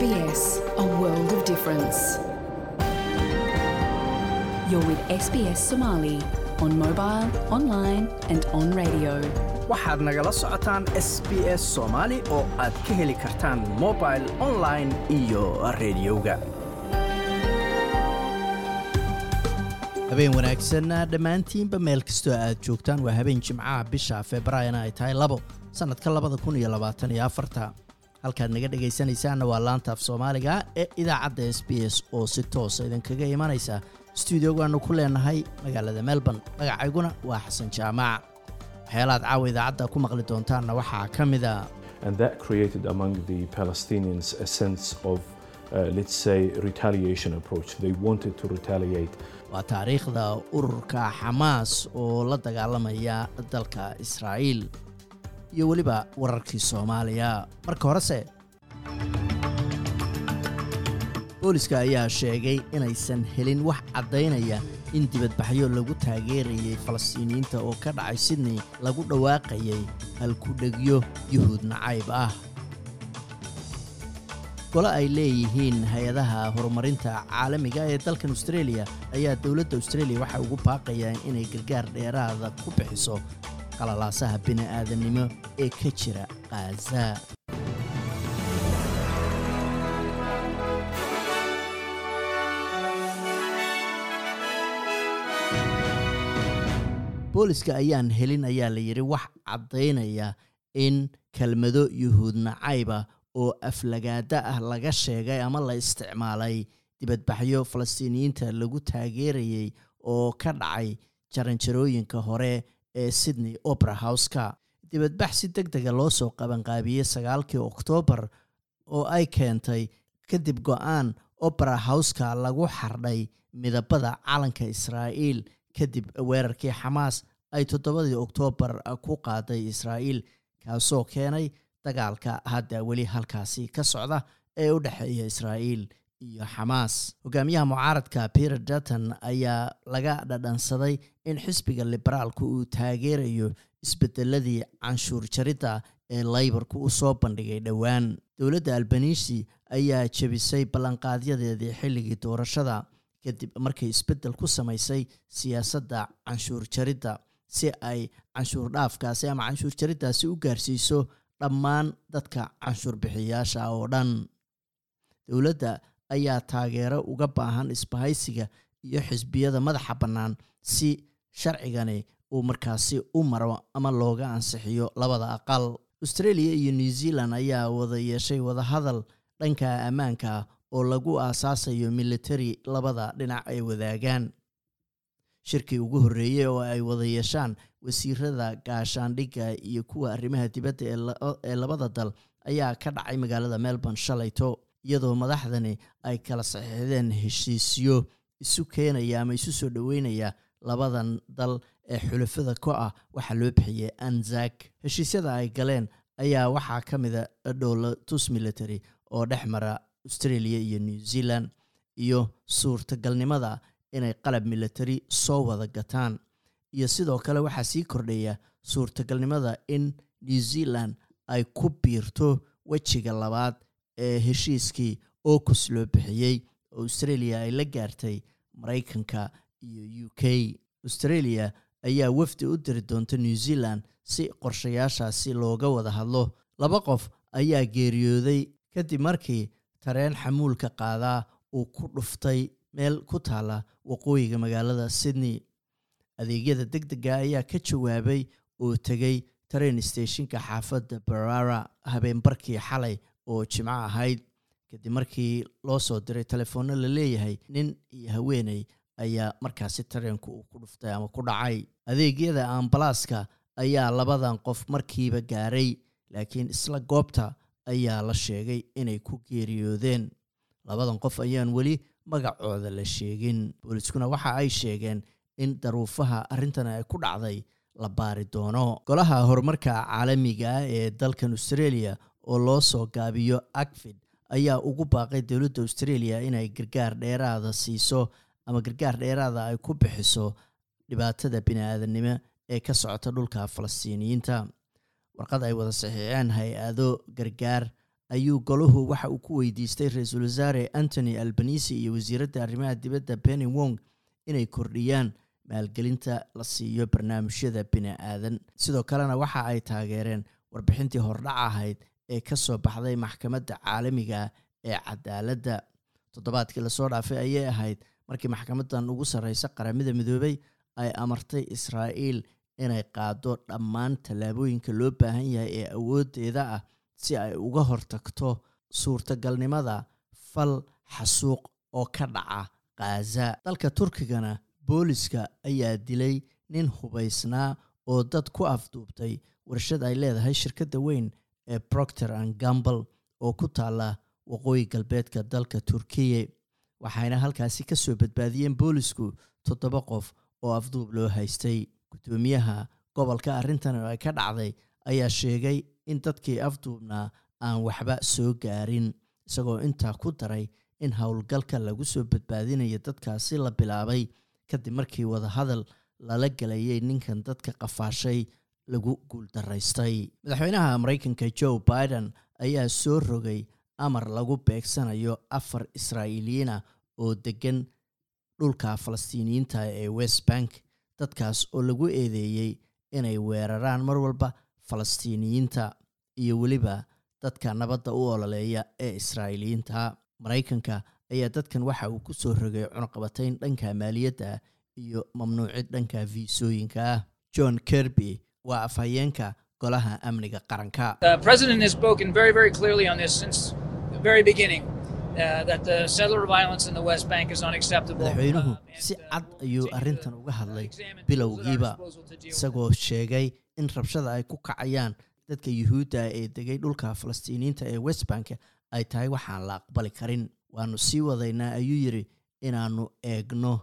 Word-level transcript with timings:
SBS, 0.00 0.42
a 0.82 0.84
world 1.00 1.30
of 1.36 1.40
difference. 1.50 1.98
You're 4.70 4.84
with 4.90 5.00
SBS 5.24 5.56
Somali 5.70 6.18
on 6.64 6.72
mobile, 6.84 7.28
online, 7.56 8.04
and 8.32 8.42
on 8.58 8.66
radio. 8.82 9.12
waxaad 9.72 10.00
nagala 10.08 10.32
socotaan 10.40 10.82
s 11.06 11.08
b 11.28 11.30
s 11.60 11.62
soomaali 11.76 12.18
oo 12.36 12.42
aad 12.64 12.74
ka 12.86 12.92
heli 13.00 13.14
kartaan 13.24 13.58
mobil 13.84 14.22
online 14.48 14.90
iyo 15.18 15.42
rediyoga 15.80 16.36
habeen 20.10 20.32
wanaagsan 20.38 20.86
dhammaantiinba 21.12 21.78
meel 21.88 22.02
kastoo 22.10 22.34
aad 22.44 22.58
joogtaan 22.68 23.00
waa 23.06 23.14
habeen 23.20 23.40
jimcaha 23.48 23.80
bisha 23.94 24.16
februaarina 24.30 24.78
ay 24.86 24.92
tahay 25.00 25.14
labo 25.22 25.38
sannadka 25.78 26.08
labada 26.18 26.36
kun 26.44 26.54
iyo 26.60 26.68
labaatan 26.76 27.10
iyo 27.16 27.24
afarta 27.30 27.64
halkaad 28.26 28.50
naga 28.56 28.68
dhegaysanaysaanna 28.72 29.44
waa 29.50 29.60
laanta 29.66 29.90
af 29.94 30.00
soomaaliga 30.08 30.54
ee 30.80 30.86
idaacadda 31.02 31.42
s 31.56 31.60
b 31.68 31.70
s 31.92 31.96
oo 32.16 32.26
si 32.34 32.42
toosa 32.54 32.80
idinkaga 32.88 33.26
imanaysa 33.36 33.74
stuudiogaannu 34.20 34.78
ku 34.86 34.92
leenahay 34.98 35.38
magaalada 35.64 36.02
melbourne 36.10 36.40
magacayguna 36.58 37.10
waa 37.30 37.40
xasan 37.46 37.68
jaamac 37.76 38.20
waxyaalaad 38.84 39.22
caawa 39.28 39.46
idaacadda 39.52 39.84
ku 39.92 39.98
maqli 40.04 40.22
doontaanna 40.30 40.72
waxaa 40.80 41.06
ka 41.16 41.24
mid 41.32 41.44
a 41.44 41.56
And 42.06 42.16
that 42.22 42.34
created 42.46 42.82
among 42.94 43.12
the 43.30 43.38
Palestinians 43.58 44.26
a 44.40 44.46
sense 44.60 44.84
of, 45.10 45.18
uh, 45.72 45.88
let's 45.98 46.14
say, 46.26 46.40
retaliation 46.68 47.30
approach. 47.40 47.68
They 47.84 47.92
wanted 48.06 48.34
to 48.40 48.44
retaliate. 48.56 49.14
waa 49.52 49.62
taariikhda 49.72 50.24
ururka 50.58 51.02
xamaas 51.20 51.72
oo 52.02 52.24
la 52.30 52.36
dagaalamaya 52.46 53.16
dalka 53.54 53.84
israa'iil 54.04 54.60
iyo 55.54 55.68
weliba 55.68 56.06
wararkii 56.16 56.60
soomaaliya. 56.60 57.46
Marka 57.66 57.88
horese 57.88 58.26
booliska 61.42 61.78
ayaa 61.78 62.08
sheegay 62.08 62.58
inaysan 62.72 63.22
helin 63.36 63.60
wax 63.62 63.78
caddaynaya 63.94 64.58
in 64.92 65.06
dibadbaxyo 65.12 65.68
lagu 65.70 65.94
taageerayay 66.04 66.74
falastiiniyiinta 66.86 67.60
oo 67.62 67.74
ka 67.82 67.92
dhacay 67.92 68.16
sydney 68.18 68.58
lagu 68.82 69.02
dhawaaqayay 69.10 69.82
halkudhegyo 70.18 70.98
yuhuud 71.30 71.62
nacayb 71.62 72.10
ah. 72.10 72.32
Gole 74.74 74.90
ay 74.90 75.06
leeyihiin 75.08 75.86
hay'adaha 75.92 76.50
horumarinta 76.56 77.22
caalamiga 77.30 77.86
ee 77.92 77.98
dalkan 78.06 78.30
australia 78.34 78.84
ayaa 79.14 79.36
dowladda 79.44 79.76
australia 79.78 80.18
waxay 80.22 80.40
ugu 80.44 80.56
baaqayaan 80.66 81.16
inay 81.30 81.46
gargaar 81.52 81.86
dheeraada 81.94 82.50
ku 82.64 82.74
bixiso 82.78 83.16
qalalaasaha 83.78 84.36
bini'aadamnimo 84.46 85.24
ee 85.64 85.70
ka 85.80 85.90
jira 86.00 86.24
khaza 86.50 87.04
booliska 97.34 97.72
ayaan 97.82 98.10
helin 98.18 98.44
ayaa 98.50 98.70
la 98.74 98.80
yidhi 98.88 99.00
wax 99.12 99.26
caddaynaya 99.48 100.28
in 100.84 100.96
kelmado 101.36 101.82
yuhuud 102.02 102.36
nacayba 102.46 102.98
oo 103.40 103.50
aflagaada 103.70 104.38
ah 104.52 104.58
laga 104.70 104.92
sheegay 105.02 105.40
ama 105.46 105.60
la 105.68 105.74
isticmaalay 105.82 106.56
dibadbaxyo 107.00 107.60
falastiiniyiinta 107.72 108.46
lagu 108.60 108.78
taageerayay 108.90 109.68
oo 110.12 110.32
ka 110.42 110.50
dhacay 110.62 110.88
jaranjarooyinka 111.34 112.18
hore 112.28 112.54
ee 113.00 113.10
sydney 113.20 113.54
opera 113.72 113.94
house-ka. 114.04 114.44
Dibadbax 114.90 115.32
si 115.40 115.48
deg 115.56 115.68
dega 115.74 115.92
loo 115.98 116.10
soo 116.18 116.30
qabanqaabiyey 116.38 117.04
sagaalkii 117.14 117.60
oktoobar 117.70 118.22
oo 118.96 119.04
ay 119.16 119.26
keentay 119.36 119.82
kadib 120.30 120.58
go'aan 120.68 121.14
opera 121.48 121.76
house-ka 121.88 122.34
lagu 122.44 122.66
xardhay 122.78 123.20
midabada 123.62 124.12
calanka 124.26 124.64
israa'iil 124.74 125.40
kadib 125.78 126.06
weerarkii 126.28 126.72
xamaas 126.80 127.16
ay 127.56 127.64
toddobadii 127.70 128.16
oktoobar 128.24 128.72
ku 129.04 129.16
qaaday 129.26 129.60
israa'iil 129.72 130.20
kaasoo 130.64 131.04
keenay 131.12 131.46
dagaalka 131.84 132.32
hadda 132.52 132.78
weli 132.88 133.04
halkaasi 133.14 133.68
ka 133.74 133.82
socda 133.92 134.18
ee 134.62 134.70
u 134.70 134.78
dhexeeya 134.84 135.24
israa'iil 135.32 135.82
iyo 136.20 136.44
xamaas 136.54 136.94
hogaamiyaha 137.24 137.66
mucaaradka 137.72 138.28
peter 138.36 138.58
dutton 138.68 139.04
ayaa 139.30 139.70
laga 139.94 140.14
dhadhansaday 140.30 140.94
in 141.24 141.36
xisbiga 141.44 141.84
liberaalku 141.94 142.44
uu 142.54 142.64
taageerayo 142.76 143.48
isbedeladii 143.86 144.60
canshuur 144.84 145.24
jaridda 145.36 145.72
ee 146.16 146.22
laybarku 146.34 146.76
u 146.86 146.90
soo 146.90 147.14
bandhigay 147.22 147.60
dhowaan. 147.66 148.04
Dowladda 148.38 148.76
albanisi 148.78 149.38
ayaa 149.76 150.02
jebisay 150.16 150.64
ballanqaadyadeedii 150.74 151.72
xilligii 151.80 152.18
doorashada 152.24 152.76
kadib 153.24 153.50
markay 153.66 153.88
isbeddel 153.94 154.34
ku 154.40 154.46
samaysay 154.56 155.02
siyaasadda 155.38 156.00
canshuur 156.26 156.62
jaridda 156.76 157.12
si 157.56 157.68
ay 157.90 158.00
canshuur 158.36 158.68
dhaafkaasi 158.76 159.28
ama 159.32 159.46
canshuur 159.48 159.74
jariddaasi 159.80 160.24
u 160.32 160.36
gaarsiiso 160.46 160.98
dhammaan 161.40 161.92
dadka 162.14 162.42
canshuur 162.64 162.96
bixiyayaasha 163.02 163.62
oo 163.76 163.86
dhan. 163.94 164.10
Dowladda 165.30 165.72
ayaa 166.14 166.40
taageero 166.50 166.98
uga 167.12 167.26
baahan 167.36 167.70
isbahaysiga 167.76 168.48
iyo 168.86 169.00
xisbiyada 169.08 169.60
madaxa 169.66 169.94
bannaan 170.02 170.32
si 170.62 170.88
sharcigani 171.40 171.98
uu 172.34 172.42
markaasi 172.42 172.96
u 173.14 173.20
maro 173.32 173.54
ama 173.74 173.90
looga 173.90 174.26
ansixiyo 174.36 174.86
labada 174.96 175.28
aqal. 175.36 175.64
Australia 176.02 176.52
iyo 176.60 176.72
new 176.72 176.90
zealand 177.00 177.32
ayaa 177.34 177.68
wada 177.76 177.98
yeeshay 177.98 178.40
wadahadal 178.40 178.98
dhanka 179.40 179.68
ammaanka 179.88 180.32
oo 180.76 180.82
lagu 180.84 181.12
aasaasayo 181.20 181.88
military 182.00 182.50
labada 182.74 183.12
dhinac 183.18 183.42
ay 183.52 183.60
wadaagaan. 183.68 184.24
Shirkii 185.48 185.78
ugu 185.84 185.98
horreeyey 186.04 186.46
oo 186.46 186.60
ay 186.60 186.80
wada 186.80 187.04
yeeshaan 187.16 187.52
wasiirada 187.82 188.48
gaashaandhigga 188.66 189.46
iyo 189.70 189.82
kuwa 189.90 190.12
arrimaha 190.14 190.48
dibadda 190.48 190.84
ee 191.44 191.54
labada 191.62 191.88
dal 191.88 192.10
ayaa 192.50 192.74
ka 192.82 192.90
dhacay 192.96 193.16
magaalada 193.16 193.58
melbourne 193.66 193.96
shalayto 194.06 194.48
iyadoo 194.86 195.14
madaxdani 195.22 195.72
ay 196.08 196.16
kala 196.26 196.42
saxiixdeen 196.52 197.08
heshiisyo 197.22 197.96
isu 198.44 198.62
keenaya 198.74 199.20
ama 199.22 199.32
isu 199.38 199.52
soo 199.58 199.70
dhoweynaya 199.76 200.28
labadan 200.68 201.08
dal 201.38 201.54
ee 201.94 201.98
xulafada 202.08 202.54
ko 202.64 202.70
ah. 202.84 202.92
Waxaa 203.16 203.34
loo 203.40 203.50
bixiyey 203.56 203.90
anzak 204.08 204.54
heshiisyada 204.84 205.30
ay 205.40 205.48
galeen 205.58 205.86
ayaa 206.22 206.48
waxaa 206.56 206.80
ka 206.88 206.96
mida 207.04 207.22
dhowlatus 207.60 208.24
military 208.36 208.78
oo 209.14 209.24
dhex 209.30 209.44
mara 209.54 209.72
australia 210.06 210.58
iyo 210.66 210.78
new 210.78 210.98
zealand 211.12 211.46
iyo 212.04 212.20
suurtagalnimada 212.58 213.50
inay 213.96 214.14
qalab 214.24 214.44
military 214.52 214.96
soo 215.08 215.40
wada 215.48 215.66
gataan. 215.66 216.18
Iyo 216.76 216.88
sidoo 216.94 217.18
kale 217.18 217.40
waxaa 217.46 217.64
sii 217.72 217.84
kordhaya 217.92 218.34
suurtagalnimada 218.62 219.52
in 219.68 219.84
new 220.22 220.40
zealand 220.40 220.92
ay 221.32 221.42
ku 221.58 221.66
biirto 221.82 222.28
wejiga 222.70 223.12
labaad 223.22 223.54
heshiiskii 223.98 224.98
ocus 225.24 225.70
loo 225.70 225.86
bixiyey 225.86 226.36
oo 226.72 226.82
australia 226.82 227.40
ay 227.40 227.50
la 227.50 227.64
gaartay 227.64 228.20
maraykanka 228.54 229.30
iyo 229.62 230.06
u 230.06 230.08
k. 230.14 230.22
Australia 230.84 231.52
ayaa 231.82 232.10
wafdi 232.10 232.46
u 232.46 232.56
diri 232.56 232.82
doonta 232.82 233.16
new 233.16 233.34
zealand 233.34 233.82
si 234.02 234.28
qorshayaashaasi 234.40 235.34
looga 235.34 235.68
wada 235.68 235.90
hadlo. 235.90 236.32
Laba 236.58 236.80
qof 236.80 237.08
ayaa 237.32 237.64
geeriyooday 237.66 238.46
kadib 238.74 239.00
markii 239.00 239.50
tareen 239.80 240.14
xamuulka 240.14 240.68
qaadaa 240.70 241.24
uu 241.52 241.66
ku 241.66 241.88
dhuftay 241.94 242.48
meel 242.72 243.00
ku 243.04 243.18
taala 243.20 243.64
waqooyiga 243.84 244.38
magaalada 244.38 244.88
sydney. 244.90 245.40
Adeegyada 246.18 246.64
deg 246.64 246.84
dega 246.88 247.16
ayaa 247.24 247.42
ka 247.42 247.58
jawaabay 247.58 248.26
oo 248.60 248.76
tegey 248.76 249.24
tareen 249.48 249.80
steshinka 249.82 250.38
xaafadda 250.38 251.00
barara 251.06 251.66
habeenbarkii 251.92 252.58
xalay 252.68 252.96
oo 253.26 253.44
jimco 253.52 253.70
ahayd 253.88 254.20
kadib 254.70 254.92
markii 254.98 255.44
loo 255.66 255.78
soo 255.78 256.00
diray 256.06 256.24
telefoonno 256.24 256.74
la 256.82 256.88
leeyahay 256.96 257.36
nin 257.54 257.68
iyo 257.96 258.10
haweeney 258.16 258.60
ayaa 259.04 259.32
markaasi 259.44 259.82
tareenku 259.92 260.30
uu 260.36 260.44
ku 260.50 260.58
dhuftay 260.62 260.92
ama 260.92 261.08
ku 261.08 261.22
dhacay. 261.28 261.56
Adeegyada 261.90 262.48
ambalaaska 262.58 263.18
ayaa 263.62 263.90
labadan 263.98 264.38
qof 264.46 264.60
markiiba 264.74 265.20
gaaray 265.32 265.68
laakiin 266.14 266.48
isla 266.54 266.80
goobta 266.80 267.34
ayaa 267.72 268.02
la 268.08 268.14
sheegay 268.14 268.60
inay 268.80 268.98
ku 268.98 269.20
geeriyoodeen. 269.28 270.10
Labadan 270.68 270.98
qof 271.04 271.20
ayaan 271.20 271.52
weli 271.56 271.74
magacooda 272.12 272.70
la 272.78 272.84
sheegin. 272.84 273.38
Booliskuna 273.62 274.08
waxa 274.08 274.34
ay 274.40 274.48
sheegeen 274.60 275.02
in 275.38 275.50
daruufaha 275.62 276.18
arrintan 276.34 276.66
ay 276.66 276.82
ku 276.88 276.96
dhacday 277.04 277.38
la 277.82 277.88
baari 277.88 278.24
doono. 278.32 278.80
Golaha 278.88 279.16
horumarka 279.28 279.72
caalamiga 279.86 280.52
ee 280.76 280.90
dalkan 280.90 281.32
australia 281.36 281.92
oo 282.26 282.38
loo 282.38 282.60
soo 282.60 282.86
gaabiyo 282.86 283.40
acfid 283.52 283.96
ayaa 284.28 284.58
ugu 284.60 284.84
baaqay 284.84 285.22
dowladda 285.22 285.62
australia 285.62 286.20
inay 286.22 286.48
gargaar 286.48 286.94
dheeraada 287.02 287.52
siiso 287.52 288.10
ama 288.46 288.60
gargaar 288.60 288.96
dheeraada 288.98 289.44
ay 289.46 289.56
ku 289.56 289.74
bixiso 289.74 290.34
dhibaatada 290.88 291.40
bini-aadanimo 291.40 292.18
ee 292.48 292.60
ka 292.60 292.74
socota 292.74 293.10
dhulka 293.10 293.46
falastiiniyiinta. 293.48 294.46
Warqad 295.18 295.42
ay 295.42 295.52
wada 295.52 295.72
saxiixeen 295.72 296.30
hay'ado 296.30 297.02
gargaar. 297.18 297.70
Ayuu 298.08 298.38
golahu 298.40 298.88
waxa 298.90 299.08
uu 299.10 299.18
ku 299.18 299.32
weydiistay 299.40 299.88
ra'iisul 299.88 300.22
wasaare 300.22 300.70
antony 300.80 301.18
albanisi 301.18 301.74
iyo 301.82 301.92
wasiiradda 301.92 302.42
arrimaha 302.42 302.74
dibadda 302.74 303.16
benny 303.16 303.46
wong 303.46 303.78
inay 304.26 304.46
kordhiyaan 304.46 305.10
maalgelinta 305.50 306.22
la 306.34 306.44
siiyo 306.44 306.86
barnaamijyada 306.86 307.64
bini 307.72 307.90
aadan 307.98 308.38
sidoo 308.54 308.82
kalena 308.82 309.16
waxa 309.16 309.44
ay 309.50 309.60
taageereen 309.60 310.22
warbixintii 310.52 310.98
hordhac 311.02 311.36
ahayd 311.48 311.76
ee 312.14 312.20
ka 312.28 312.36
soo 312.44 312.58
baxday 312.66 312.96
maxkamadda 313.04 313.54
caalamiga 313.64 314.20
ee 314.70 314.78
cadaaladda 314.88 315.54
toddobaadkii 316.14 316.62
la 316.66 316.70
soo 316.78 316.88
dhaafay 316.92 317.18
ayay 317.26 317.46
ahayd 317.52 317.78
markii 318.08 318.30
maxkamadan 318.34 318.90
ugu 318.92 319.04
sarreysa 319.12 319.48
qaramada 319.56 319.92
midoobay 320.00 320.34
ay 320.82 320.90
amartay 321.02 321.42
israa'iil 321.56 322.18
inay 322.64 322.82
qaado 322.96 323.32
dhammaan 323.48 323.92
tallaabooyinka 324.06 324.70
loo 324.80 324.90
baahan 325.00 325.26
yahay 325.34 325.50
ee 325.60 325.66
awooddeeda 325.78 326.42
ah 326.56 326.60
si 327.02 327.12
ay 327.24 327.32
uga 327.46 327.62
hortagto 327.70 328.28
suurtagalnimada 328.80 329.76
fal 330.32 330.54
xasuuq 330.96 331.42
oo 331.78 331.86
ka 331.96 332.06
dhaca 332.14 332.40
khaza 332.78 333.26
dalka 333.44 333.68
turkigana 333.78 334.32
booliska 334.68 335.20
ayaa 335.48 335.76
dilay 335.88 336.14
nin 336.54 336.66
hubaysnaa 336.78 337.50
oo 337.92 338.00
dad 338.12 338.26
ku 338.36 338.42
afduubtay 338.54 339.12
warshad 339.50 339.82
ay 339.88 339.94
leedahay 340.02 340.34
shirkadda 340.42 340.78
weyn 340.86 341.06
ee 341.52 341.58
proctor 341.58 342.10
and 342.20 342.34
gambal 342.42 342.78
oo 343.24 343.32
ku 343.32 343.46
taalla 343.48 343.88
waqooyi 344.32 344.64
galbeedka 344.72 345.22
dalka 345.32 345.58
turkiya 345.60 346.26
waxayna 346.84 347.16
halkaasi 347.24 347.62
ka 347.70 347.76
soo 347.76 347.94
badbaadiyeen 348.00 348.56
boolisku 348.60 349.06
toddoba 349.46 349.80
qof 349.90 350.06
oo 350.42 350.52
afduub 350.58 350.88
loo 350.96 351.08
haystay. 351.16 351.58
Guddoomiyaha 351.90 352.56
gobolka 352.94 353.30
arrintan 353.40 353.76
ay 353.90 353.98
ka 354.04 354.10
dhacday 354.18 354.50
ayaa 354.90 355.08
sheegay 355.18 355.58
in 355.86 356.00
dadkii 356.04 356.38
afduubnaa 356.48 357.06
aan 357.46 357.58
waxba 357.66 357.96
soo 358.02 358.34
gaarin 358.42 358.88
isagoo 359.28 359.58
intaa 359.66 359.94
ku 360.02 360.10
daray 360.20 360.44
in 360.84 360.92
howlgalka 360.98 361.58
lagu 361.58 361.84
soo 361.84 362.04
badbaadinayo 362.04 362.78
dadkaasi 362.86 363.38
la 363.38 363.50
bilaabay. 363.50 364.02
Kadib 364.50 364.74
markii 364.78 365.04
wadahadal 365.12 365.62
lala 366.08 366.28
gelayay 366.38 366.80
ninkan 366.88 367.22
dadka 367.26 367.52
qafaashay 367.62 368.20
lagu 368.72 368.92
guuldaraystay 369.10 369.96
madaxweynaha 370.24 370.78
maraykanka 370.82 371.26
joe 371.40 371.58
biden 371.70 372.06
ayaa 372.44 372.68
soo 372.68 373.00
rogay 373.00 373.40
amar 373.78 374.04
lagu 374.16 374.36
beegsanayo 374.46 375.14
afar 375.38 375.62
israa'iiliyiina 375.78 376.56
oo 377.04 377.14
deggan 377.24 377.58
dhulka 378.40 378.76
falastiiniyiinta 378.84 379.58
ee 379.82 379.88
west 379.98 380.20
bank 380.30 380.50
dadkaas 381.00 381.38
oo 381.52 381.62
lagu 381.68 381.86
eedeeyey 382.00 382.52
inay 382.98 383.18
weeraraan 383.28 383.82
mar 383.88 383.98
walba 384.04 384.28
falastiiniyiinta 384.68 385.64
iyo 386.22 386.34
weliba 386.40 386.84
dadka 387.22 387.54
nabadda 387.54 387.92
u 387.92 388.02
ololeeya 388.14 388.64
ee 388.80 388.92
israa'iiliyiinta. 389.00 389.96
Maraykanka 390.18 390.82
ayaa 391.12 391.28
dadkan 391.36 391.62
waxa 391.62 391.88
uu 391.90 392.00
ku 392.00 392.12
soo 392.14 392.34
rogay 392.34 392.64
cunuqabatayn 392.74 393.38
dhanka 393.40 393.74
maaliyadda 393.74 394.40
iyo 394.76 395.00
mamnuucid 395.14 395.66
dhanka 395.72 396.06
fiisooyinka. 396.12 396.80
Ah 396.92 397.00
john 397.36 397.58
kerby 397.70 398.20
waa 398.48 398.62
afhayeenka 398.68 399.26
golaha 399.62 399.92
amniga 400.08 400.40
qaranka. 400.50 400.86
Uh, 401.02 401.16
madaxweynuhu 407.98 408.50
Uh, 408.50 408.56
si 408.78 408.94
uh, 408.94 409.00
cad 409.10 409.24
ayuu 409.42 409.66
arrintan 409.78 410.14
uga 410.20 410.32
hadlay 410.32 410.68
bilowgiiba 411.08 411.70
isagoo 412.32 412.70
sheegay 412.72 413.26
in 413.56 413.68
rabshada 413.76 414.10
ay 414.16 414.22
ku 414.22 414.36
kacayaan 414.48 414.94
dadka 415.28 415.50
yuhuudda 415.50 416.00
ee 416.18 416.28
degay 416.36 416.58
dhulka 416.58 416.94
falastiiniyiinta 417.00 417.64
ee 417.72 417.78
west 417.86 418.04
bank 418.10 418.26
ay 418.76 418.84
tahay 418.84 419.08
waxaan 419.08 419.42
la 419.48 419.54
aqbali 419.60 419.90
karin. 419.90 420.28
Waanu 420.56 420.78
sii 420.78 421.00
wadaynaa 421.08 421.50
ayuu 421.60 421.78
yidhi 421.84 422.02
inaannu 422.48 422.84
eegno 423.12 423.54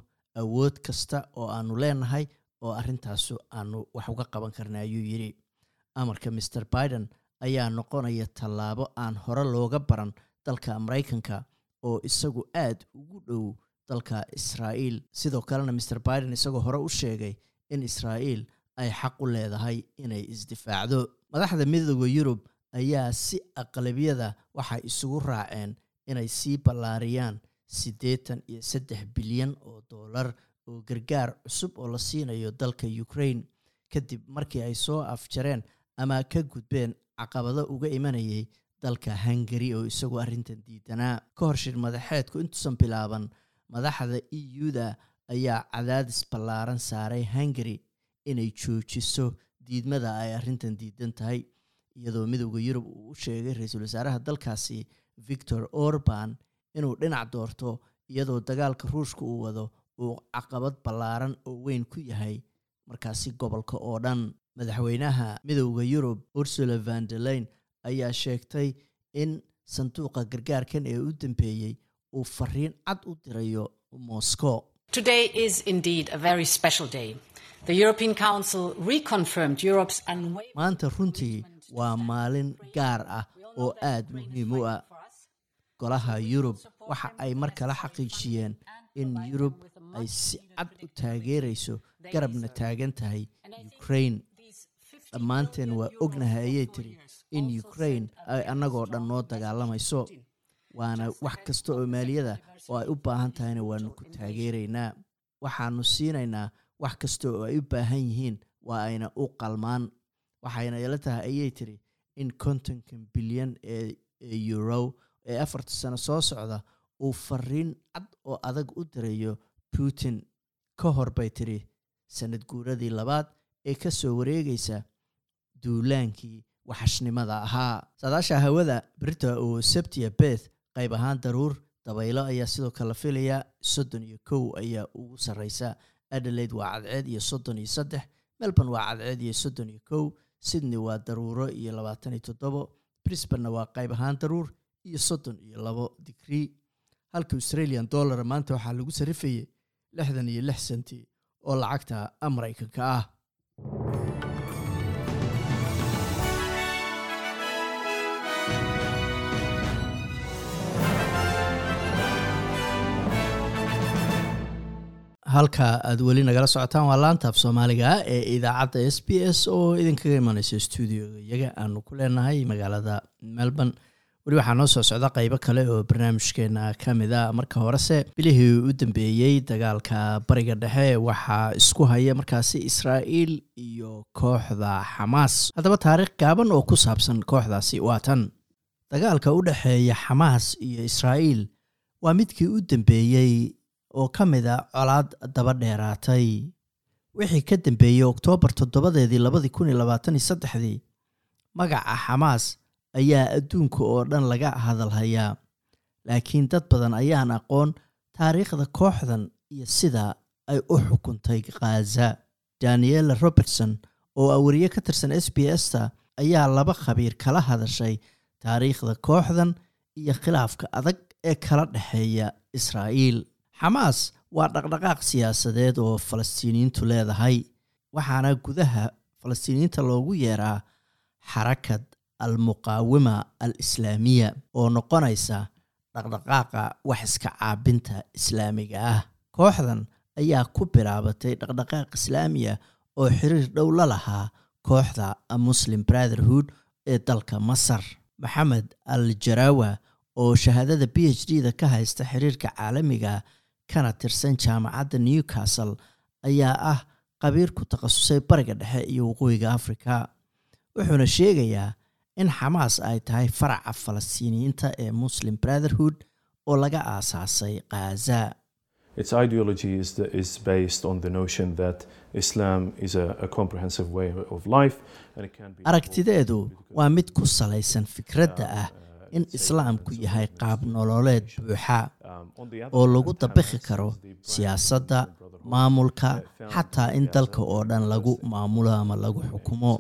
awood 0.41 0.75
kasta 0.85 1.19
oo 1.35 1.47
aanu 1.55 1.75
leenahay 1.83 2.25
oo 2.63 2.71
arrintaasu 2.79 3.35
aanu 3.57 3.79
wax 3.95 4.07
uga 4.13 4.25
qaban 4.33 4.51
karna 4.57 4.79
ayuu 4.85 5.03
yidhi. 5.11 5.29
Amarka 5.95 6.29
master 6.37 6.63
biden 6.75 7.05
ayaa 7.45 7.69
noqonaya 7.77 8.25
tallaabo 8.39 8.85
aan 9.03 9.15
hore 9.23 9.43
looga 9.53 9.79
baran 9.89 10.11
dalka 10.45 10.79
maraykanka 10.85 11.37
oo 11.87 11.97
isagu 12.09 12.41
aad 12.63 12.79
ugu 12.99 13.17
dhow 13.27 13.43
dalka 13.89 14.17
israa'iil. 14.37 14.97
Sidoo 15.19 15.41
kalena 15.49 15.71
master 15.77 15.99
biden 16.07 16.33
isagoo 16.37 16.61
hore 16.67 16.79
u 16.79 16.89
sheegay 16.99 17.33
in 17.73 17.81
israa'iil 17.89 18.41
ay 18.81 18.89
xaq 18.99 19.15
u 19.19 19.25
leedahay 19.33 19.77
inay 20.03 20.23
isdifaacdo. 20.33 20.99
Madaxda 21.33 21.65
midooda 21.73 22.07
yurub 22.17 22.39
ayaa 22.79 23.11
si 23.23 23.37
aqlabiyada 23.61 24.27
waxay 24.57 24.81
isugu 24.89 25.19
raaceen 25.29 25.71
inay 26.11 26.27
sii 26.37 26.57
ballaariyaan 26.65 27.35
siddeetan 27.79 28.39
iyo 28.49 28.61
saddex 28.71 29.01
bilyan 29.15 29.51
oo 29.67 29.81
dollar 29.91 30.27
oo 30.67 30.81
gargaar 30.89 31.29
cusub 31.43 31.77
oo 31.77 31.87
la 31.93 31.97
siinayo 32.07 32.51
dalka 32.51 32.87
ukraine 33.05 33.43
kadib 33.93 34.21
markii 34.35 34.61
ay 34.67 34.75
soo 34.85 35.01
afjareen 35.13 35.61
ama 35.97 36.23
ka 36.23 36.41
gudbeen 36.53 36.91
caqabado 37.19 37.63
uga 37.73 37.87
imanayay 37.97 38.43
dalka 38.83 39.11
hungari 39.25 39.69
oo 39.75 39.85
isagoo 39.91 40.19
arrintan 40.19 40.59
diidanaa. 40.67 41.15
Ka 41.37 41.45
hor 41.45 41.57
shir 41.63 41.75
madaxeedku 41.85 42.39
intuusan 42.43 42.75
bilaaban 42.81 43.29
madaxda 43.73 44.17
e 44.37 44.39
u-da 44.67 44.87
ayaa 45.33 45.59
cadaadis 45.73 46.19
ballaaran 46.31 46.79
saaray 46.89 47.23
hungari 47.35 47.75
inay 48.31 48.49
joojiso 48.61 49.25
diidmada 49.67 50.09
ay 50.23 50.31
arrintan 50.39 50.75
diidan 50.81 51.13
tahay 51.19 51.39
iyadoo 51.99 52.25
midowda 52.31 52.59
yurub 52.67 52.85
uu 52.87 53.09
u 53.11 53.15
sheegay 53.23 53.53
ra'iisul 53.59 53.83
wasaaraha 53.87 54.19
dalkaasi 54.27 54.79
victor 55.29 55.61
orban 55.85 56.29
inuu 56.77 56.95
dhinac 57.01 57.31
doorto 57.33 57.69
iyadoo 58.11 58.39
dagaalka 58.49 58.87
ruushka 58.93 59.21
uu 59.31 59.39
wado 59.45 59.65
uu 60.01 60.15
caqabad 60.35 60.75
ballaaran 60.85 61.35
oo 61.47 61.55
weyn 61.65 61.83
ku 61.85 61.99
yahay 61.99 62.35
markaasi 62.87 63.31
gobolka 63.39 63.77
oo 63.77 63.99
dhan. 63.99 64.21
Madaxweynaha 64.57 65.27
midowda 65.47 65.83
yurub 65.93 66.19
ursula 66.39 66.77
van 66.87 67.07
leyn 67.27 67.45
ayaa 67.89 68.11
sheegtay 68.21 68.67
in 69.21 69.31
sanduuqa 69.75 70.21
gargaarkan 70.31 70.85
ee 70.91 70.97
u 71.07 71.11
dambeeyey 71.21 71.73
uu 72.15 72.23
fariin 72.35 72.73
cad 72.87 72.99
u 73.09 73.15
dirayo 73.23 73.65
moscow. 74.09 74.57
Today 74.91 75.23
is 75.45 75.61
indeed 75.73 76.09
a 76.13 76.17
very 76.17 76.45
special 76.45 76.87
day. 76.87 77.09
The 77.65 77.73
European 77.83 78.13
Council 78.15 78.63
reconfirmed 78.91 79.59
Europe's 79.71 79.99
unwavering 80.13 80.55
maanta 80.59 80.89
runtii 80.97 81.45
waa 81.77 81.95
maalin 81.97 82.49
gaar 82.75 83.01
ah 83.19 83.25
oo 83.57 83.71
aad 83.91 84.05
muhiim 84.13 84.51
u 84.57 84.65
ah. 84.73 84.81
Golaha 85.79 86.15
yurub 86.31 86.57
waxa 86.89 87.09
ay 87.23 87.31
mar 87.41 87.51
kale 87.57 87.73
xaqiijiyeen 87.81 88.53
in 89.01 89.09
yurub 89.31 89.53
ay 89.97 90.07
si 90.07 90.37
cad 90.57 90.69
u 90.83 90.87
taageerayso 90.99 91.73
garabna 92.13 92.47
taagan 92.59 92.93
tahay 92.99 93.23
ukraine. 93.77 94.19
Dhammaanteen 95.13 95.71
waa 95.79 95.89
ognahay 96.03 96.45
ayay 96.49 96.67
tiri 96.75 96.93
in 97.37 97.45
ukraine 97.65 98.07
ay 98.33 98.41
annagoo 98.51 98.85
dhan 98.91 99.05
noo 99.09 99.21
dagaalamayso. 99.31 100.01
Waana 100.77 101.05
wax 101.25 101.37
kasta 101.47 101.69
oo 101.73 101.85
maaliyada 101.93 102.35
oo 102.69 102.77
ay 102.81 102.87
u 102.93 102.95
baahan 103.05 103.31
tahayna 103.37 103.61
waanu 103.69 103.89
ku 103.97 104.03
taageeraynaa. 104.15 104.89
Waxaanu 105.43 105.83
siinaynaa 105.93 106.47
wax 106.83 106.93
kasta 107.01 107.25
oo 107.29 107.43
ay 107.49 107.57
u 107.61 107.63
baahan 107.71 108.01
yihiin 108.09 108.37
waa 108.67 108.83
ayna 108.89 109.07
u 109.15 109.27
qalmaan. 109.41 109.83
Waxayna 110.43 110.77
ila 110.85 110.97
tahay 110.97 111.23
ayay 111.29 111.51
tiri 111.57 111.75
in 112.21 112.29
kontonkan 112.43 113.01
bilyan 113.13 113.51
ee 113.63 113.93
euro 114.53 114.95
ee 115.25 115.37
afarta 115.45 115.71
sano 115.81 115.97
soo 115.97 116.21
socda 116.21 116.57
uu 117.03 117.13
fariin 117.25 117.69
cad 117.93 118.07
oo 118.25 118.37
adag 118.49 118.67
u 118.79 118.83
dirayo 118.93 119.37
putin 119.77 120.15
ka 120.81 120.89
hor 120.97 121.09
bay 121.17 121.29
tiri 121.37 121.59
sanad 122.17 122.43
guuradii 122.51 122.89
labaad 122.99 123.27
ee 123.69 123.75
ka 123.83 123.89
soo 123.91 124.13
wareegaysa 124.19 124.77
duulaankii 125.63 126.43
waxashnimada 126.65 127.35
ahaa. 127.47 127.81
Saadaasha 128.01 128.39
hawada 128.39 128.81
berita 128.99 129.37
oo 129.39 129.61
sebtia 129.61 130.09
beth 130.19 130.43
qayb 130.75 130.93
ahaan 130.93 131.19
daruur 131.23 131.53
dabaylo 131.85 132.21
ayaa 132.31 132.47
sidoo 132.47 132.71
kale 132.71 132.93
filaya 132.93 133.37
soddon 133.61 134.03
iyo 134.03 134.17
kow 134.29 134.43
ayaa 134.61 134.85
ugu 134.99 135.17
sarreysa 135.17 135.75
adelaide 136.15 136.53
waa 136.55 136.71
cadceed 136.81 137.07
iyo 137.07 137.19
soddon 137.29 137.57
iyo 137.57 137.67
saddex 137.67 138.03
melbourne 138.39 138.71
waa 138.75 138.85
cadceed 138.95 139.21
iyo 139.21 139.33
soddon 139.33 139.69
iyo 139.69 139.79
kow 139.89 140.05
sydney 140.39 140.77
waa 140.87 140.97
daruuro 141.07 141.45
iyo 141.49 141.71
labaatan 141.77 142.13
iyo 142.13 142.19
toddobo 142.29 142.61
brisbanna 143.05 143.49
waa 143.55 143.65
qayb 143.75 143.91
ahaan 143.91 144.17
daruur 144.21 144.47
iyo 144.87 144.99
soddon 144.99 145.37
iyo 145.47 145.57
labo 145.65 145.85
digrii 146.05 146.47
halka 147.13 147.35
australian 147.35 147.87
dollar 147.91 148.23
maanta 148.31 148.53
waxaa 148.55 148.73
lagu 148.79 148.91
sarifayay 148.91 149.45
lixdan 149.97 150.27
iyo 150.33 150.41
lix 150.49 150.59
senti 150.69 150.97
oo 151.47 151.55
lacagta 151.61 151.97
maraykanka 152.35 152.81
ah. 152.97 153.03
Halka 165.35 165.67
aad 165.89 165.99
weli 166.07 166.21
nagala 166.27 166.47
socotaan 166.53 166.85
waa 166.89 166.97
laanta 167.03 167.27
af 167.31 167.37
soomaaliga 167.43 167.89
ee 168.15 168.21
idaacadda 168.35 168.79
s 168.95 168.97
b 169.07 169.09
s 169.37 169.39
oo 169.55 169.69
idinkaga 169.81 170.15
imaneysa 170.21 170.57
stuudioga 170.65 171.17
iyaga 171.27 171.49
aanu 171.61 171.77
ku 171.87 171.91
leenahay 171.99 172.37
magaalada 172.51 172.95
melbourne 173.37 173.73
weli 174.25 174.37
waxaa 174.39 174.55
noo 174.59 174.67
soo 174.73 174.83
socda 174.89 175.09
qeybo 175.15 175.37
kale 175.45 175.61
oo 175.69 175.83
barnaamijkeena 175.89 176.73
ka 176.83 176.93
mid 176.99 177.11
a 177.13 177.31
marka 177.37 177.59
horese 177.59 177.97
bilihii 178.17 178.53
u 178.69 178.73
dambeeyey 178.73 179.41
dagaalka 179.49 179.97
bariga 180.27 180.55
dhexe 180.55 180.95
waxaa 181.07 181.51
isku 181.59 181.83
haya 181.91 182.15
markaasi 182.19 182.57
israa'iil 182.69 183.33
iyo 183.57 183.91
kooxda 184.19 184.71
xamaas. 184.95 185.33
Haddaba 185.55 185.77
taariikh 185.85 186.15
gaaban 186.21 186.51
oo 186.55 186.61
ku 186.69 186.75
saabsan 186.85 187.19
kooxdaasi 187.31 187.79
waa 187.87 187.99
tan. 187.99 188.31
Dagaalka 188.91 189.33
u 189.37 189.41
dhexeeya 189.47 189.95
xamaas 190.05 190.45
iyo 190.67 190.83
israa'iil 190.91 191.41
waa 192.01 192.13
midkii 192.13 192.47
u 192.47 192.61
dambeeyey 192.61 193.33
oo 193.93 194.07
ka 194.15 194.25
mid 194.25 194.45
a 194.47 194.57
colaad 194.73 195.09
daba 195.35 195.53
dheeraatay 195.53 196.27
wixii 197.17 197.41
ka 197.49 197.55
dambeeyey 197.65 198.03
oktoobar 198.13 198.51
toddobadeedii 198.59 199.19
labadii 199.19 199.49
kun 199.55 199.67
iyo 199.69 199.77
labaatan 199.83 200.15
iyo 200.15 200.25
saddexdii 200.29 200.79
magaca 201.59 201.95
xamaas 202.07 202.43
ayaa 202.99 203.25
adduunka 203.37 203.79
oo 203.93 204.01
dhan 204.11 204.25
laga 204.31 204.49
hadalhayaa 204.65 205.31
laakiin 206.07 206.45
dad 206.51 206.65
badan 206.71 206.93
ayaan 207.01 207.31
aqoon 207.37 207.69
taariikhda 208.17 208.65
kooxdan 208.79 209.23
iyo 209.55 209.65
sida 209.77 210.05
ay 210.51 210.59
u 210.73 210.75
xukuntay 210.87 211.39
khaza 211.57 212.07
daniela 212.61 213.13
robertson 213.23 213.71
oo 214.19 214.29
awariye 214.37 214.69
ka 214.75 214.81
tirsan 214.85 215.11
s 215.25 215.27
b 215.35 215.37
s 215.61 215.63
ta 215.73 215.81
ayaa 216.21 216.47
laba 216.57 216.73
khabiir 216.83 217.13
kala 217.23 217.41
hadashay 217.49 217.95
taariikhda 218.43 218.93
kooxdan 219.07 219.51
iyo 220.01 220.13
khilaafka 220.23 220.65
adag 220.79 220.97
ee 221.29 221.35
kala 221.45 221.63
dhexeeya 221.73 222.27
israa'iil. 222.57 223.17
Xamaas 223.59 223.99
waa 224.37 224.47
dhaqdhaqaaq 224.55 224.99
siyaasadeed 225.09 225.75
oo 225.85 225.95
falastiiniyiintu 226.07 226.81
leedahay 226.91 227.37
waxaana 227.95 228.29
gudaha 228.45 228.83
falastiiniyiinta 229.21 229.79
loogu 229.89 230.13
yeeraa 230.23 230.57
xarakad 231.31 231.83
almuqaawima 232.25 233.15
al 233.45 233.53
islaamiya 233.63 234.29
oo 234.59 234.67
noqonaysa 234.75 235.37
dhaqdhaqaaqa 235.95 236.61
wax 236.89 237.01
iska 237.07 237.29
caabinta 237.39 237.95
islaamiga 238.19 238.77
ah. 238.93 239.01
Kooxdan 239.37 239.81
ayaa 240.21 240.45
ku 240.55 240.63
bilaabatay 240.73 241.33
dhaqdhaqaaq 241.41 241.89
islaamiya 241.99 242.53
oo 242.99 243.09
xiriir 243.19 243.47
dhow 243.55 243.69
la 243.77 243.85
lahaa 243.93 244.25
kooxda 244.67 245.07
muslim 245.47 245.81
brotherhood 245.89 246.47
ee 246.91 246.99
dalka 247.07 247.39
masar. 247.49 247.83
Maxamed 248.23 248.67
al 248.85 249.05
jarawa 249.25 249.69
oo 250.21 250.35
shahaadada 250.43 250.87
b 250.95 251.09
h 251.09 251.25
d 251.29 251.41
da 251.45 251.51
ka 251.59 251.67
haysta 251.73 252.03
xiriirka 252.11 252.49
caalamiga 252.57 253.13
kana 253.71 253.91
tirsan 253.99 254.33
jaamacadda 254.43 254.97
newcastle 255.07 255.73
ayaa 256.29 256.55
ah 256.73 256.79
qabiir 257.21 257.49
ku 257.57 257.63
takhasusay 257.71 258.19
bariga 258.29 258.53
dhexe 258.61 258.81
iyo 258.93 259.03
waqooyiga 259.09 259.47
africa 259.57 259.93
wuxuuna 260.75 261.07
sheegayaa 261.17 261.69
in 262.21 262.29
xamaas 262.39 262.75
ay 262.89 262.99
tahay 263.07 263.27
faraca 263.39 263.71
falastiiniyiinta 263.83 264.67
ee 264.83 264.91
muslim 265.03 265.35
brotherhood 265.45 265.95
oo 266.49 266.55
laga 266.63 266.79
aasaasay 266.95 267.55
khaza 267.73 268.21
Its 269.01 269.11
ideology 269.25 269.69
is, 269.83 269.89
the, 269.97 270.05
is 270.21 270.29
based 270.51 270.81
on 270.89 271.01
the 271.05 271.09
notion 271.09 271.47
that 271.61 271.77
Islam 272.21 272.61
is 272.85 272.93
a, 272.95 273.05
a 273.25 273.27
comprehensive 273.37 273.87
way 273.97 274.09
of 274.35 274.41
life 274.57 274.75
and 275.15 275.25
it 275.27 275.33
can 275.37 275.49
be 275.57 275.63
aragtideedu 275.69 276.37
waa 276.77 276.89
mid 276.97 277.07
ku 277.17 277.25
salaysan 277.37 277.85
fikradda 277.95 278.45
ah 278.61 278.67
in 279.17 279.23
islaamku 279.37 279.91
yahay 280.05 280.27
qaab 280.41 280.59
nololeed 280.75 281.25
buuxa 281.47 281.79
oo 282.77 282.85
lagu 282.95 283.11
dabaqi 283.23 283.59
karo 283.67 283.89
siyaasadda 284.33 284.99
maamulka 285.53 286.09
xataa 286.53 286.89
in 286.99 287.05
dalka 287.15 287.41
oo 287.53 287.61
dhan 287.69 287.83
lagu 287.93 288.13
maamulo 288.33 288.71
ama 288.81 288.95
lagu 289.05 289.21
xukumo. 289.31 289.73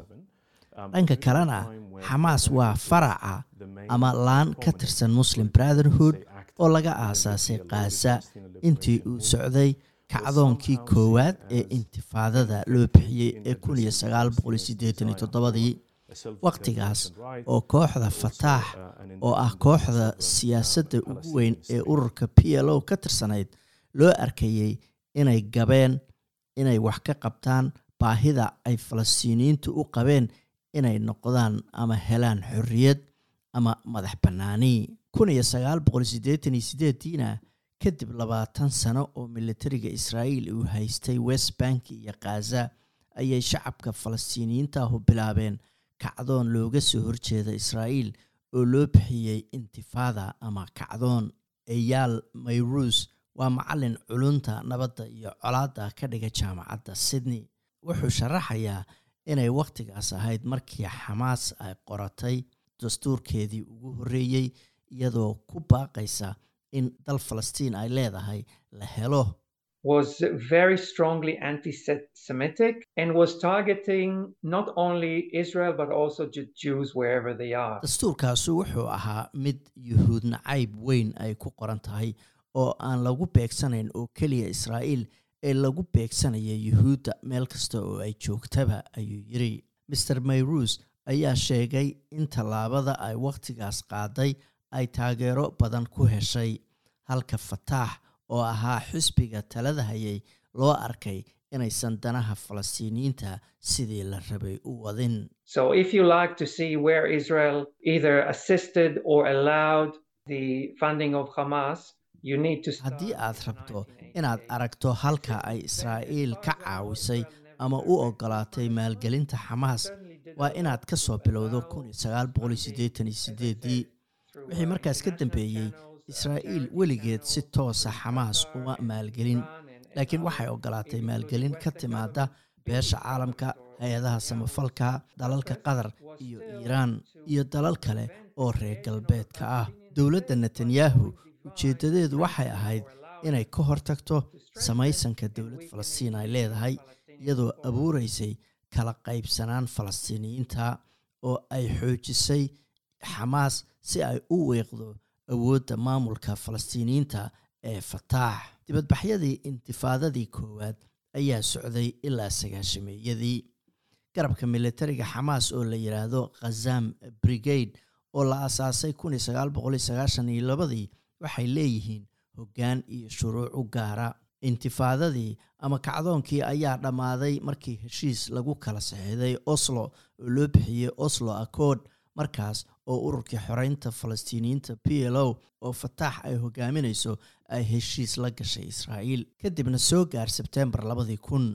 dhanka 0.93 1.15
kalena 1.25 1.59
xamaas 2.07 2.43
waa 2.57 2.73
faraca 2.87 3.35
ama 3.93 4.09
laan 4.27 4.49
ka 4.63 4.71
tirsan 4.79 5.11
muslim 5.19 5.47
brotherhood 5.55 6.15
oo 6.61 6.69
laga 6.75 6.93
aasaasay 7.05 7.57
khaza 7.69 8.13
intii 8.67 8.99
uu 9.09 9.19
socday 9.31 9.71
kacdoonkii 10.11 10.77
koowaad 10.89 11.35
ee 11.57 11.65
intifaadada 11.77 12.57
loo 12.73 12.87
bixiyey 12.93 13.31
ee 13.49 13.55
kun 13.63 13.77
iyo 13.83 13.91
sagaal 14.01 14.29
boqol 14.35 14.53
iyo 14.55 14.65
siddeetan 14.67 15.07
iyo 15.09 15.17
toddobadii 15.21 15.73
wakhtigaas 16.45 17.01
oo 17.51 17.61
kooxda 17.71 18.09
fataax 18.21 18.65
oo 19.25 19.33
ah 19.45 19.53
kooxda 19.63 20.07
siyaasadda 20.31 20.97
ugu 21.11 21.29
weyn 21.35 21.55
ee 21.73 21.81
ururka 21.91 22.25
p 22.27 22.39
l 22.65 22.69
o 22.69 22.81
ka 22.81 22.95
tirsanayd 23.03 23.47
loo 23.99 24.11
arkayey 24.25 24.73
inay 25.19 25.41
gabeen 25.55 25.93
inay 26.59 26.77
wax 26.85 26.97
ka 27.07 27.13
qabtaan 27.23 27.65
baahida 27.99 28.45
ay 28.67 28.77
falastiiniyiintu 28.87 29.69
u 29.79 29.83
qabeen 29.95 30.25
inay 30.73 30.97
noqdaan 30.99 31.61
ama 31.81 31.95
helaan 32.07 32.39
xorriyad 32.51 32.99
ama 33.53 33.75
madax 33.85 34.15
bannaani. 34.23 34.73
Kun 35.13 35.29
iyo 35.29 35.43
sagaal 35.43 35.79
boqol 35.85 36.05
siddeetan 36.05 36.53
iyo 36.57 36.65
sideediina 36.69 37.29
kadib 37.83 38.09
labaatan 38.19 38.69
sano 38.69 39.03
oo 39.15 39.27
militariga 39.27 39.89
israa'iil 39.99 40.45
uu 40.55 40.63
haystay 40.73 41.17
west 41.19 41.57
bank 41.59 41.91
iyo 41.91 42.13
khaza 42.23 42.69
ayay 43.19 43.41
shacabka 43.41 43.91
falastiiniyiintaahu 44.01 44.99
bilaabeen 45.07 45.59
kacdoon 46.01 46.47
looga 46.53 46.81
soo 46.81 47.01
horjeeda 47.07 47.51
israa'iil 47.61 48.09
oo 48.55 48.65
loo 48.65 48.87
bixiyey 48.93 49.39
intifaada 49.57 50.33
ama 50.41 50.65
kacdoon. 50.79 51.31
Eyaal 51.67 52.21
mayruus 52.33 52.97
waa 53.35 53.49
macalin 53.49 53.95
culunta 54.07 54.63
nabadda 54.69 55.03
iyo 55.07 55.31
colaadda 55.41 55.91
ka 55.99 56.07
dhiga 56.07 56.29
jaamacadda 56.39 56.95
sydney. 56.95 57.43
Wuxuu 57.85 58.09
sharaxayaa 58.19 58.85
inay 59.31 59.49
wakhtigaas 59.59 60.13
ahayd 60.19 60.41
markii 60.53 60.87
xamaas 60.99 61.43
ay 61.65 61.73
qoratay 61.89 62.37
dastuurkeedii 62.83 63.61
ugu 63.73 63.91
horreeyey 63.99 64.47
iyadoo 64.95 65.33
ku 65.51 65.59
baaqaysa 65.73 66.35
in 66.71 66.91
dal 67.07 67.19
falastiin 67.27 67.75
ay 67.75 67.89
leedahay 67.89 68.41
la 68.79 68.85
helo 68.97 69.23
was 69.91 70.09
very 70.49 70.77
strongly 70.77 71.33
anti-Semitic 71.51 72.75
and 72.97 73.13
was 73.15 73.37
targeting 73.39 74.33
not 74.43 74.67
only 74.75 75.29
Israel 75.33 75.73
but 75.73 75.89
also 75.91 76.29
Jews 76.63 76.95
wherever 76.95 77.33
they 77.41 77.53
are. 77.53 77.79
dastuurkaasu 77.81 78.57
wuxuu 78.59 78.87
ahaa 78.97 79.29
mid 79.33 79.59
yuhuud 79.75 80.23
nacayb 80.33 80.75
weyn 80.89 81.13
ay 81.25 81.35
ku 81.35 81.51
qoran 81.51 81.79
tahay 81.79 82.13
oo 82.55 82.75
aan 82.79 83.03
lagu 83.03 83.25
beegsanayn 83.37 83.89
oo 83.93 84.07
keliya 84.19 84.47
israa'iil 84.55 85.03
ee 85.47 85.53
lagu 85.63 85.83
beegsanaya 85.93 86.55
yuhuudda 86.67 87.11
meel 87.29 87.45
kasta 87.53 87.77
oo 87.87 87.97
ay 88.05 88.13
joogtaba 88.25 88.77
ayuu 88.97 89.21
yidri 89.29 89.51
maer 89.91 90.19
mayruus 90.29 90.73
ayaa 91.11 91.35
sheegay 91.45 91.87
in 92.17 92.25
tallaabada 92.35 92.93
ay 93.07 93.15
wakhtigaas 93.25 93.79
qaaday 93.91 94.31
ay 94.77 94.85
taageero 94.97 95.45
badan 95.59 95.85
ku 95.95 96.03
heshay. 96.13 96.51
Halka 97.09 97.37
fataax 97.49 97.91
oo 98.33 98.41
ahaa 98.53 98.79
xisbiga 98.89 99.41
talada 99.53 99.83
hayay 99.89 100.17
loo 100.59 100.73
arkay 100.87 101.19
inaysan 101.55 101.95
danaha 102.03 102.35
falastiiniyiinta 102.45 103.31
sidii 103.71 104.03
la 104.11 104.19
rabay 104.29 104.55
u 104.69 104.71
wadin 104.85 105.15
Haddii 112.23 113.13
aad 113.25 113.37
rabto 113.47 113.85
1988. 113.85 114.17
inaad 114.19 114.41
aragto 114.55 114.89
halka 115.03 115.35
ay 115.49 115.59
israa'iil 115.69 116.33
ka 116.45 116.53
caawisay 116.63 117.21
ama 117.63 117.77
u 117.91 117.93
ogolaatay 118.07 118.67
maalgelinta 118.77 119.37
xamaas 119.45 119.83
waa 120.39 120.51
inaad 120.59 120.83
ka 120.89 120.95
soo 121.03 121.17
bilowdo 121.25 121.59
wixii 124.49 124.65
markaas 124.71 124.99
ka 125.05 125.11
dambeeyey 125.19 125.69
israa'iil 126.11 126.65
weligeed 126.77 127.23
si 127.31 127.41
toosa 127.55 127.89
xamaas 127.99 128.39
uma 128.55 128.73
maalgelin. 128.89 129.41
Laakiin 129.95 130.23
waxay 130.27 130.47
ogolaatay 130.55 131.01
maalgelin 131.09 131.55
ka 131.63 131.71
timaada 131.79 132.23
beesha 132.65 132.97
caalamka 133.03 133.47
hay'adaha 133.81 134.19
samafalka 134.27 134.87
dalalka 135.19 135.55
qatar 135.65 135.87
iyo 136.25 136.39
iiraan 136.59 136.91
iyo 137.31 137.43
dalal 137.53 137.77
kale 137.85 138.05
oo 138.41 138.51
reer 138.59 138.79
galbeedka 138.85 139.43
ah. 139.59 139.67
dowladda 139.95 140.35
netanyahu 140.35 141.05
ujeeddadeedu 141.47 142.15
waxay 142.23 142.49
ahayd 142.57 142.83
inay 143.27 143.45
ka 143.55 143.61
hortagto 143.69 144.17
samaysanka 144.65 145.27
dowlad 145.35 145.63
falastiin 145.71 146.15
ay 146.21 146.27
leedahay 146.35 146.75
iyadoo 147.23 147.51
abuureysay 147.69 148.33
kala 148.75 148.93
qaybsanaan 149.07 149.65
falastiiniyiinta 149.75 150.65
oo 151.29 151.37
ay 151.55 151.65
xoojisay 151.79 152.43
xamaas 153.13 153.55
si 153.89 154.03
ay 154.09 154.17
u 154.35 154.37
weeqdo 154.49 154.87
awoodda 155.33 155.75
maamulka 155.87 156.35
falastiiniyiinta 156.45 157.21
ee 157.71 157.81
fataax 157.91 158.41
dibadbaxyadii 158.67 159.35
intifaadadii 159.49 160.27
koowaad 160.35 160.77
ayaa 161.19 161.41
socday 161.51 161.89
ilaa 162.07 162.29
sagaashameeyadii. 162.39 163.39
Garabka 164.15 164.45
militariga 164.47 165.05
xamaas 165.13 165.45
oo 165.57 165.63
la 165.71 165.75
yidhaahdo 165.85 166.21
khazam 166.39 166.85
brigade 167.23 167.73
oo 168.13 168.23
la 168.29 168.37
asaasay 168.47 168.93
labadii 170.49 170.85
waxay 171.23 171.47
leeyihiin 171.55 172.03
hoggaan 172.37 172.83
iyo 172.95 173.09
shuruuc 173.17 173.53
u 173.59 173.63
gaara. 173.75 174.09
Intifaadadii 174.49 175.37
ama 175.65 175.77
kacdoonkii 175.79 176.41
ayaa 176.43 176.77
dhammaaday 176.83 177.39
markii 177.47 177.75
heshiis 177.83 178.29
lagu 178.35 178.55
kala 178.55 178.81
saxiiday 178.81 179.35
oslo 179.53 179.83
oo 179.83 179.93
loo 180.35 180.47
bixiyey 180.53 180.91
oslo 180.97 181.31
accord 181.43 181.79
markaas 182.15 182.65
oo 182.91 182.97
ururkii 183.07 183.39
xoreynta 183.47 183.91
falastiiniyiinta 183.99 184.75
p 184.83 184.87
l 185.13 185.15
o 185.15 185.27
oo 185.61 185.71
fataax 185.81 186.15
ay 186.27 186.35
hogaaminayso 186.43 187.13
ay 187.55 187.63
heshiis 187.71 188.17
la 188.17 188.29
gashay 188.39 188.67
israa'iil 188.73 189.23
kadibna 189.41 189.77
soo 189.89 190.03
gaar 190.13 190.29
sebtembar 190.37 190.83
labadii 190.91 191.17
kun. 191.27 191.45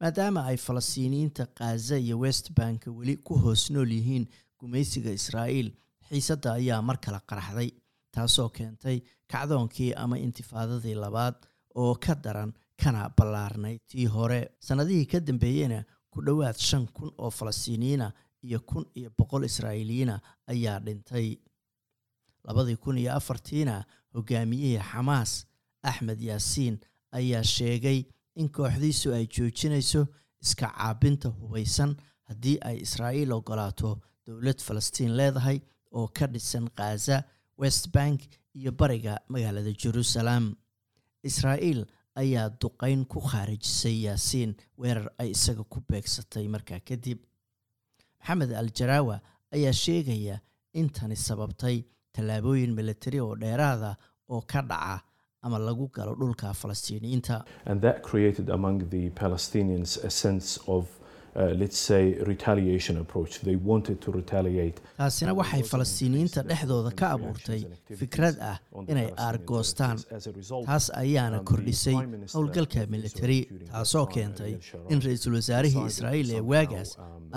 Maadaama 0.00 0.40
ay 0.50 0.56
falastiiniyiinta 0.56 1.46
khaza 1.58 1.96
iyo 1.98 2.18
west 2.24 2.46
bank 2.58 2.80
weli 2.98 3.16
ku 3.16 3.34
hoos 3.38 3.70
nool 3.70 3.90
yihiin 3.98 4.26
gumaysiga 4.58 5.10
israa'iil 5.20 5.70
xiisadda 6.08 6.52
ayaa 6.58 6.82
mar 6.82 6.98
kale 7.04 7.20
qaraxday 7.30 7.70
taasoo 8.14 8.48
keentay 8.56 8.98
kacdoonkii 9.32 9.92
ama 10.02 10.16
intifaadadii 10.26 10.94
labaad 11.04 11.34
oo 11.82 11.94
ka 12.04 12.14
daran 12.24 12.52
kana 12.82 13.08
ballaarnay 13.16 13.76
tii 13.90 14.06
hore. 14.06 14.40
Sannadihii 14.66 15.06
ka 15.12 15.20
dambeeyeyna 15.20 15.78
ku 16.10 16.22
dhowaad 16.26 16.56
shan 16.68 16.86
kun 16.96 17.10
oo 17.18 17.30
falastiiniyiina 17.30 18.12
iyo 18.42 18.60
kun 18.60 18.84
iyo 18.94 19.10
boqol 19.18 19.44
israa'iiliyiina 19.44 20.20
ayaa 20.52 20.78
dhintay. 20.86 21.28
Labadii 22.46 22.76
kun 22.76 22.98
iyo 22.98 23.12
afartiina 23.16 23.84
hogaamiyihii 24.14 24.78
xamaas 24.90 25.32
axmed 25.82 26.20
yaasiin 26.20 26.76
ayaa 27.12 27.42
sheegay 27.44 28.04
in 28.36 28.48
kooxdiisu 28.50 29.12
ay 29.14 29.26
joojinayso 29.36 30.06
iska 30.42 30.68
caabinta 30.76 31.28
hubaysan 31.28 31.96
haddii 32.28 32.58
ay 32.68 32.76
israa'iil 32.86 33.32
ogolaato 33.32 33.90
dowlad 34.26 34.60
falastiin 34.66 35.16
leedahay 35.16 35.58
oo 35.92 36.06
ka 36.18 36.26
dhisan 36.26 36.66
khaza 36.76 37.22
west 37.58 37.92
bank 37.92 38.20
iyo 38.54 38.72
bariga 38.72 39.18
magaalada 39.28 39.72
jerusalem. 39.72 40.54
Israa'iil 41.22 41.86
ayaa 42.16 42.50
duqayn 42.62 43.04
ku 43.06 43.20
khaarijisay 43.20 43.96
yaasiin 44.06 44.54
weerar 44.78 45.08
ay 45.18 45.30
isaga 45.30 45.64
ku 45.64 45.80
beegsatay 45.88 46.46
markaa 46.48 46.80
kadib 46.88 47.18
maxamed 48.20 48.52
al 48.52 48.68
jaraawa 48.78 49.20
ayaa 49.56 49.72
sheegaya 49.72 50.36
in 50.74 50.88
tani 50.90 51.16
sababtay 51.16 51.82
tallaabooyin 52.12 52.72
militari 52.74 53.20
oo 53.20 53.34
dheeraada 53.36 53.96
oo 54.28 54.40
ka 54.52 54.62
dhaca 54.62 55.02
ama 55.42 55.58
lagu 55.58 55.88
galo 55.96 56.14
dhulka 56.14 56.54
falastiiniyiinta 56.54 57.44
Uh, 61.34 61.50
taasina 64.98 65.32
waxay 65.40 65.62
falastiiniyiinta 65.72 66.42
dhexdooda 66.50 66.90
ka 67.00 67.06
abuurtay 67.16 67.60
fikrad 68.00 68.36
ah 68.50 68.56
inay 68.92 69.08
aargoostaan. 69.26 69.96
Taas 70.68 70.86
ayaana 71.02 71.38
kordhisay 71.50 71.96
howlgalka 72.34 72.86
militari 72.94 73.38
taasoo 73.72 74.06
keentay 74.14 74.52
in 74.92 75.00
ra'iisul 75.06 75.34
wasaarihii 75.40 75.84
israa'iil 75.92 76.30
ee 76.38 76.40
waagaas 76.52 76.90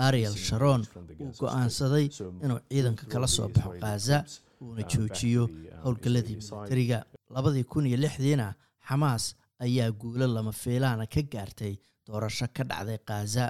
ariel 0.08 0.36
sharon 0.46 0.82
uu 1.20 1.32
go'aansaday 1.40 2.06
inuu 2.44 2.60
ciidanka 2.70 3.04
kala 3.12 3.26
soo 3.36 3.48
baxo 3.48 3.70
khaza 3.82 4.18
uuna 4.62 4.82
joojiyo 4.92 5.44
howlgalladii 5.84 6.38
militariga. 6.42 6.98
Labadii 7.36 7.64
kun 7.72 7.86
iyo 7.86 7.96
lixdiina 8.04 8.46
xamaas 8.88 9.24
ayaa 9.66 9.90
guulo 10.02 10.26
lama 10.36 10.52
fiilaana 10.62 11.06
ka 11.14 11.22
gaartay 11.32 11.74
doorasho 12.06 12.46
ka 12.56 12.62
dhacday 12.70 12.98
khaza 13.08 13.44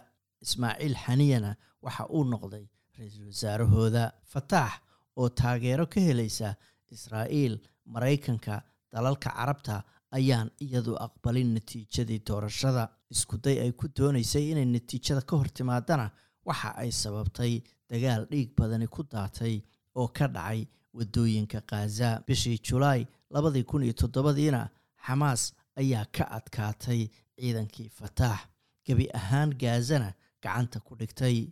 ismaaciil 0.45 0.95
xaniyana 1.05 1.51
waxa 1.83 2.05
uu 2.17 2.25
noqday 2.33 2.65
ra'iisul 2.99 3.27
wasaarahooda 3.33 4.03
fataax 4.33 4.73
oo 5.21 5.29
taageero 5.41 5.87
ka 5.87 6.01
helaysa 6.01 6.55
israa'iil 6.95 7.55
maraykanka 7.95 8.63
dalalka 8.93 9.31
carabta 9.39 9.83
ayaan 10.19 10.51
iyadu 10.65 10.93
aqbalin 11.07 11.51
natiijadii 11.55 12.21
doorashada. 12.29 12.85
Iskuday 13.11 13.57
ay 13.65 13.73
ku 13.73 13.87
doonaysay 13.97 14.51
inay 14.53 14.65
natiijada 14.65 15.23
ka 15.29 15.37
hor 15.37 15.49
timaadana 15.59 16.07
waxa 16.49 16.71
ay 16.83 16.91
sababtay 17.03 17.53
dagaal 17.91 18.23
dhiig 18.31 18.51
badani 18.59 18.87
ku 18.95 19.03
daatay 19.13 19.55
oo 19.95 20.09
ka 20.09 20.27
dhacay 20.29 20.61
waddooyinka 20.97 21.61
khaza 21.71 22.23
bishii 22.27 22.59
julaay 22.67 23.03
labadii 23.31 23.65
kun 23.71 23.83
iyo 23.83 23.93
toddobadiina 24.01 24.61
xamaas 25.07 25.43
ayaa 25.81 26.05
ka 26.17 26.25
adkaatay 26.39 27.01
ciidankii 27.37 27.89
fataax 27.99 28.41
gebi 28.87 29.07
ahaan 29.19 29.51
gaazana 29.61 30.13
gacanta 30.43 30.81
ku 30.81 30.95
dhigtay. 30.97 31.51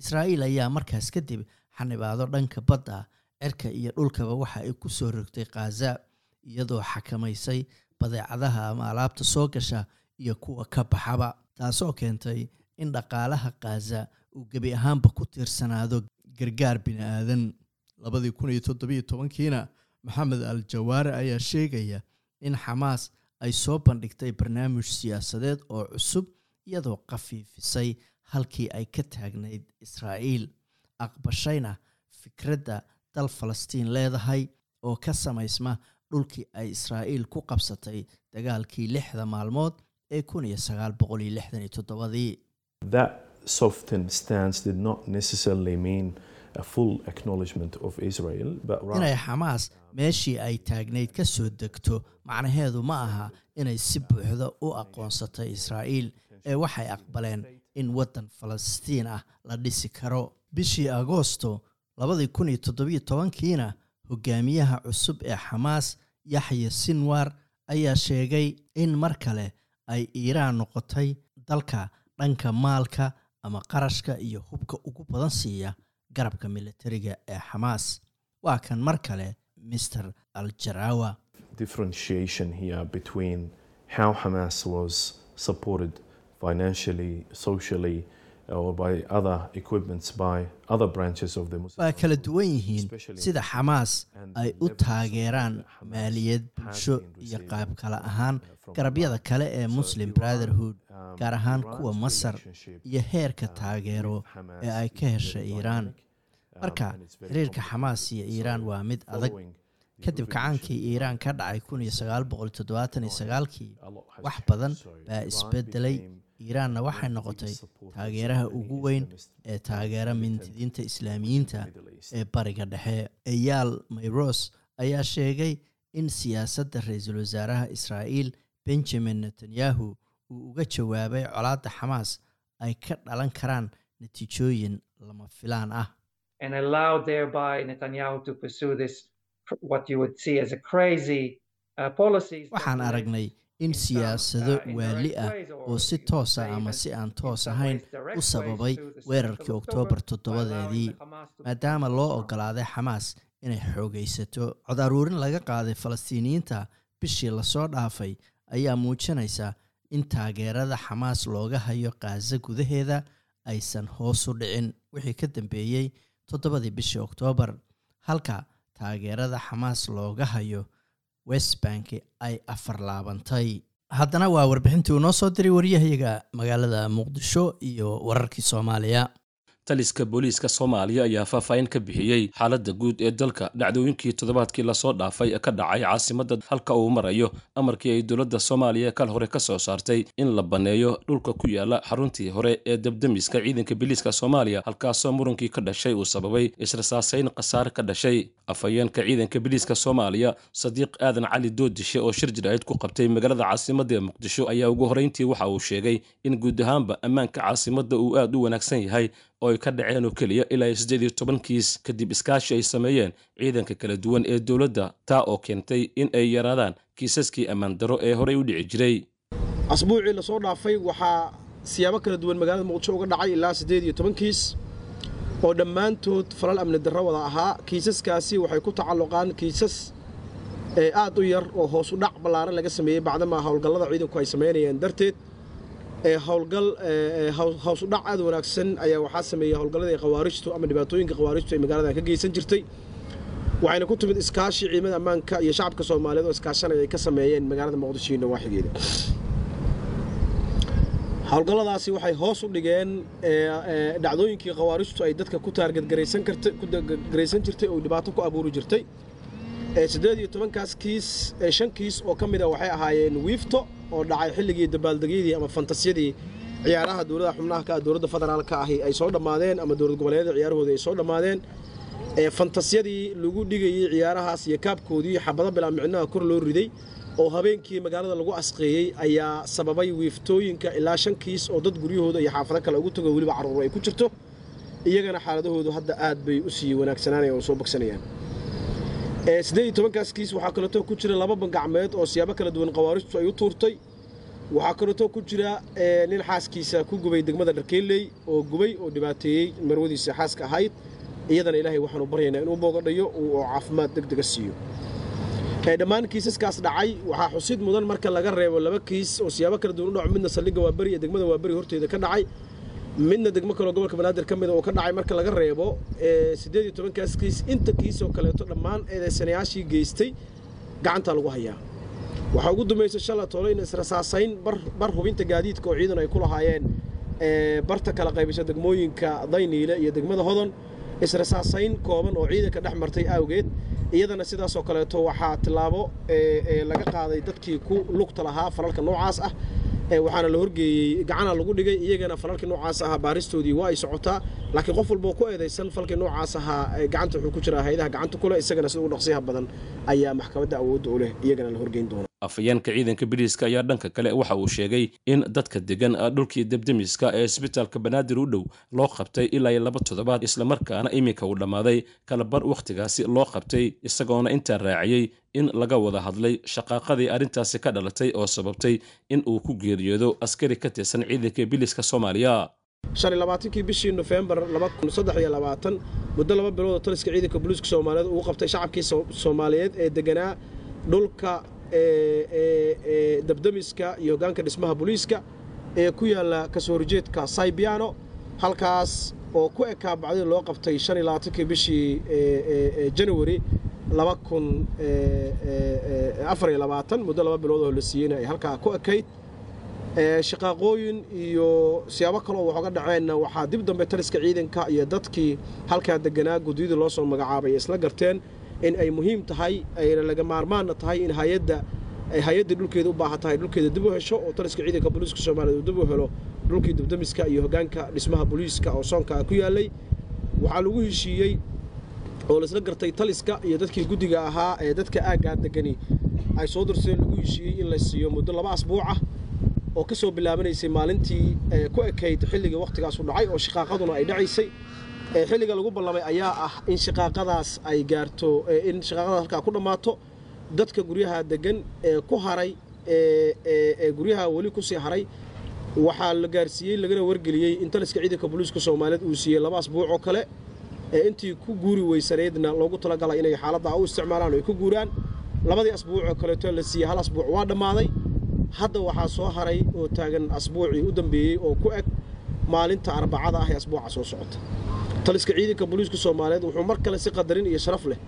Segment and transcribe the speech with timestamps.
[0.00, 1.40] Israa'iil ayaa markaas kadib
[1.78, 3.06] xanibaado dhanka badda
[3.40, 5.90] cirka iyo dhulkaba waxa ay ku soo rogtay khaza
[6.44, 7.66] iyadoo xakamaysay
[8.00, 9.86] badeecadaha ama alaabta soo gasha
[10.18, 16.02] iyo kuwa ka baxaba taasoo keentay in dhaqaalaha khaza uu gebi ahaanba ku tiirsanaado
[16.38, 17.52] gargaar bini aadan
[17.98, 19.68] labadii kun iyo toddobiyo tobankiina
[20.04, 22.00] maxamed al jawaare ayaa sheegaya
[22.40, 26.26] in xamaas ay soo bandhigtay barnaamij siyaasadeed oo cusub
[26.70, 27.88] iyadoo khafiifisay
[28.32, 30.44] halkii ay ka taagnayd israa'iil
[31.06, 31.72] aqbashayna
[32.22, 32.76] fikradda
[33.14, 34.42] dal falastiin leedahay
[34.82, 35.76] oo ka samaysma
[36.10, 38.00] dhulkii ay israa'iil ku qabsatay
[38.34, 39.74] dagaalkii lixda maalmood
[40.16, 42.32] ee kun iyo sagaal boqol lixdan toddobadii.
[48.96, 53.26] Inay xamaas meeshii ay taagnayd ka soo degto macnaheedu ma aha
[53.60, 56.08] inay si buuxda u aqoonsatay israa'iil
[56.44, 57.44] ee waxay aqbaleen
[57.74, 60.32] in waddan falastiin ah la dhisi karo.
[60.54, 61.62] Bishii agoosto
[61.96, 63.72] labadii kun iyo toddobiyo tobankiina
[64.08, 67.28] hogaamiyaha cusub ee xamaas yaxya sinwar
[67.68, 69.52] ayaa sheegay in mar kale
[69.86, 71.14] ay iiraan noqotay
[71.48, 75.74] dalka dhanka maalka ama qarashka iyo hubka ugu badan siiya
[76.16, 78.00] garabka militariga ee xamaas.
[78.42, 80.50] Waa kan mar kale mr al
[86.42, 88.04] jarawa differentiation here between how Hamas was supported financially, socially,
[88.48, 92.88] or by other equipments by other branches of the Muslim waa kala duwan yihiin
[93.24, 94.06] sida xamaas
[94.42, 98.40] ay u taageeraan maaliyad bulsho iyo qaab kale ahaan
[98.76, 100.76] garabyada kale ee muslim brotherhood
[101.20, 102.34] gaar ahaan kuwa masar
[102.84, 104.24] iyo heerka taageero
[104.62, 105.92] ee ay ka hesha iiraan
[106.62, 106.94] marka
[107.28, 109.32] xiriirka xamaas iyo iiraan waa mid adag.
[110.04, 113.70] kadib kacaankii iiraan ka dhacay kun iyo sagaal boqol toddobaatan iyo sagaalkii
[114.26, 114.72] wax badan
[115.08, 115.96] baa isbedelay
[116.44, 117.54] iiraanna waxay noqotay
[117.96, 119.04] taageeraha ugu weyn
[119.52, 121.58] ee taageera mintidiinta islaamiyiinta
[122.18, 122.96] ee bariga dhexe.
[123.34, 124.40] Eyaal mayros
[124.84, 125.52] ayaa sheegay
[126.00, 128.28] in siyaasadda ra'iisul wasaaraha israa'iil
[128.66, 129.86] benjamin netanyahu
[130.30, 132.10] uu uga jawaabay colaadda xamaas
[132.64, 133.66] ay ka dhalan karaan
[134.00, 134.74] natiijooyin
[135.08, 135.88] lama filaan ah.
[141.78, 141.90] Uh,
[142.52, 143.26] waxaan aragnay
[143.64, 145.32] in siyaasado waali ah
[145.68, 147.78] oo si toosa ama si aan toos ahayn
[148.18, 148.74] u sababay
[149.08, 150.88] weerarkii oktoobar toddobadeedii
[151.44, 153.06] maadaama loo ogolaaday xamaas
[153.44, 154.44] inay xoogaysato.
[154.66, 156.66] Cod aruurin laga qaaday falastiiniyiinta
[157.00, 158.12] bishii la soo dhaafay
[158.56, 159.46] ayaa muujinaysa
[159.90, 162.96] in taageerada xamaas looga hayo kaaza gudaheeda
[163.52, 165.86] aysan hoos u dhicin wixii ka dambeeyey
[166.30, 167.50] toddobadii bishii oktoobar
[168.08, 168.36] halka
[168.78, 170.62] taageerada xamaas looga hayo
[171.26, 171.86] west bank
[172.26, 173.48] ay afar laabantay
[173.98, 179.02] haddana waa warbixintii uu noo soo diray waryahayaga magaalada muqdisho iyo wararkii soomaaliya
[179.68, 183.50] taliska booliiska soomaaliya ayaa faahfaahin ka bixiyey xaaladda guud ee dalka.
[183.60, 188.92] Dhacdooyinkii toddobaadkii la soo dhaafay ka dhacay caasimadda halka uu marayo amarkii ay dowladda soomaaliya
[188.92, 193.40] kal hore ka soo saartay in la banneeyo dhulka ku yaalla xaruntii hore ee debdemiska
[193.44, 199.40] ciidanka biliiska soomaaliya halkaasoo murankii ka dhashay uu sababay israsaasayn khasaare ka dhashay afhayeenka ciidanka
[199.40, 204.48] biliiska soomaaliya sadiiq aadan cali doodishe oo shir jiraahid ku qabtay magaalada caasimadda ee muqdisho
[204.52, 208.82] ayaa ugu horrayntii waxa uu sheegay in guud ahaanba ammaanka caasimadda uu aad u wanaagsan
[208.86, 209.08] yahay
[209.42, 213.12] oo ay ka dhaceen oo keliya ilaa siddeed iyo toban kiis kadib iskaashi ay sameeyeen
[213.38, 218.14] ciidanka kala duwan ee dowladda taa oo keentay in ay yaraadaan kiisaskii ammaan daro ee
[218.20, 218.96] horey u dhici jiray.
[219.74, 221.32] Asbuucii la soo dhaafay waxaa
[221.72, 224.40] siyaabo kala duwan magaalada muqdisho uga dhacay ilaa siddeed iyo toban kiis
[225.44, 227.52] oo dhammaantood falal amni darro wada ahaa.
[227.68, 229.74] Kiisaskaasi waxay ku tacalluqaan kiisas
[230.82, 234.26] ee aad u yar oo hoos u dhac ballaaran laga sameeyey bacdamaa howlgallada ciidanku ay
[234.32, 235.14] samaynayeen darteed
[236.26, 236.68] howlgal
[237.64, 241.94] hoos u dhac aad wanaagsan ayaa waxaa sameeyey howlgalladii khawaarijtu ama dhibaatooyinka khawaarijtu ay magaaladan
[241.98, 242.62] ka geysan jirtay.
[243.64, 247.76] Waxayna ku timid iskaashi ciidamada ammaanka iyo shacabka soomaaliyeed oo iskaashanaya ay ka sameeyeen magaalada
[247.82, 248.70] muqdisho iyo nawaaxigeeda.
[251.30, 252.90] Howlgalladaasi waxay hoos u dhigeen
[254.04, 258.82] dhacdooyinkii khawaarijtu ay dadka ku taargadgaraysan jirtay oo dhibaato ku abuuri jirtay
[259.92, 260.72] siddeed iyo tobankaas
[261.56, 263.58] shan kiis oo ka mid a waxay ahaayeen wiifto
[263.92, 266.10] oo dhacay xilligii dabaaldegyadii ama fantasiyadii
[266.64, 270.94] ciyaaraha dowladda xubnaha dowladda federaalka ahi ay soo dhammaadeen ama dowlad goboleedyada ciyaarahooda ay soo
[271.00, 271.38] dhammaadeen
[272.38, 276.66] fantasiyadii lagu dhigayey ciyaarahaas iyo kaabkoodii xabado bilaa micnaha kor loo riday
[277.22, 282.30] oo habeenkii magaalada lagu asqeeyey ayaa sababay wiiftooyinka ilaa shan kiis oo dad guryahooda iyo
[282.34, 284.06] xaafado kale ugu tago weliba carruur ay ku jirto
[284.90, 288.00] iyagana xaaladahoodu hadda aad bay u sii wanaagsanaanayaan oo soo bogsanayaan
[289.26, 293.18] siddeed iyo tobankaas kiis waxaa kaleeto ku jira laba bangacmeed oo siyaabo kala duwan khawaarijtu
[293.18, 293.74] ay u tuurtay.
[294.52, 295.60] Waxaa kaleeto ku jira
[296.10, 300.72] nin xaaskiisa ku gubay degmada dharkeelley oo gubay oo dhibaateeyey marwadiisa xaaska ahayd
[301.32, 304.52] iyadana ilaahay waxaanu baryaynaa inuu boogadhayo oo caafimaad deg dega siiyo
[305.80, 309.90] dhammaan kiisaskaas dhacay waxaa xusid mudan marka laga reebo laba kiis oo siyaabo kala duwan
[309.90, 310.08] u dhaco.
[310.14, 312.22] Midna saldhigga waaberi iyo degmada waaberi horteeda ka dhacay
[312.98, 315.66] midna degmo kaleo gobolka banaadir ka mida oo ka dhacay marka laga reebo
[316.40, 320.10] siddeed iyo tobankaas kiis inta kiis oo kaleeto dhammaan eedeysanayaashii geystay
[320.84, 321.56] gacantaa lagu hayaa.
[322.34, 324.30] Waxaa ugu dambaysa shala toole in israsaasayn
[324.80, 326.64] bar hubinta gaadiidka oo ciidan ay ku lahaayeen
[327.68, 330.48] barta kala qaybisa degmooyinka dayniile iyo degmada hodon
[331.04, 333.46] israsaasayn kooban oo ciidanka dhex martay awgeed.
[333.92, 335.82] Iyadana sidaasoo kaleeto waxaa tillaabo
[336.70, 339.32] laga qaaday dadkii ku lugta lahaa falalka noocaas ah
[339.90, 344.18] waxaana la horgeeyey gacana lagu dhigay iyagana falalkii noocaas ahaa baaristoodii waa ay socotaa.
[344.54, 346.62] Laakiin qof walboo ku eedaysan falkii noocaas ahaa
[346.94, 349.46] gacanta wuxuu ku jiraa hayadaha gacanta kuleh isagana sida u dhaqsiyaha badan
[349.92, 354.10] ayaa maxkamadda awoodda u leh iyagana la horgeyn doona afhayeenka ciidanka biliiska ayaa dhanka kale
[354.20, 358.44] waxa uu sheegay in dadka degan dhulkii debdemiska ee isbitaalka banaadir u dhow
[358.78, 361.78] loo qabtay ilaa iyo laba toddobaad islamarkaana iminka uu dhammaaday
[362.10, 365.04] kalabar wakhtigaasi loo qabtay isagoona intaa raaciyey
[365.38, 368.74] in laga wada hadlay shaqaaqadii arrintaasi ka dhalatay oo sababtay
[369.14, 372.34] in uu ku geeriyoodo askari ka tirsan ciidanka biliiska soomaaliya.
[373.00, 374.38] Shan iyo labaatankii bishii nofembar
[376.16, 378.82] muddo laba bilood oo taliska ciidanka booliiska soomaaliyeed uu qabtay shacabkii
[379.22, 380.32] soomaaliyeed ee deganaa
[380.90, 381.32] dhulka
[383.28, 385.18] debdemiska iyo hoggaanka dhismaha booliiska
[385.76, 387.88] ee ku yaalla ka soo horjeedka saybiano
[388.42, 392.02] halkaas oo ku ekaa bacdii loo qabtay shan iyo labaatankii bishii
[392.96, 393.36] janawari
[393.98, 394.66] laba kun
[396.32, 399.04] afar iyo labaatan muddo laba bilood oo la siiyeyna ay halkaa ku ekayd
[400.28, 401.48] shaqaaqooyin iyo
[401.88, 405.32] siyaabo kale oo waxooga dhaceenna waxaa dib dambe taliska ciidanka iyo dadkii
[405.70, 408.16] halkaa deganaa guddiyadii loo soo magacaabay ay isla garteen
[408.62, 411.58] in ay muhiim tahay ayna laga maarmaanna tahay in hayadda
[412.14, 415.58] ay hay'addii dhulkeeda u baahan tahay dhulkeeda dib u hesho oo taliska ciidanka booliiska soomaaliyeed
[415.60, 416.06] uu dib u helo
[416.48, 419.66] dhulkii debdemiska iyo hoggaanka dhismaha booliiska oo soonkaa ku yaallay
[420.42, 421.32] waxaa lagu heshiiyey
[422.30, 425.74] oo laisla gartay taliska iyo dadkii guddiga ahaa ee dadka aaggaa degani.
[426.40, 428.98] Ay soo dirsadeen lagu heshiiyey in la siiyo muddo laba asbuuc ah
[429.78, 431.26] oo ka soo bilaabanaysay maalintii
[431.74, 434.46] ku ekayd xilligii wakhtigaasu dhacay oo shaqaaqaduna ay dhacaysay
[435.30, 438.30] xilliga lagu ballamay ayaa ah in shaqaaqadaas ay gaarto
[438.70, 439.92] in shaqaaqadaas halkaa ku dhammaato
[440.58, 441.56] dadka guryaha degan
[441.88, 442.50] ee ku haray
[442.96, 445.02] ee guryaha weli ku sii haray.
[445.86, 449.98] Waxaa la gaarsiiyey lagana wargeliyey in taliska ciidanka booliiska soomaaliyeed uu siiyey laba asbuuc oo
[450.06, 450.22] kale
[450.96, 454.88] ee intii ku guuri weysaneedna loogu talagalay inay xaaladda u isticmaalaan oo ay ku guuraan.
[455.50, 457.88] Labadii asbuuc oo kaleeto la siiyey hal asbuuc waa dhammaaday.
[458.58, 461.84] Hadda waxaa soo haray oo taagan asbuucii u dambeeyey oo ku eg
[462.54, 464.36] maalinta arbacada ah ee asbuuca soo socota.
[465.04, 467.98] Taliska ciidanka booliiska soomaaliyeed wuxuu mar kale si qadarin iyo sharaf leh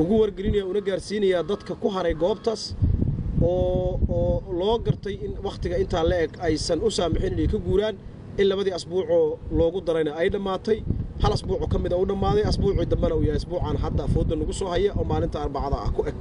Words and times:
ugu 0.00 0.14
wargelinaya 0.22 0.64
una 0.70 0.80
gaarsiinayaa 0.88 1.42
dadka 1.50 1.72
ku 1.82 1.88
haray 1.94 2.14
goobtaas 2.22 2.62
oo 3.42 4.00
oo 4.18 4.34
loo 4.60 4.76
gartay 4.86 5.14
in 5.26 5.32
wakhtiga 5.46 5.76
intaa 5.82 6.04
la 6.10 6.16
eg 6.24 6.30
aysan 6.46 6.78
u 6.86 6.88
saamixin 6.96 7.32
inay 7.36 7.48
ka 7.54 7.58
guuraan 7.66 7.96
in 8.40 8.46
labadii 8.50 8.72
asbuucoo 8.78 9.24
loogu 9.58 9.78
darayna. 9.86 10.12
Ay 10.20 10.28
dhammaatay 10.34 10.78
hal 11.22 11.32
asbuucoo 11.36 11.66
ka 11.72 11.78
mid 11.84 11.92
a 11.92 11.96
u 11.96 12.04
dhammaaday 12.10 12.44
asbuucii 12.50 12.86
dambena 12.92 13.14
uu 13.18 13.22
yahay 13.28 13.36
asbuucan 13.42 13.76
hadda 13.84 14.04
fooda 14.14 14.34
nagu 14.40 14.52
soo 14.60 14.68
haya 14.72 14.90
oo 14.98 15.04
maalinta 15.10 15.36
arbacada 15.44 15.76
ah 15.86 15.90
ku 15.96 16.02
eg 16.10 16.14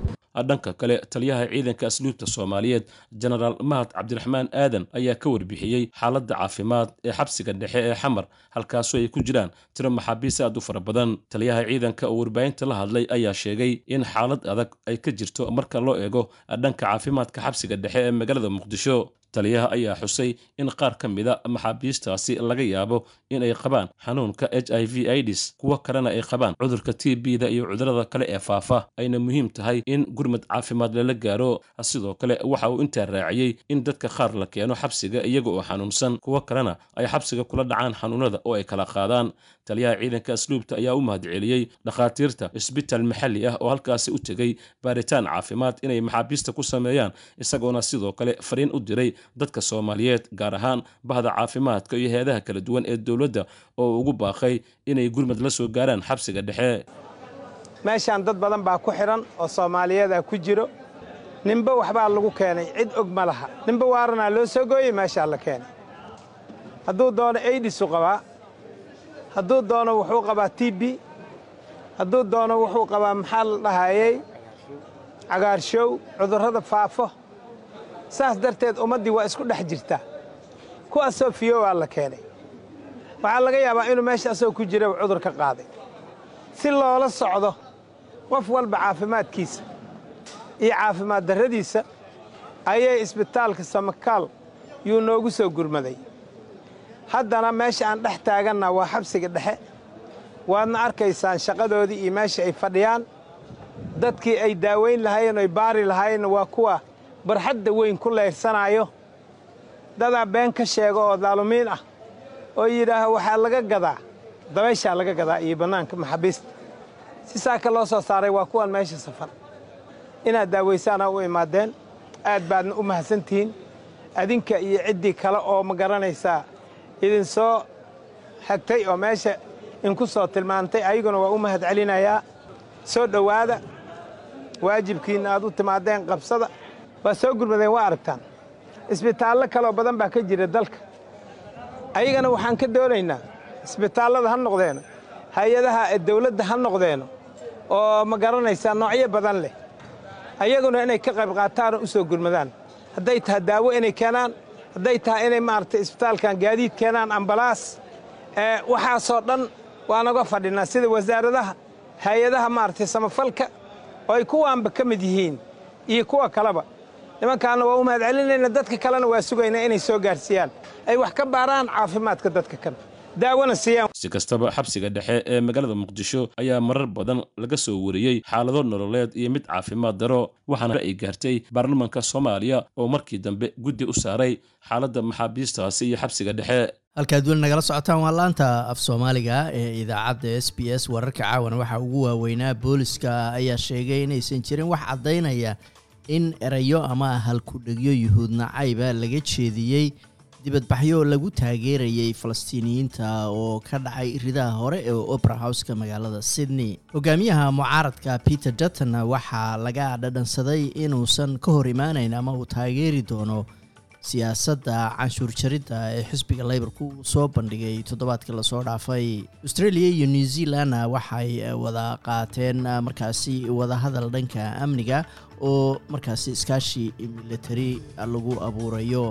dhanka 0.50 0.72
kale 0.82 0.96
taliyaha 1.13 1.44
ciidanka 1.54 1.86
asluubta 1.91 2.26
soomaaliyeed 2.36 2.84
jenaraal 3.22 3.56
mahad 3.72 3.89
cabdiraxmaan 3.98 4.48
aadan 4.63 4.86
ayaa 5.00 5.15
ka 5.24 5.28
warbixiyey 5.34 5.84
xaaladda 6.00 6.34
caafimaad 6.41 6.89
ee 7.08 7.13
xabsiga 7.20 7.54
dhexe 7.62 7.80
ee 7.89 7.96
xamar 8.02 8.26
halkaasoo 8.56 8.98
ay 9.02 9.08
ku 9.15 9.20
jiraan 9.28 9.50
tiro 9.76 9.89
maxaabiis 9.98 10.38
aad 10.46 10.58
u 10.58 10.62
fara 10.67 10.80
badan. 10.88 11.10
Taliyaha 11.34 11.62
ciidanka 11.70 12.04
oo 12.12 12.17
warbaahinta 12.22 12.65
la 12.72 12.76
hadlay 12.82 13.06
ayaa 13.15 13.34
sheegay 13.44 13.72
in 13.96 14.04
xaalad 14.13 14.41
adag 14.54 14.70
ay 14.89 14.98
ka 15.06 15.12
jirto 15.20 15.41
marka 15.58 15.78
loo 15.88 15.96
eego 16.06 16.22
dhanka 16.63 16.82
caafimaadka 16.86 17.39
xabsiga 17.46 17.76
dhexe 17.84 18.00
ee 18.08 18.12
magaalada 18.20 18.50
muqdisho 18.58 18.98
taliyaha 19.36 19.67
ayaa 19.76 19.96
xusay 20.02 20.36
in 20.62 20.70
qaar 20.80 20.94
ka 21.02 21.08
mida 21.08 21.34
maxaabiistaasi 21.48 22.36
laga 22.50 22.63
yaabo 22.63 22.98
in 23.30 23.44
ay 23.44 23.54
qabaan 23.63 23.88
xanuunka 24.06 24.46
h 24.52 24.70
i 24.82 24.86
v 24.86 24.96
idis 25.20 25.41
kuwo 25.58 25.78
kalena 25.86 26.10
ay 26.10 26.22
qabaan 26.22 26.54
cudurka 26.60 26.94
t 26.94 27.15
b 27.15 27.38
da 27.41 27.48
iyo 27.50 27.63
cudurrada 27.70 28.06
kale 28.06 28.26
ee 28.30 28.39
faafa. 28.39 28.88
Ayna 28.98 29.20
muhiim 29.20 29.50
tahay 29.50 29.82
in 29.86 30.06
gurmad 30.17 30.44
caafimaad 30.52 30.94
lala 30.96 31.13
gaaro 31.13 31.62
sidoo 31.82 32.13
kale 32.15 32.36
waxa 32.44 32.70
uu 32.70 32.82
intaa 32.84 33.06
raaciyey 33.06 33.52
in 33.70 33.84
dadka 33.84 34.08
qaar 34.10 34.32
la 34.36 34.46
keeno 34.46 34.76
xabsiga 34.76 35.24
iyaga 35.24 35.50
oo 35.50 35.63
xanuunsan 35.63 36.17
kuwo 36.20 36.41
kalena 36.41 36.74
ay 36.96 37.06
xabsiga 37.08 37.44
kula 37.44 37.63
dhacaan 37.63 37.94
xanuunada 37.94 38.38
oo 38.46 38.54
ay 38.56 38.63
kala 38.63 38.86
qaadaan. 38.86 39.32
Taliyaha 39.65 39.96
ciidanka 40.02 40.34
asluubta 40.34 40.74
ayaa 40.82 40.96
u 40.96 41.02
mahadceliyey 41.02 41.63
dhakhaatiirta 41.86 42.46
isbitaal 42.60 43.04
maxalli 43.04 43.48
ah 43.48 43.56
oo 43.62 43.70
halkaasi 43.70 44.12
u 44.12 44.20
tegey 44.20 44.52
baaritaan 44.84 45.26
caafimaad 45.26 45.76
inay 45.86 46.02
maxaabiista 46.02 46.52
ku 46.58 46.63
sameeyaan 46.63 47.12
isagoona 47.44 47.82
sidoo 47.82 48.12
kale 48.20 48.34
fariin 48.41 48.72
u 48.76 48.80
diray 48.80 49.13
dadka 49.39 49.62
soomaaliyeed 49.69 50.23
gaar 50.39 50.53
ahaan 50.60 50.79
bahda 51.03 51.29
caafimaadka 51.38 51.93
iyo 52.01 52.10
heedaha 52.15 52.39
kala 52.47 52.60
duwan 52.67 52.84
ee 52.91 52.97
dowladda 52.97 53.43
oo 53.77 53.99
ugu 53.99 54.13
baaqay 54.13 54.55
inay 54.86 55.07
gurmad 55.15 55.39
la 55.45 55.49
soo 55.49 55.67
gaaraan 55.67 56.01
xabsiga 56.07 56.41
dhexe. 56.47 56.86
Meeshaan 57.86 58.21
dad 58.25 58.38
badan 58.43 58.62
baa 58.67 58.77
ku 58.77 58.91
xidhan 58.91 59.21
oo 59.41 59.47
soomaaliyeeda 59.47 60.21
ku 60.29 60.36
jiro. 60.38 60.65
Ninba 61.45 61.71
waxbaa 61.79 62.10
lagu 62.15 62.31
keenay 62.39 62.67
cid 62.77 62.89
og 62.99 63.07
ma 63.17 63.23
laha. 63.29 63.47
Ninba 63.67 63.86
waaranaa 63.93 64.29
loo 64.36 64.45
soo 64.45 64.65
gooyey 64.71 64.91
meeshaa 64.99 65.25
la 65.25 65.38
keenay. 65.38 65.67
Hadduu 66.86 67.10
doono 67.17 67.39
aidisu 67.49 67.86
qabaa 67.93 68.17
hadduu 69.36 69.62
doono 69.69 69.91
wuxuu 69.99 70.21
qabaa 70.27 70.49
t 70.49 70.71
b 70.71 70.81
hadduu 71.97 72.23
doono 72.31 72.53
wuxuu 72.62 72.86
qabaa 72.91 73.13
maxaa 73.19 73.43
la 73.49 73.57
dhahayey 73.65 74.13
cagaarshow 75.29 75.88
cudurrada 76.19 76.62
faafo 76.71 77.05
saas 78.15 78.36
darteed 78.43 78.76
ummaddii 78.84 79.13
waa 79.17 79.26
isku 79.30 79.43
dhex 79.50 79.63
jirtaa 79.71 80.00
kuwaasoo 80.91 81.32
fiyowaa 81.39 81.74
la 81.82 81.88
keenay. 81.93 82.19
Waxaa 83.24 83.39
laga 83.45 83.58
yaabaa 83.65 83.86
inuu 83.91 84.04
meesha 84.10 84.30
asagoo 84.34 84.52
ku 84.58 84.63
jira 84.71 84.88
cudur 85.02 85.19
ka 85.26 85.32
qaaday. 85.39 85.65
Si 86.60 86.69
loola 86.71 87.10
socdo 87.10 87.52
qof 88.30 88.45
walba 88.56 88.78
caafimaadkiisa 88.84 89.62
iyo 90.63 90.74
caafimaad 90.80 91.24
darradiisa 91.30 91.80
ayay 92.71 93.02
isbitaalka 93.06 93.63
samakaal 93.74 94.24
yuu 94.86 95.02
noogu 95.08 95.30
soo 95.38 95.50
gurmaday. 95.50 95.95
Haddana 97.12 97.52
meesha 97.52 97.86
aan 97.89 98.00
dhex 98.04 98.17
taaganna 98.26 98.67
waa 98.78 98.86
xabsiga 98.93 99.28
dhexe. 99.36 99.56
Waadna 100.52 100.78
arkaysaan 100.86 101.39
shaqadoodii 101.45 102.00
iyo 102.04 102.12
meesha 102.17 102.43
ay 102.43 102.52
fadhiyaan. 102.62 103.02
Dadkii 104.02 104.38
ay 104.45 104.54
daawayn 104.63 105.00
lahaayeen 105.04 105.38
oy 105.38 105.47
baari 105.47 105.84
lahaayeenna 105.86 106.28
waa 106.36 106.45
kuwa 106.45 106.76
barxadda 107.25 107.71
weyn 107.77 107.97
ku 107.97 108.10
leyrsanaayo 108.10 108.86
dadaa 109.97 110.25
been 110.25 110.51
ka 110.53 110.65
sheega 110.65 110.99
oo 110.99 111.17
daalumiin 111.17 111.67
ah 111.67 111.79
oo 112.57 112.65
yidhaaha 112.67 113.07
waxaa 113.15 113.38
laga 113.43 113.62
gadaa 113.62 113.97
dabayshaa 114.55 114.95
laga 114.99 115.13
gadaa 115.19 115.39
iyo 115.45 115.55
bannaanka 115.62 115.95
maxaabiista 115.95 116.47
si 117.25 117.39
saaka 117.39 117.69
loo 117.75 117.86
soo 117.86 118.01
saaray 118.01 118.29
waa 118.29 118.45
kuwan 118.45 118.69
meesha 118.71 118.97
safar. 118.97 119.29
Inaad 120.25 120.49
daawaysaana 120.51 121.10
u 121.10 121.21
imaadeen 121.21 121.69
aad 122.25 122.43
baadna 122.49 122.75
u 122.75 122.84
mahadsantihiin 122.84 123.49
adinka 124.15 124.60
iyo 124.60 124.79
ciddii 124.88 125.13
kale 125.13 125.38
oo 125.38 125.63
ma 125.63 125.73
garanaysaa. 125.75 126.43
Idinsoo 127.01 127.63
xagtay 128.47 128.86
oo 128.89 128.97
meesha 128.97 129.34
inku 129.84 130.07
soo 130.07 130.27
tilmaantay 130.27 130.84
ayaguna 130.84 131.17
waa 131.17 131.29
u 131.29 131.38
mahad 131.38 131.62
celinayaa 131.62 132.21
soo 132.84 133.07
dhowaada 133.07 133.62
waajibkiinna 134.62 135.29
aad 135.36 135.43
u 135.43 135.51
timaadeen 135.51 136.05
qabsada 136.10 136.47
waa 137.04 137.14
soo 137.22 137.34
gurmadeen 137.40 137.72
waa 137.76 137.86
aragtaan 137.88 138.20
isbitaallo 138.94 139.46
kaloo 139.54 139.74
badan 139.74 139.98
baa 140.00 140.10
ka 140.14 140.20
jira 140.30 140.48
dalka. 140.56 140.78
Ayagana 141.98 142.30
waxaan 142.34 142.58
ka 142.62 142.68
doonaynaa 142.76 143.20
isbitaallada 143.66 144.30
ha 144.32 144.38
noqdeeno 144.46 144.82
hay'adaha 145.38 145.84
dawladda 146.08 146.44
ha 146.50 146.56
noqdeeno 146.66 147.06
oo 147.70 148.06
ma 148.10 148.16
garanaysaa 148.24 148.74
noocyo 148.82 149.08
badan 149.16 149.38
leh. 149.44 149.54
Ayaguna 150.44 150.84
inay 150.84 151.00
ka 151.06 151.12
qayb 151.18 151.32
qaataanoo 151.40 151.82
u 151.84 151.88
soo 151.94 152.04
gurmadaan. 152.10 152.50
Hadday 152.96 153.20
tahay 153.26 153.42
daawo 153.50 153.70
inay 153.78 153.92
keenaan 154.00 154.32
hadday 154.76 154.98
tahay 155.06 155.28
inay 155.28 155.40
maaragtay 155.50 155.80
isbitaalkan 155.86 156.36
gaadiid 156.44 156.74
keenaan 156.80 157.12
ambalaas 157.12 157.62
waxaasoo 158.72 159.22
dhan 159.28 159.42
waa 159.90 160.04
naga 160.04 160.24
fadhinaa 160.32 160.66
sida 160.72 160.88
wasaaradaha 160.96 161.54
hay'adaha 162.06 162.48
maaragtay 162.58 162.88
samafalka 162.94 163.46
oo 164.10 164.14
ay 164.18 164.26
kuwaanba 164.32 164.70
ka 164.78 164.84
mid 164.86 165.02
yihiin 165.02 165.36
iyo 165.88 166.04
kuwa 166.06 166.30
kaleba 166.30 166.64
nimankaana 167.21 167.63
waa 167.69 167.77
u 167.81 167.84
mahad 167.88 168.01
celinayna 168.07 168.49
dadka 168.57 168.77
kalena 168.84 169.07
waa 169.12 169.21
sugaynaa 169.29 169.65
inay 169.67 169.79
soo 169.88 169.99
gaarsiiyaan. 170.05 170.49
Ay 170.89 170.97
wax 170.97 171.13
ka 171.17 171.25
baaraan 171.34 171.67
caafimaadka 171.75 172.29
dadka 172.38 172.57
kan. 172.63 172.75
Si 173.99 174.07
kastaba 174.10 174.47
xabsiga 174.55 174.89
dhexe 174.95 175.15
ee 175.31 175.41
magaalada 175.47 175.75
muqdisho 175.81 176.21
ayaa 176.41 176.60
marar 176.67 176.88
badan 176.97 177.19
laga 177.41 177.57
soo 177.65 177.75
wariyey 177.86 178.21
xaalado 178.31 178.63
nololeed 178.63 179.12
iyo 179.19 179.29
mid 179.36 179.43
caafimaad 179.51 179.95
daro 180.01 180.21
waxaana 180.51 180.75
ay 180.79 180.93
gaartay 181.01 181.36
baarlamanka 181.55 181.99
soomaaliya 182.12 182.57
oo 182.79 182.88
markii 182.93 183.19
dambe 183.25 183.47
guddi 183.65 183.84
u 183.84 183.93
saaray 184.03 184.34
xaaladda 184.67 185.01
maxaabiistaasi 185.10 185.84
iyo 185.89 185.97
xabsiga 186.01 186.34
dhexe. 186.39 186.60
Halkaad 186.97 187.27
weli 187.27 187.41
nagala 187.43 187.62
socotaan 187.62 187.99
waa 188.05 188.12
laanta 188.19 188.47
af 188.71 188.79
soomaaliga 188.88 189.38
ee 189.60 189.81
idaacadda 189.84 190.31
s 190.41 190.47
b 190.55 190.71
s 190.79 190.84
wararka 190.93 191.23
caawana 191.23 191.55
waxaa 191.62 191.79
ugu 191.86 191.99
waaweynaa 192.07 192.53
booliska 192.63 193.12
ayaa 193.39 193.57
sheegay 193.67 194.01
inaysan 194.07 194.41
jirin 194.47 194.67
wax 194.71 194.79
caddaynaya 194.89 195.51
in 196.17 196.26
erayo 196.47 196.80
ama 196.93 197.10
halkudhegyo 197.26 197.93
yuhuud 198.04 198.32
nacayba 198.41 198.88
laga 199.02 199.19
jeediyey 199.32 199.88
dibadbaxyo 200.45 201.00
lagu 201.12 201.30
taageerayay 201.39 202.12
falastiiniyiinta 202.21 203.08
oo 203.39 203.60
ka 203.67 203.78
dhacay 203.86 204.10
ridaha 204.26 204.52
hore 204.62 204.80
ee 204.89 204.91
opera 205.15 205.36
houseka 205.43 205.74
magaalada 205.82 206.21
sydney. 206.34 206.71
Hogaamiyaha 206.93 207.45
mucaaradka 207.58 208.12
peter 208.28 208.52
dutton 208.62 208.95
waxaa 209.13 209.58
laga 209.65 209.88
dhadhansaday 210.04 210.63
inuusan 210.84 211.38
ka 211.43 211.50
hor 211.56 211.67
imaanayn 211.74 212.13
ama 212.19 212.32
uu 212.39 212.45
taageeri 212.56 213.02
doono 213.12 213.39
siyaasadda 214.10 214.78
canshuur 214.98 215.32
jaridda 215.42 215.78
ee 215.98 216.04
xisbiga 216.12 216.44
leybarku 216.52 216.86
uu 216.98 217.04
soo 217.14 217.26
bandhigay 217.36 217.76
toddobaadkii 217.90 218.36
la 218.40 218.44
soo 218.52 218.62
dhaafay. 218.68 219.06
Australia 219.46 219.88
iyo 219.96 220.08
new 220.16 220.26
zealandna 220.36 220.80
waxay 220.96 221.32
wada 221.64 221.86
qaateen 222.08 222.62
markaasi 222.88 223.36
wadahadal 223.60 224.08
dhanka 224.16 224.44
amniga 224.66 225.00
oo 225.50 225.78
markaasi 225.94 226.30
iskaashi 226.38 226.86
militari 227.18 227.70
lagu 228.14 228.34
abuurayo. 228.48 229.06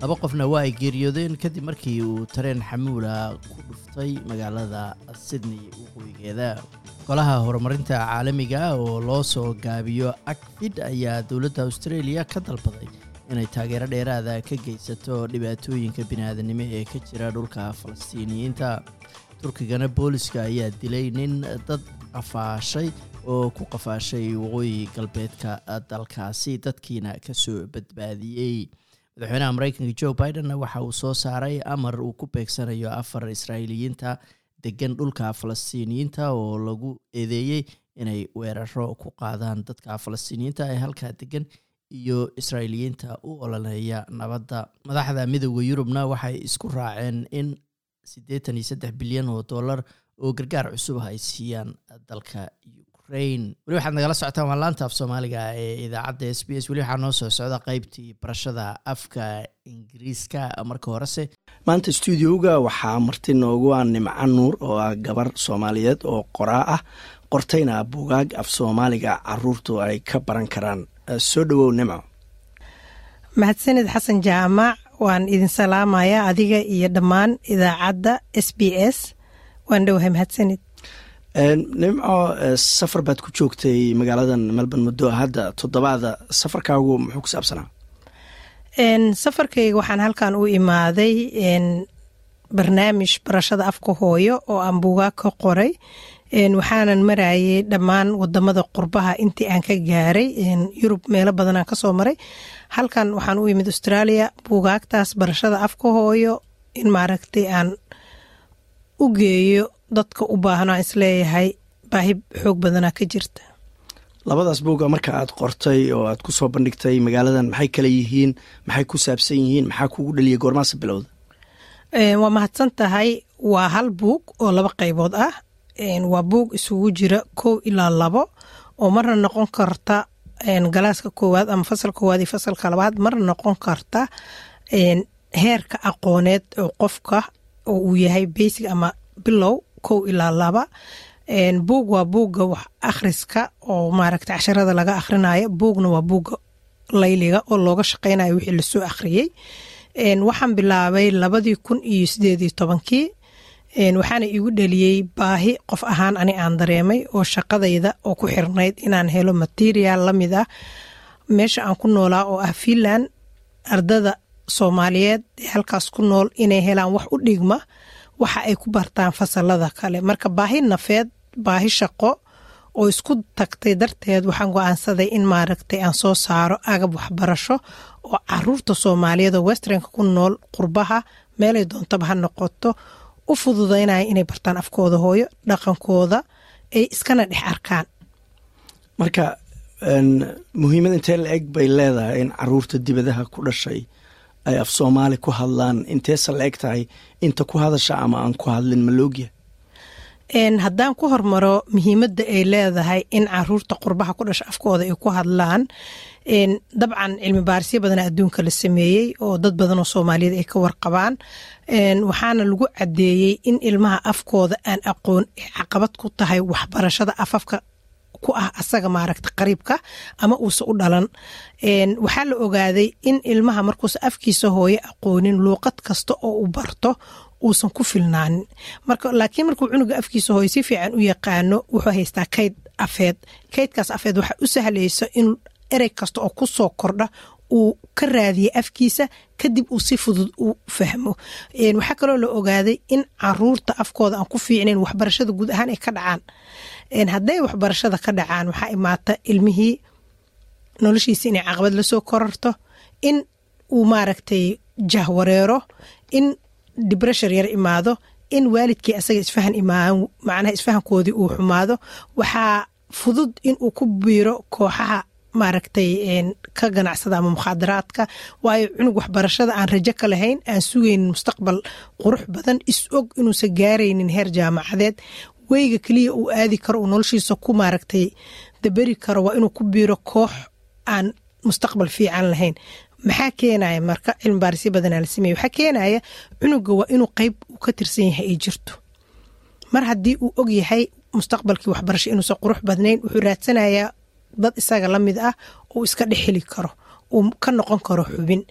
Laba 0.00 0.14
qofna 0.22 0.44
waa 0.52 0.62
ay 0.68 0.72
geeriyoodeen 0.80 1.34
kadib 1.44 1.64
markii 1.70 1.98
uu 2.10 2.26
tareen 2.34 2.60
xamuula 2.68 3.14
ku 3.48 3.58
dhuftay 3.68 4.12
magaalada 4.30 4.84
sydney 5.26 5.62
waqooyigeeda. 5.80 6.50
Golaha 7.08 7.34
horumarinta 7.46 7.96
caalamiga 8.10 8.62
oo 8.76 9.00
loo 9.08 9.22
soo 9.32 9.48
gaabiyo 9.64 10.12
acfid 10.32 10.74
ayaa 10.90 11.22
dowladda 11.30 11.62
australia 11.68 12.22
ka 12.32 12.38
dalbaday 12.48 12.86
inay 13.32 13.46
taageero 13.54 13.86
dheeraada 13.94 14.34
ka 14.48 14.56
geysato 14.66 15.16
dhibaatooyinka 15.32 16.02
biniaadanimo 16.10 16.64
ee 16.78 16.84
ka 16.92 16.98
jira 17.10 17.28
dhulka 17.36 17.72
falastiiniyiinta 17.80 18.68
turkigana 19.42 19.88
booliska 19.98 20.38
ayaa 20.48 20.70
dilay 20.82 21.06
nin 21.18 21.34
dad 21.68 21.82
qafaashay 22.14 22.88
oo 23.32 23.50
ku 23.56 23.64
qafaashay 23.74 24.26
waqooyi 24.42 24.88
galbeedka 24.96 25.50
dalkaasi 25.90 26.52
dadkiina 26.66 27.10
ka 27.26 27.32
soo 27.42 27.58
badbaadiyey. 27.74 28.56
Madaxweynaha 29.18 29.52
mareykanka 29.56 29.94
joe 30.00 30.14
bidenna 30.20 30.56
waxa 30.62 30.80
uu 30.86 30.92
soo 31.02 31.14
saaray 31.24 31.56
amar 31.74 31.94
uu 32.00 32.12
ku 32.20 32.26
beegsanayo 32.34 32.88
afar 33.00 33.28
israa'iiliyiinta 33.36 34.10
degan 34.64 34.96
dhulka 34.98 35.32
falastiiniyiinta 35.40 36.30
oo 36.40 36.58
lagu 36.68 36.90
eedeeyey 37.20 37.62
inay 38.02 38.20
weeraro 38.40 38.86
ku 39.02 39.10
qaadaan 39.20 39.64
dadka 39.68 39.98
falastiiniyiinta 40.04 40.64
ee 40.74 40.78
halkaa 40.84 41.12
degan 41.22 41.44
iyo 41.90 42.28
israa'iiliyiinta 42.36 43.18
u 43.22 43.38
ololeeya 43.44 44.04
nabadda. 44.10 44.68
Madaxda 44.88 45.26
midooda 45.26 45.62
yurubna 45.68 46.06
waxay 46.06 46.36
isku 46.48 46.68
raaceen 46.68 47.26
in 47.30 47.56
siddeetan 48.04 48.56
iyo 48.56 48.64
saddex 48.70 48.92
bilyan 49.00 49.28
oo 49.28 49.42
dollar 49.42 49.82
oo 50.22 50.32
gargaar 50.32 50.70
cusub 50.72 50.98
ay 51.02 51.18
siiyaan 51.18 51.74
dalka 52.08 52.48
ukraine. 52.94 53.54
Weli 53.66 53.76
waxaad 53.78 53.94
nagala 53.94 54.14
socotaan 54.14 54.48
waa 54.48 54.56
laanta 54.62 54.84
af 54.84 54.92
soomaaliga 54.92 55.40
ee 55.56 55.84
idaacadda 55.86 56.26
s 56.34 56.44
b 56.46 56.50
s. 56.62 56.68
Weli 56.70 56.80
waxaa 56.80 56.96
noo 57.02 57.12
soo 57.12 57.30
socda 57.30 57.58
qeybtii 57.66 58.14
barashada 58.22 58.76
afka 58.84 59.44
ingiriiska 59.66 60.40
marka 60.64 60.90
horese. 60.90 61.28
Maanta 61.66 61.92
stuudioga 61.92 62.58
waxaa 62.66 63.00
marti 63.00 63.32
noogu 63.34 63.72
ah 63.74 63.84
nimco 63.84 64.26
nuur 64.26 64.54
oo 64.60 64.76
ah 64.78 64.94
gabar 64.96 65.28
soomaaliyeed 65.34 66.00
oo 66.04 66.22
qoraa 66.36 66.64
ah 66.74 66.80
qortayna 67.32 67.84
bugaag 67.84 68.28
af 68.40 68.48
soomaaliga 68.56 69.20
caruurtu 69.24 69.80
ay 69.80 70.00
ka 70.00 70.20
baran 70.20 70.48
karaan 70.54 70.86
soo 71.30 71.44
dhowow 71.48 71.70
nimco 71.78 71.98
mahadsanid 73.40 73.86
xasan 73.94 74.18
jaamac 74.26 74.76
waan 75.04 75.24
idin 75.34 75.48
salaamayaa 75.58 76.22
adiga 76.30 76.58
iyo 76.74 76.88
dhammaan 76.96 77.30
idaacadda 77.52 78.12
s 78.46 78.48
b 78.58 78.60
s. 78.94 78.98
Waan 79.68 79.84
dhowahay 79.86 80.10
mahadsanid. 80.16 80.60
Nimco 81.82 82.16
safar 82.78 83.02
baad 83.06 83.20
ku 83.24 83.30
joogtay 83.36 83.94
magaaladan 84.00 84.42
melbourne 84.56 84.84
muddo 84.88 85.06
hadda 85.20 85.42
toddobaada 85.60 86.10
safarkaagu 86.40 86.92
muxuu 87.04 87.22
ku 87.24 87.28
saabsanaa? 87.34 87.66
Safarkayga 89.22 89.76
waxaan 89.80 90.00
halkan 90.04 90.34
u 90.40 90.46
imaaday 90.58 91.14
barnaamij 92.56 93.12
barashada 93.26 93.64
afka 93.70 93.92
hooyo 94.00 94.34
oo 94.50 94.58
aan 94.66 94.80
buugaag 94.82 95.14
ka 95.20 95.30
qoray 95.42 95.70
waxaanan 96.32 97.02
marayay 97.08 97.62
dhammaan 97.70 98.08
waddamada 98.20 98.62
qurbaha 98.76 99.12
intii 99.18 99.48
aan 99.48 99.62
ka 99.62 99.74
gaaray. 99.74 100.28
Yurub 100.82 101.02
meelo 101.08 101.32
badan 101.32 101.56
aan 101.56 101.64
ka 101.64 101.74
soo 101.76 101.92
maray. 101.92 102.16
Halkan 102.68 103.14
waxaan 103.14 103.38
u 103.38 103.48
imid 103.48 103.66
australia 103.66 104.30
buugaagtaas 104.48 105.14
barashada 105.16 105.58
afka 105.66 105.88
hooyo 105.88 106.42
in 106.74 106.88
maaragtay 106.90 107.46
aan 107.48 107.76
u 109.00 109.06
geeyo 109.14 109.68
dadka 109.90 110.24
u 110.28 110.36
baahan 110.36 110.70
aan 110.70 110.80
is 110.80 110.92
leeyahay 110.96 111.48
baahi 111.90 112.12
xoog 112.42 112.58
badanaa 112.60 112.92
ka 112.92 113.04
jirta. 113.12 113.42
Labadaas 114.28 114.60
buuga 114.62 114.88
marka 114.88 115.12
aad 115.16 115.32
qortay 115.32 115.92
oo 115.92 116.04
aad 116.06 116.20
ku 116.22 116.32
soo 116.32 116.48
bandhigtay 116.52 117.00
magaaladan 117.00 117.48
maxay 117.48 117.68
kala 117.68 117.88
yihiin? 117.88 118.34
Maxay 118.66 118.84
ku 118.84 118.96
saabsan 118.98 119.38
yihiin? 119.40 119.66
Maxaa 119.70 119.88
kugu 119.88 120.12
dhaliyay 120.16 120.38
goormaasa 120.42 120.76
bilowda? 120.76 121.08
Waa 122.20 122.30
mahadsan 122.36 122.70
tahay. 122.76 123.24
Waa 123.40 123.68
hal 123.74 123.88
buug 123.90 124.22
oo 124.42 124.50
laba 124.52 124.68
qaybood 124.80 125.14
ah 125.16 125.32
waa 126.12 126.22
buug 126.22 126.54
isugu 126.54 126.90
jira 126.90 127.22
kow 127.34 127.60
ilaa 127.64 127.90
labo 127.90 128.22
oo 128.78 128.90
marna 128.90 129.16
noqon 129.16 129.46
karta 129.56 130.06
galaaska 130.74 131.10
koowaad 131.10 131.48
ama 131.50 131.64
fasal 131.64 131.92
koowaad 131.92 132.20
iyo 132.20 132.26
fasalka 132.34 132.70
labaad 132.70 132.98
marna 132.98 133.24
noqon 133.30 133.56
karta 133.56 134.00
heerka 135.42 135.78
aqooneed 135.90 136.42
oo 136.58 136.70
qofka 136.80 137.22
oo 137.66 137.78
uu 137.78 137.96
yahay 137.96 138.26
basic 138.26 138.66
ama 138.70 138.92
bilow 139.24 139.60
kow 139.82 140.06
ilaa 140.06 140.30
laba. 140.30 140.66
Buug 141.62 141.90
waa 141.90 142.04
buugga 142.04 142.44
wax 142.44 142.64
akhriska 142.80 143.50
oo 143.68 143.90
maaragta 143.90 144.34
casharada 144.34 144.72
laga 144.74 144.96
akhrinayo 144.96 145.48
buugna 145.48 145.88
waa 145.88 146.02
buugga 146.02 146.36
layliga 146.92 147.42
oo 147.50 147.56
looga 147.56 147.82
shaqeynayo 147.90 148.34
wixii 148.36 148.56
la 148.56 148.62
soo 148.62 148.82
akhriyey 148.90 149.28
waxaan 150.28 150.54
bilaabay 150.56 151.10
labadii 151.10 151.56
kun 151.56 151.80
iyo 151.84 152.06
sideedii 152.06 152.50
tobankii 152.50 153.04
waxaana 153.76 154.26
igu 154.26 154.50
dhaliyey 154.58 155.02
baahi 155.16 155.52
qof 155.70 155.82
ahaan 155.84 156.16
ani 156.16 156.32
aan 156.42 156.56
dareemay 156.58 157.00
oo 157.14 157.24
shaqadayda 157.24 157.90
oo 158.04 158.14
ku 158.14 158.26
xirnayd 158.28 158.74
inaan 158.86 159.08
helo 159.08 159.32
material 159.32 160.00
la 160.06 160.12
mid 160.12 160.32
ah 160.32 160.46
meesha 161.28 161.62
aan 161.66 161.76
ku 161.76 161.86
noolaa 161.88 162.24
oo 162.24 162.38
ah 162.40 162.52
finland 162.52 163.08
ardada 163.74 164.12
soomaaliyeed 164.56 165.22
ee 165.38 165.48
halkaas 165.54 165.90
ku 165.90 166.02
nool 166.02 166.28
inay 166.44 166.60
helaan 166.66 166.92
wax 166.96 167.06
u 167.12 167.16
dhigma 167.26 167.58
waxa 168.20 168.40
ay 168.48 168.56
ku 168.56 168.70
bartaan 168.70 169.12
fasalada 169.12 169.68
kale. 169.78 170.00
Marka 170.00 170.28
baahi 170.28 170.60
nafeed 170.72 171.08
baahi 171.36 171.68
shaqo 171.78 172.10
oo 172.78 172.88
isku 172.88 173.12
tagtay 173.38 173.74
darteed 173.80 174.24
waxaan 174.26 174.50
go'aansaday 174.54 175.08
in 175.16 175.24
maaragtay 175.32 175.80
aan 175.84 175.94
soo 176.00 176.14
saaro 176.14 176.56
agab 176.72 176.94
waxbarasho 176.96 177.56
oo 178.04 178.18
carruurta 178.30 178.72
soomaaliyeed 178.82 179.34
oo 179.38 179.44
westernka 179.48 179.88
ku 179.96 180.02
nool 180.02 180.34
qurbaha 180.56 180.98
meelay 181.38 181.64
doontaba 181.70 182.04
ha 182.08 182.14
noqoto 182.14 182.70
u 183.28 183.34
fududaynaya 183.42 184.04
inay 184.10 184.24
bartaan 184.30 184.56
afkooda 184.62 184.96
hooyo 185.04 185.26
dhaqankooda 185.48 186.18
ay 186.76 186.84
iskana 186.94 187.24
dhex 187.30 187.42
arkaan. 187.52 187.86
Marka 189.00 189.24
muhiimad 190.62 190.92
intee 190.98 191.16
la 191.22 191.30
eg 191.36 191.44
bay 191.54 191.68
leedahay 191.78 192.20
in 192.22 192.30
carruurta 192.38 192.76
dibadaha 192.86 193.22
ku 193.32 193.38
dhashay 193.46 193.80
ay 194.48 194.56
af 194.62 194.68
soomaali 194.76 195.16
ku 195.24 195.30
hadlaan? 195.38 195.76
Inteesa 195.94 196.30
la 196.38 196.44
eg 196.48 196.56
tahay? 196.62 196.82
Inta 197.26 197.42
ku 197.50 197.56
hadasha 197.62 197.94
ama 198.04 198.16
aan 198.24 198.34
ku 198.40 198.46
hadlin 198.54 198.82
maloogya 198.88 199.28
haddaan 200.32 200.94
ku 200.94 201.08
hormaro 201.08 201.62
muhiimadda 201.72 202.22
ay 202.24 202.44
leedahay 202.44 203.02
in 203.10 203.26
carruurta 203.26 203.74
qurbaha 203.80 204.14
ku 204.14 204.24
dhasha 204.24 204.44
afkooda 204.48 204.84
ay 204.84 204.92
ku 205.00 205.08
hadlaan. 205.10 205.66
Dabcan 206.80 207.16
cilmi 207.18 207.40
baarisyo 207.42 207.80
badana 207.80 208.04
adduunka 208.08 208.42
la 208.44 208.50
sameeyey 208.50 209.14
oo 209.20 209.38
dad 209.38 209.56
badan 209.56 209.78
oo 209.78 209.84
soomaaliyeed 209.84 210.36
ay 210.38 210.44
ka 210.44 210.58
warqabaan. 210.60 211.16
Waxaana 212.08 212.44
lagu 212.44 212.66
cadeeyey 212.78 213.40
in 213.48 213.58
ilmaha 213.62 214.00
afkooda 214.04 214.56
aan 214.66 214.80
aqoon 214.84 215.24
caqabad 215.56 215.96
ku 215.96 216.10
tahay 216.10 216.40
waxbarashada 216.40 217.12
afafka 217.16 217.62
ku 218.20 218.32
ah 218.34 218.50
asaga 218.60 218.88
maaragta 218.88 219.30
qariibka 219.38 219.78
ama 220.18 220.36
uusa 220.36 220.64
u 220.68 220.72
dhalan. 220.76 221.06
Waxaa 222.04 222.24
la 222.28 222.36
ogaaday 222.36 222.88
in 223.08 223.20
ilmaha 223.24 223.62
markuusa 223.62 223.98
afkiisa 224.02 224.48
hooye 224.52 224.76
aqoonin 224.90 225.36
luuqad 225.40 225.80
kasta 225.86 226.12
oo 226.22 226.44
u 226.44 226.46
barto 226.46 226.90
uusan 227.46 227.70
ku 227.76 227.82
filnaanin 227.84 228.44
laakiin 229.20 229.46
markuu 229.46 229.68
cunuga 229.72 229.94
afkiisa 230.00 230.34
hooye 230.34 230.48
si 230.48 230.62
fiican 230.62 230.92
u 230.94 231.00
yaqaano 231.10 231.56
wuxuu 231.72 231.92
haystaa 231.96 232.26
kayd 232.36 232.54
afeed. 232.78 233.16
Kaydkaas 233.54 233.90
afeed 233.90 234.16
waxa 234.18 234.34
u 234.42 234.46
sahlaysa 234.46 235.06
in 235.20 235.28
erey 235.74 235.90
kasta 235.98 236.20
oo 236.20 236.30
ku 236.38 236.46
soo 236.46 236.70
kordha 236.80 237.06
uu 237.50 237.78
ka 237.98 238.06
raadiya 238.06 238.50
afkiisa 238.60 239.04
kadib 239.42 239.66
uu 239.72 239.80
si 239.80 239.96
fudud 239.96 240.30
u 240.38 240.54
fahmo. 240.76 241.12
Waxaa 241.78 241.94
kaloo 242.00 242.16
la 242.22 242.28
ogaaday 242.38 242.76
in 242.94 243.02
carruurta 243.20 243.72
afkooda 243.82 244.16
aan 244.18 244.26
ku 244.32 244.38
fiicnayn 244.38 244.78
waxbarashada 244.84 245.32
guud 245.32 245.50
ahaan 245.50 245.70
ay 245.72 245.76
ka 245.84 245.90
dhacaan. 245.96 246.20
Hadday 247.14 247.38
waxbarashada 247.44 247.98
ka 248.04 248.12
dhacaan 248.18 248.46
waxaa 248.50 248.70
imaata 248.76 249.12
ilmihii 249.30 249.74
noloshiisa 250.82 251.28
inay 251.28 251.44
caqabad 251.48 251.74
la 251.78 251.82
soo 251.90 252.00
korarto 252.10 252.50
in 253.08 253.16
uu 253.76 253.84
maaragtay 253.92 254.44
jahwareero 254.92 255.58
in 256.18 256.26
dibreshar 256.90 257.32
yar 257.38 257.48
imaado 257.58 257.92
in 258.36 258.44
waalidkii 258.54 258.94
asaga 259.00 259.20
isfahan 259.24 259.54
imaan 259.62 259.94
macnaha 260.28 260.52
isfahankoodii 260.58 261.12
uu 261.20 261.28
xumaado 261.36 261.74
waxaa 262.16 262.66
fudud 263.00 263.32
in 263.48 263.56
uu 263.60 263.70
ku 263.78 263.84
biiro 263.86 264.34
kooxaha 264.54 264.98
maaragtay 265.38 265.90
ka 266.58 266.66
ganacsada 266.70 267.16
ama 267.18 267.30
mukhaadaraadka. 267.36 268.02
Waayo 268.42 268.66
cunug 268.76 268.96
waxbarashada 268.96 269.52
aan 269.54 269.68
rajo 269.72 269.92
ka 270.00 270.06
lahayn 270.12 270.38
aan 270.50 270.60
sugaynin 270.70 271.08
mustaqbal 271.14 271.58
qurux 272.02 272.22
badan 272.34 272.58
is 272.66 272.88
og 272.96 273.06
inuusan 273.20 273.52
gaaraynin 273.58 274.08
heer 274.14 274.28
jaamacadeed. 274.36 274.96
Weyga 275.50 275.78
keliya 275.86 276.12
uu 276.18 276.30
aadi 276.40 276.58
karo 276.58 276.80
uu 276.80 276.86
noloshiisa 276.92 277.34
ku 277.44 277.52
maaragtay 277.60 278.06
daberi 278.62 278.94
karo 279.04 279.20
waa 279.26 279.34
inuu 279.38 279.50
ku 279.56 279.62
biiro 279.64 279.96
koox 280.10 280.32
aan 280.94 281.06
mustaqbal 281.46 281.88
fiican 281.96 282.26
lahayn 282.32 282.54
maxaa 283.06 283.30
keenaya 283.40 283.80
marka 283.80 284.12
cilmi 284.20 284.38
baarisyo 284.42 284.70
badanaa 284.74 285.00
la 285.00 285.06
sameeye 285.14 285.34
waxaa 285.34 285.54
keenaya 285.58 286.00
cunuga 286.40 286.72
waa 286.78 286.88
inuu 286.94 287.10
qeyb 287.18 287.34
ka 287.64 287.70
tirsan 287.72 288.04
yahay 288.10 288.26
ay 288.32 288.36
jirto. 288.42 288.72
Mar 289.72 289.84
haddii 289.84 290.16
uu 290.24 290.32
og 290.40 290.50
yahay 290.50 290.82
mustaqbalkii 291.14 291.70
waxbarasho 291.72 292.10
inuusan 292.10 292.36
qurux 292.42 292.60
badnayn 292.68 292.98
wuxuu 293.02 293.20
raadsanayaa 293.26 293.92
dad 294.42 294.54
isaga 294.60 294.88
la 294.88 294.98
mid 294.98 295.18
ah 295.18 295.32
uu 295.74 295.84
iska 295.84 296.04
dhex 296.10 296.20
heli 296.26 296.40
karo 296.52 296.70
uu 297.12 297.30
ka 297.42 297.50
noqon 297.52 297.80
karo 297.86 298.04
xubin. 298.12 298.42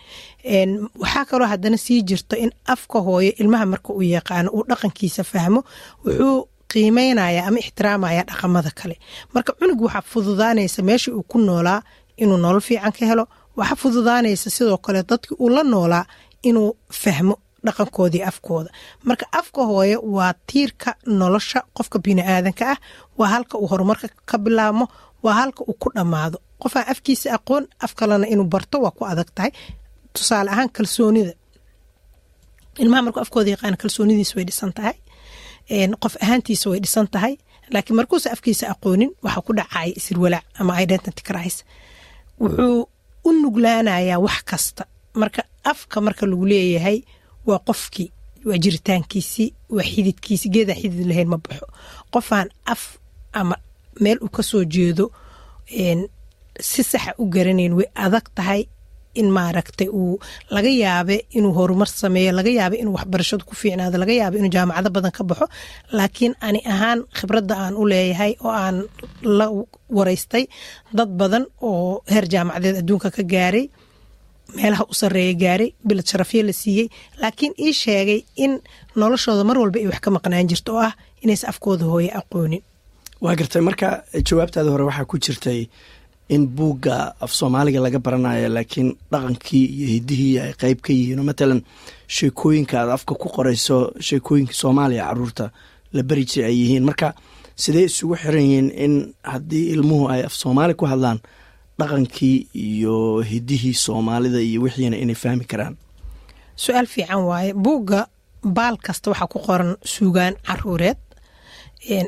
Waxaa 1.02 1.26
kaloo 1.30 1.48
haddana 1.48 1.78
sii 1.78 2.02
jirto 2.08 2.36
in 2.36 2.52
afka 2.74 3.00
hooyo 3.00 3.32
ilmaha 3.42 3.66
marka 3.66 3.90
uu 3.94 4.02
yaqaano 4.02 4.50
uu 4.56 4.64
dhaqankiisa 4.70 5.24
fahmo 5.24 5.64
wuxuu 6.06 6.48
qiimeynaya 6.72 7.42
ama 7.48 7.60
ixtiraamaya 7.60 8.24
dhaqamada 8.30 8.72
kale. 8.80 8.96
Marka 9.34 9.52
cunug 9.60 9.82
waxaa 9.86 10.02
fududaanaysa 10.12 10.82
meeshii 10.88 11.12
uu 11.18 11.24
ku 11.32 11.38
noolaa 11.40 11.82
inuu 12.18 12.38
nolol 12.38 12.62
fiican 12.62 12.92
ka 12.98 13.06
helo 13.06 13.26
waxaa 13.58 13.76
fududaanaysa 13.82 14.50
sidoo 14.56 14.78
kale 14.86 15.02
dadkii 15.10 15.36
uu 15.44 15.50
la 15.56 15.64
noolaa 15.64 16.06
inuu 16.50 16.70
fahmo 17.02 17.36
dhaqankoodii 17.66 18.24
afkooda. 18.30 18.70
Marka 19.08 19.26
afka 19.40 19.62
hooye 19.70 19.96
waa 20.16 20.34
tiirka 20.50 20.90
nolosha 21.20 21.60
qofka 21.78 21.98
biniaadanka 22.06 22.66
ah 22.74 22.78
waa 23.18 23.28
halka 23.34 23.58
uu 23.58 23.68
horumarka 23.72 24.08
ka 24.30 24.38
bilaabmo 24.38 24.86
waa 25.24 25.34
halka 25.40 25.62
uu 25.70 25.74
ku 25.82 25.90
dhammaado. 25.96 26.38
Qofaan 26.62 26.86
afkiisa 26.94 27.28
aqoon 27.38 27.64
af 27.86 27.92
kalena 28.00 28.28
inuu 28.34 28.48
barto 28.54 28.78
waa 28.84 28.92
ku 28.98 29.04
adag 29.12 29.30
tahay. 29.36 29.52
Tusaale 30.14 30.50
ahaan 30.52 30.70
kalsoonida. 30.76 31.34
Ilmaha 32.82 33.02
markuu 33.02 33.22
afkooda 33.22 33.50
yaqaana 33.54 33.78
kalsoonidiisa 33.82 34.34
way 34.38 34.46
dhisan 34.50 34.72
tahay. 34.78 34.96
Qof 36.04 36.14
ahaantiisa 36.24 36.70
way 36.70 36.80
dhisan 36.84 37.08
tahay. 37.14 37.34
Laakiin 37.74 37.96
markuusa 38.00 38.28
afkiisa 38.36 38.66
aqoonin 38.74 39.12
waxaa 39.24 39.42
ku 39.48 39.52
dhacaya 39.58 39.94
isirwalaac 40.00 40.46
ama 40.60 40.74
identity 40.84 41.22
crisis. 41.28 41.58
Wuxuu 42.42 42.90
u 43.28 43.32
nuglaanayaa 43.42 44.20
wax 44.26 44.40
kasta. 44.50 44.84
Marka 45.22 45.42
afka 45.72 45.98
marka 46.06 46.24
lagu 46.30 46.46
leeyahay 46.52 46.98
waa 47.48 47.60
qofkii 47.68 48.10
waa 48.48 48.58
jiritaankiisii 48.64 49.50
waa 49.76 49.84
xididkiisi 49.92 50.48
geedaan 50.54 50.80
xidid 50.82 51.06
lahayn 51.10 51.30
ma 51.34 51.38
baxo. 51.44 51.66
Qofaan 52.14 52.48
af 52.74 52.84
ama 53.40 53.56
meel 54.04 54.18
uu 54.24 54.30
ka 54.36 54.44
soo 54.50 54.64
jeedo 54.74 55.06
si 56.70 56.82
saxa 56.84 57.12
u 57.22 57.26
garanayn 57.34 57.74
way 57.78 57.88
adag 58.06 58.26
tahay 58.36 58.62
in 59.22 59.28
maaragtay 59.38 59.88
uu 60.02 60.20
laga 60.56 60.70
yaabe 60.84 61.16
inuu 61.38 61.54
horumar 61.58 61.88
sameeyo 62.02 62.32
laga 62.40 62.52
yaabe 62.60 62.76
inuu 62.82 62.94
waxbarashadu 62.98 63.44
ku 63.50 63.54
fiicnaado 63.62 63.98
laga 64.02 64.14
yaabe 64.22 64.36
inuu 64.40 64.52
jaamacado 64.56 64.90
badan 64.96 65.12
ka 65.18 65.24
baxo. 65.30 65.46
Laakiin 65.98 66.34
ani 66.48 66.60
ahaan 66.74 67.00
khibradda 67.18 67.54
aan 67.64 67.74
u 67.82 67.84
leeyahay 67.92 68.32
oo 68.46 68.52
aan 68.64 68.76
la 69.38 69.46
waraystay 69.98 70.44
dad 70.98 71.10
badan 71.22 71.44
oo 71.70 72.02
heer 72.12 72.26
jaamacadeed 72.34 72.76
adduunka 72.82 73.10
ka 73.16 73.24
gaaray 73.34 73.66
meelaha 74.58 74.84
u 74.92 74.94
sareeya 75.02 75.34
gaaray 75.44 75.70
bilad 75.88 76.08
sharafyo 76.12 76.42
la 76.50 76.54
siiyey 76.62 76.88
laakiin 77.22 77.54
ii 77.66 77.74
sheegay 77.84 78.20
in 78.44 78.52
noloshooda 79.02 79.44
mar 79.50 79.58
walba 79.62 79.78
ay 79.82 79.88
wax 79.92 80.00
ka 80.06 80.10
maqnaan 80.16 80.48
jirto 80.52 80.72
oo 80.76 80.84
ah 80.88 80.94
inaysa 81.24 81.46
afkooda 81.52 81.86
hooye 81.92 82.10
aqoonin. 82.20 82.62
Waa 83.24 83.36
gartay. 83.40 83.62
Marka 83.68 83.88
jawaabtaada 84.28 84.70
hore 84.74 84.84
waxaa 84.90 85.06
ku 85.12 85.18
jirtay 85.26 85.60
in 86.30 86.44
buugga 86.48 87.14
af 87.24 87.32
soomaaliga 87.40 87.80
laga 87.86 88.00
baranayo 88.06 88.50
laakiin 88.56 88.90
dhaqankii 89.12 89.66
iyo 89.78 89.88
hidihii 89.96 90.40
ay 90.40 90.54
qeyb 90.62 90.80
ka 90.86 90.92
yihiin. 90.94 91.22
Matalan 91.24 91.62
sheekooyinka 92.16 92.76
aad 92.82 92.90
afka 92.96 93.14
ku 93.16 93.28
qorayso 93.36 93.78
sheekooyinka 94.08 94.54
soomaaliya 94.62 95.04
carruurta 95.08 95.46
la 95.96 96.02
beri 96.04 96.26
jira 96.26 96.48
ay 96.52 96.56
yihiin. 96.62 96.84
Marka 96.90 97.14
sidee 97.56 97.86
isugu 97.90 98.16
xiran 98.22 98.44
yihiin 98.44 98.70
in 98.86 98.94
haddii 99.24 99.66
ilmuhu 99.74 100.10
ay 100.14 100.22
af 100.28 100.34
soomaali 100.42 100.74
ku 100.80 100.86
hadlaan 100.92 101.20
dhaqankii 101.80 102.38
iyo 102.54 102.96
hidihii 103.30 103.74
soomaalida 103.74 104.40
iyo 104.50 104.62
wixiina 104.62 104.98
inay 104.98 105.16
fahmi 105.16 105.46
karaan? 105.52 105.76
Su'aal 106.56 106.88
fiican 106.94 107.24
waaye. 107.30 107.54
Buugga 107.54 108.08
baal 108.44 108.76
kasta 108.86 109.12
waxaa 109.12 109.28
ku 109.34 109.40
qoran 109.40 109.76
suugaan 109.94 110.34
caruureed 110.48 110.98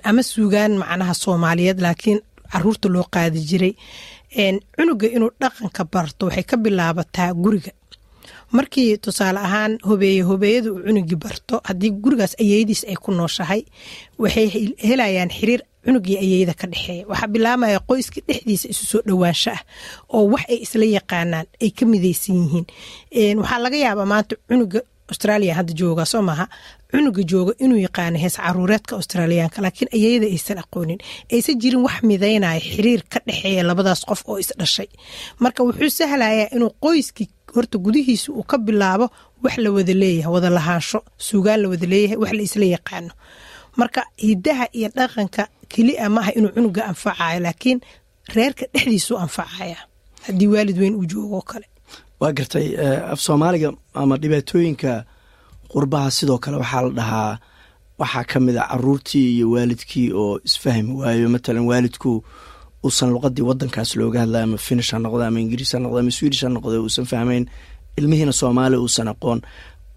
ama 0.03 0.23
suugaan 0.23 0.73
macnaha 0.81 1.13
soomaaliyeed 1.13 1.79
laakiin 1.85 2.19
carruurta 2.51 2.87
loo 2.93 3.05
qaadi 3.13 3.39
jiray 3.49 3.73
cunuga 4.75 5.07
inuu 5.15 5.31
dhaqanka 5.41 5.83
barto 5.93 6.25
waxay 6.27 6.43
ka 6.49 6.55
bilaabataa 6.57 7.33
guriga. 7.33 7.71
Markii 8.51 8.97
tusaale 8.97 9.39
ahaan 9.39 9.77
hobeeye 9.87 10.21
hobeeyada 10.29 10.71
uu 10.71 10.81
cunugii 10.85 11.15
barto 11.23 11.61
haddii 11.67 11.91
gurigaas 12.03 12.33
ayeyadiis 12.41 12.83
ay 12.89 12.95
ku 13.03 13.11
nooshahay 13.11 13.61
waxay 14.17 14.47
helayaan 14.87 15.29
xiriir 15.37 15.61
cunugii 15.85 16.17
ayeyda 16.17 16.53
ka 16.53 16.67
dhexeeya. 16.67 17.05
Waxaa 17.09 17.27
bilaabmaya 17.33 17.79
qoyska 17.89 18.21
dhexdiisa 18.27 18.67
isu 18.73 18.85
soo 18.91 19.01
dhowaansho 19.07 19.51
ah 19.57 19.61
oo 20.13 20.25
wax 20.33 20.43
ay 20.49 20.57
isla 20.65 20.85
yaqaanaan 20.97 21.45
ay 21.61 21.69
ka 21.77 21.83
midaysan 21.85 22.35
yihiin. 22.41 23.37
Waxaa 23.41 23.59
laga 23.63 23.77
yaabaa 23.85 24.05
maanta 24.11 24.35
cunuga 24.47 24.81
australia 25.11 25.53
hadda 25.57 25.73
jooga 25.79 26.05
soo 26.05 26.21
maaha 26.21 26.45
cunuga 26.91 27.21
jooga 27.31 27.53
inuu 27.63 27.77
yaqaano 27.87 28.17
hees 28.23 28.35
caruureedka 28.37 28.95
australiyaanka 28.95 29.61
laakiin 29.63 29.89
ayayada 29.97 30.25
aysan 30.33 30.57
aqoonin. 30.63 30.99
Aysan 31.33 31.55
jirin 31.61 31.81
wax 31.85 31.97
midaynaya 32.09 32.59
xiriir 32.59 33.01
ka 33.11 33.19
dhexeeya 33.27 33.63
labadaas 33.69 34.01
qof 34.09 34.21
oo 34.29 34.37
isdhashay 34.43 34.87
marka 35.43 35.61
wuxuu 35.63 35.89
sahlayaa 35.99 36.47
inuu 36.55 36.71
qoyskii 36.85 37.27
horta 37.55 37.77
gudihiisa 37.85 38.31
uu 38.31 38.43
ka 38.51 38.57
bilaabo 38.57 39.05
wax 39.43 39.55
la 39.63 39.69
wada 39.71 39.93
leeyahay 40.01 40.33
wada 40.33 40.49
lahaansho 40.57 40.99
suugaan 41.27 41.59
la 41.63 41.67
wada 41.69 41.87
leeyahay 41.93 42.17
wax 42.21 42.31
la 42.37 42.41
isla 42.47 42.65
yaqaano. 42.75 43.11
Marka 43.79 44.01
hidaha 44.17 44.65
iyo 44.77 44.89
dhaqanka 44.97 45.43
kelia 45.71 46.09
maaha 46.09 46.31
inuu 46.37 46.51
cunuga 46.55 46.81
anfacayo 46.91 47.39
laakiin 47.45 47.79
reerka 48.35 48.65
dhexdiisuu 48.73 49.17
anfacaya 49.17 49.77
haddii 50.25 50.47
waalid 50.53 50.77
weyn 50.81 50.95
uu 50.95 51.05
joogo 51.05 51.41
kale. 51.41 51.65
Waa 52.19 52.31
gartay 52.37 52.67
af 53.13 53.19
soomaaliga 53.21 53.73
ama 53.93 54.17
dhibaatooyinka 54.17 54.91
qurbaha 55.73 56.09
sidoo 56.17 56.37
kale 56.43 56.57
waxaa 56.63 56.81
la 56.87 56.91
dhahaa 56.99 57.33
waxaa 58.01 58.23
ka 58.31 58.37
mid 58.45 58.55
a 58.57 58.63
caruurtii 58.71 59.25
iyo 59.35 59.45
waalidkii 59.53 60.07
oo 60.21 60.39
isfahmi 60.47 60.91
waayo. 61.01 61.29
Matalan 61.33 61.65
waalidku 61.71 62.11
uusan 62.85 63.09
luqadii 63.13 63.45
wadankaas 63.49 63.91
looga 63.99 64.19
hadla 64.23 64.39
ama 64.45 64.57
finish 64.67 64.89
ha 64.93 64.97
noqdo 65.03 65.23
ama 65.27 65.39
ingiriis 65.43 65.71
ha 65.75 65.79
noqdo 65.83 65.97
ama 66.01 66.11
swedish 66.17 66.41
ha 66.45 66.49
noqdo 66.55 66.75
uusan 66.85 67.05
fahmayn 67.11 67.43
ilmihiina 67.99 68.31
soomaali 68.41 68.75
uusan 68.83 69.07
aqoon. 69.13 69.39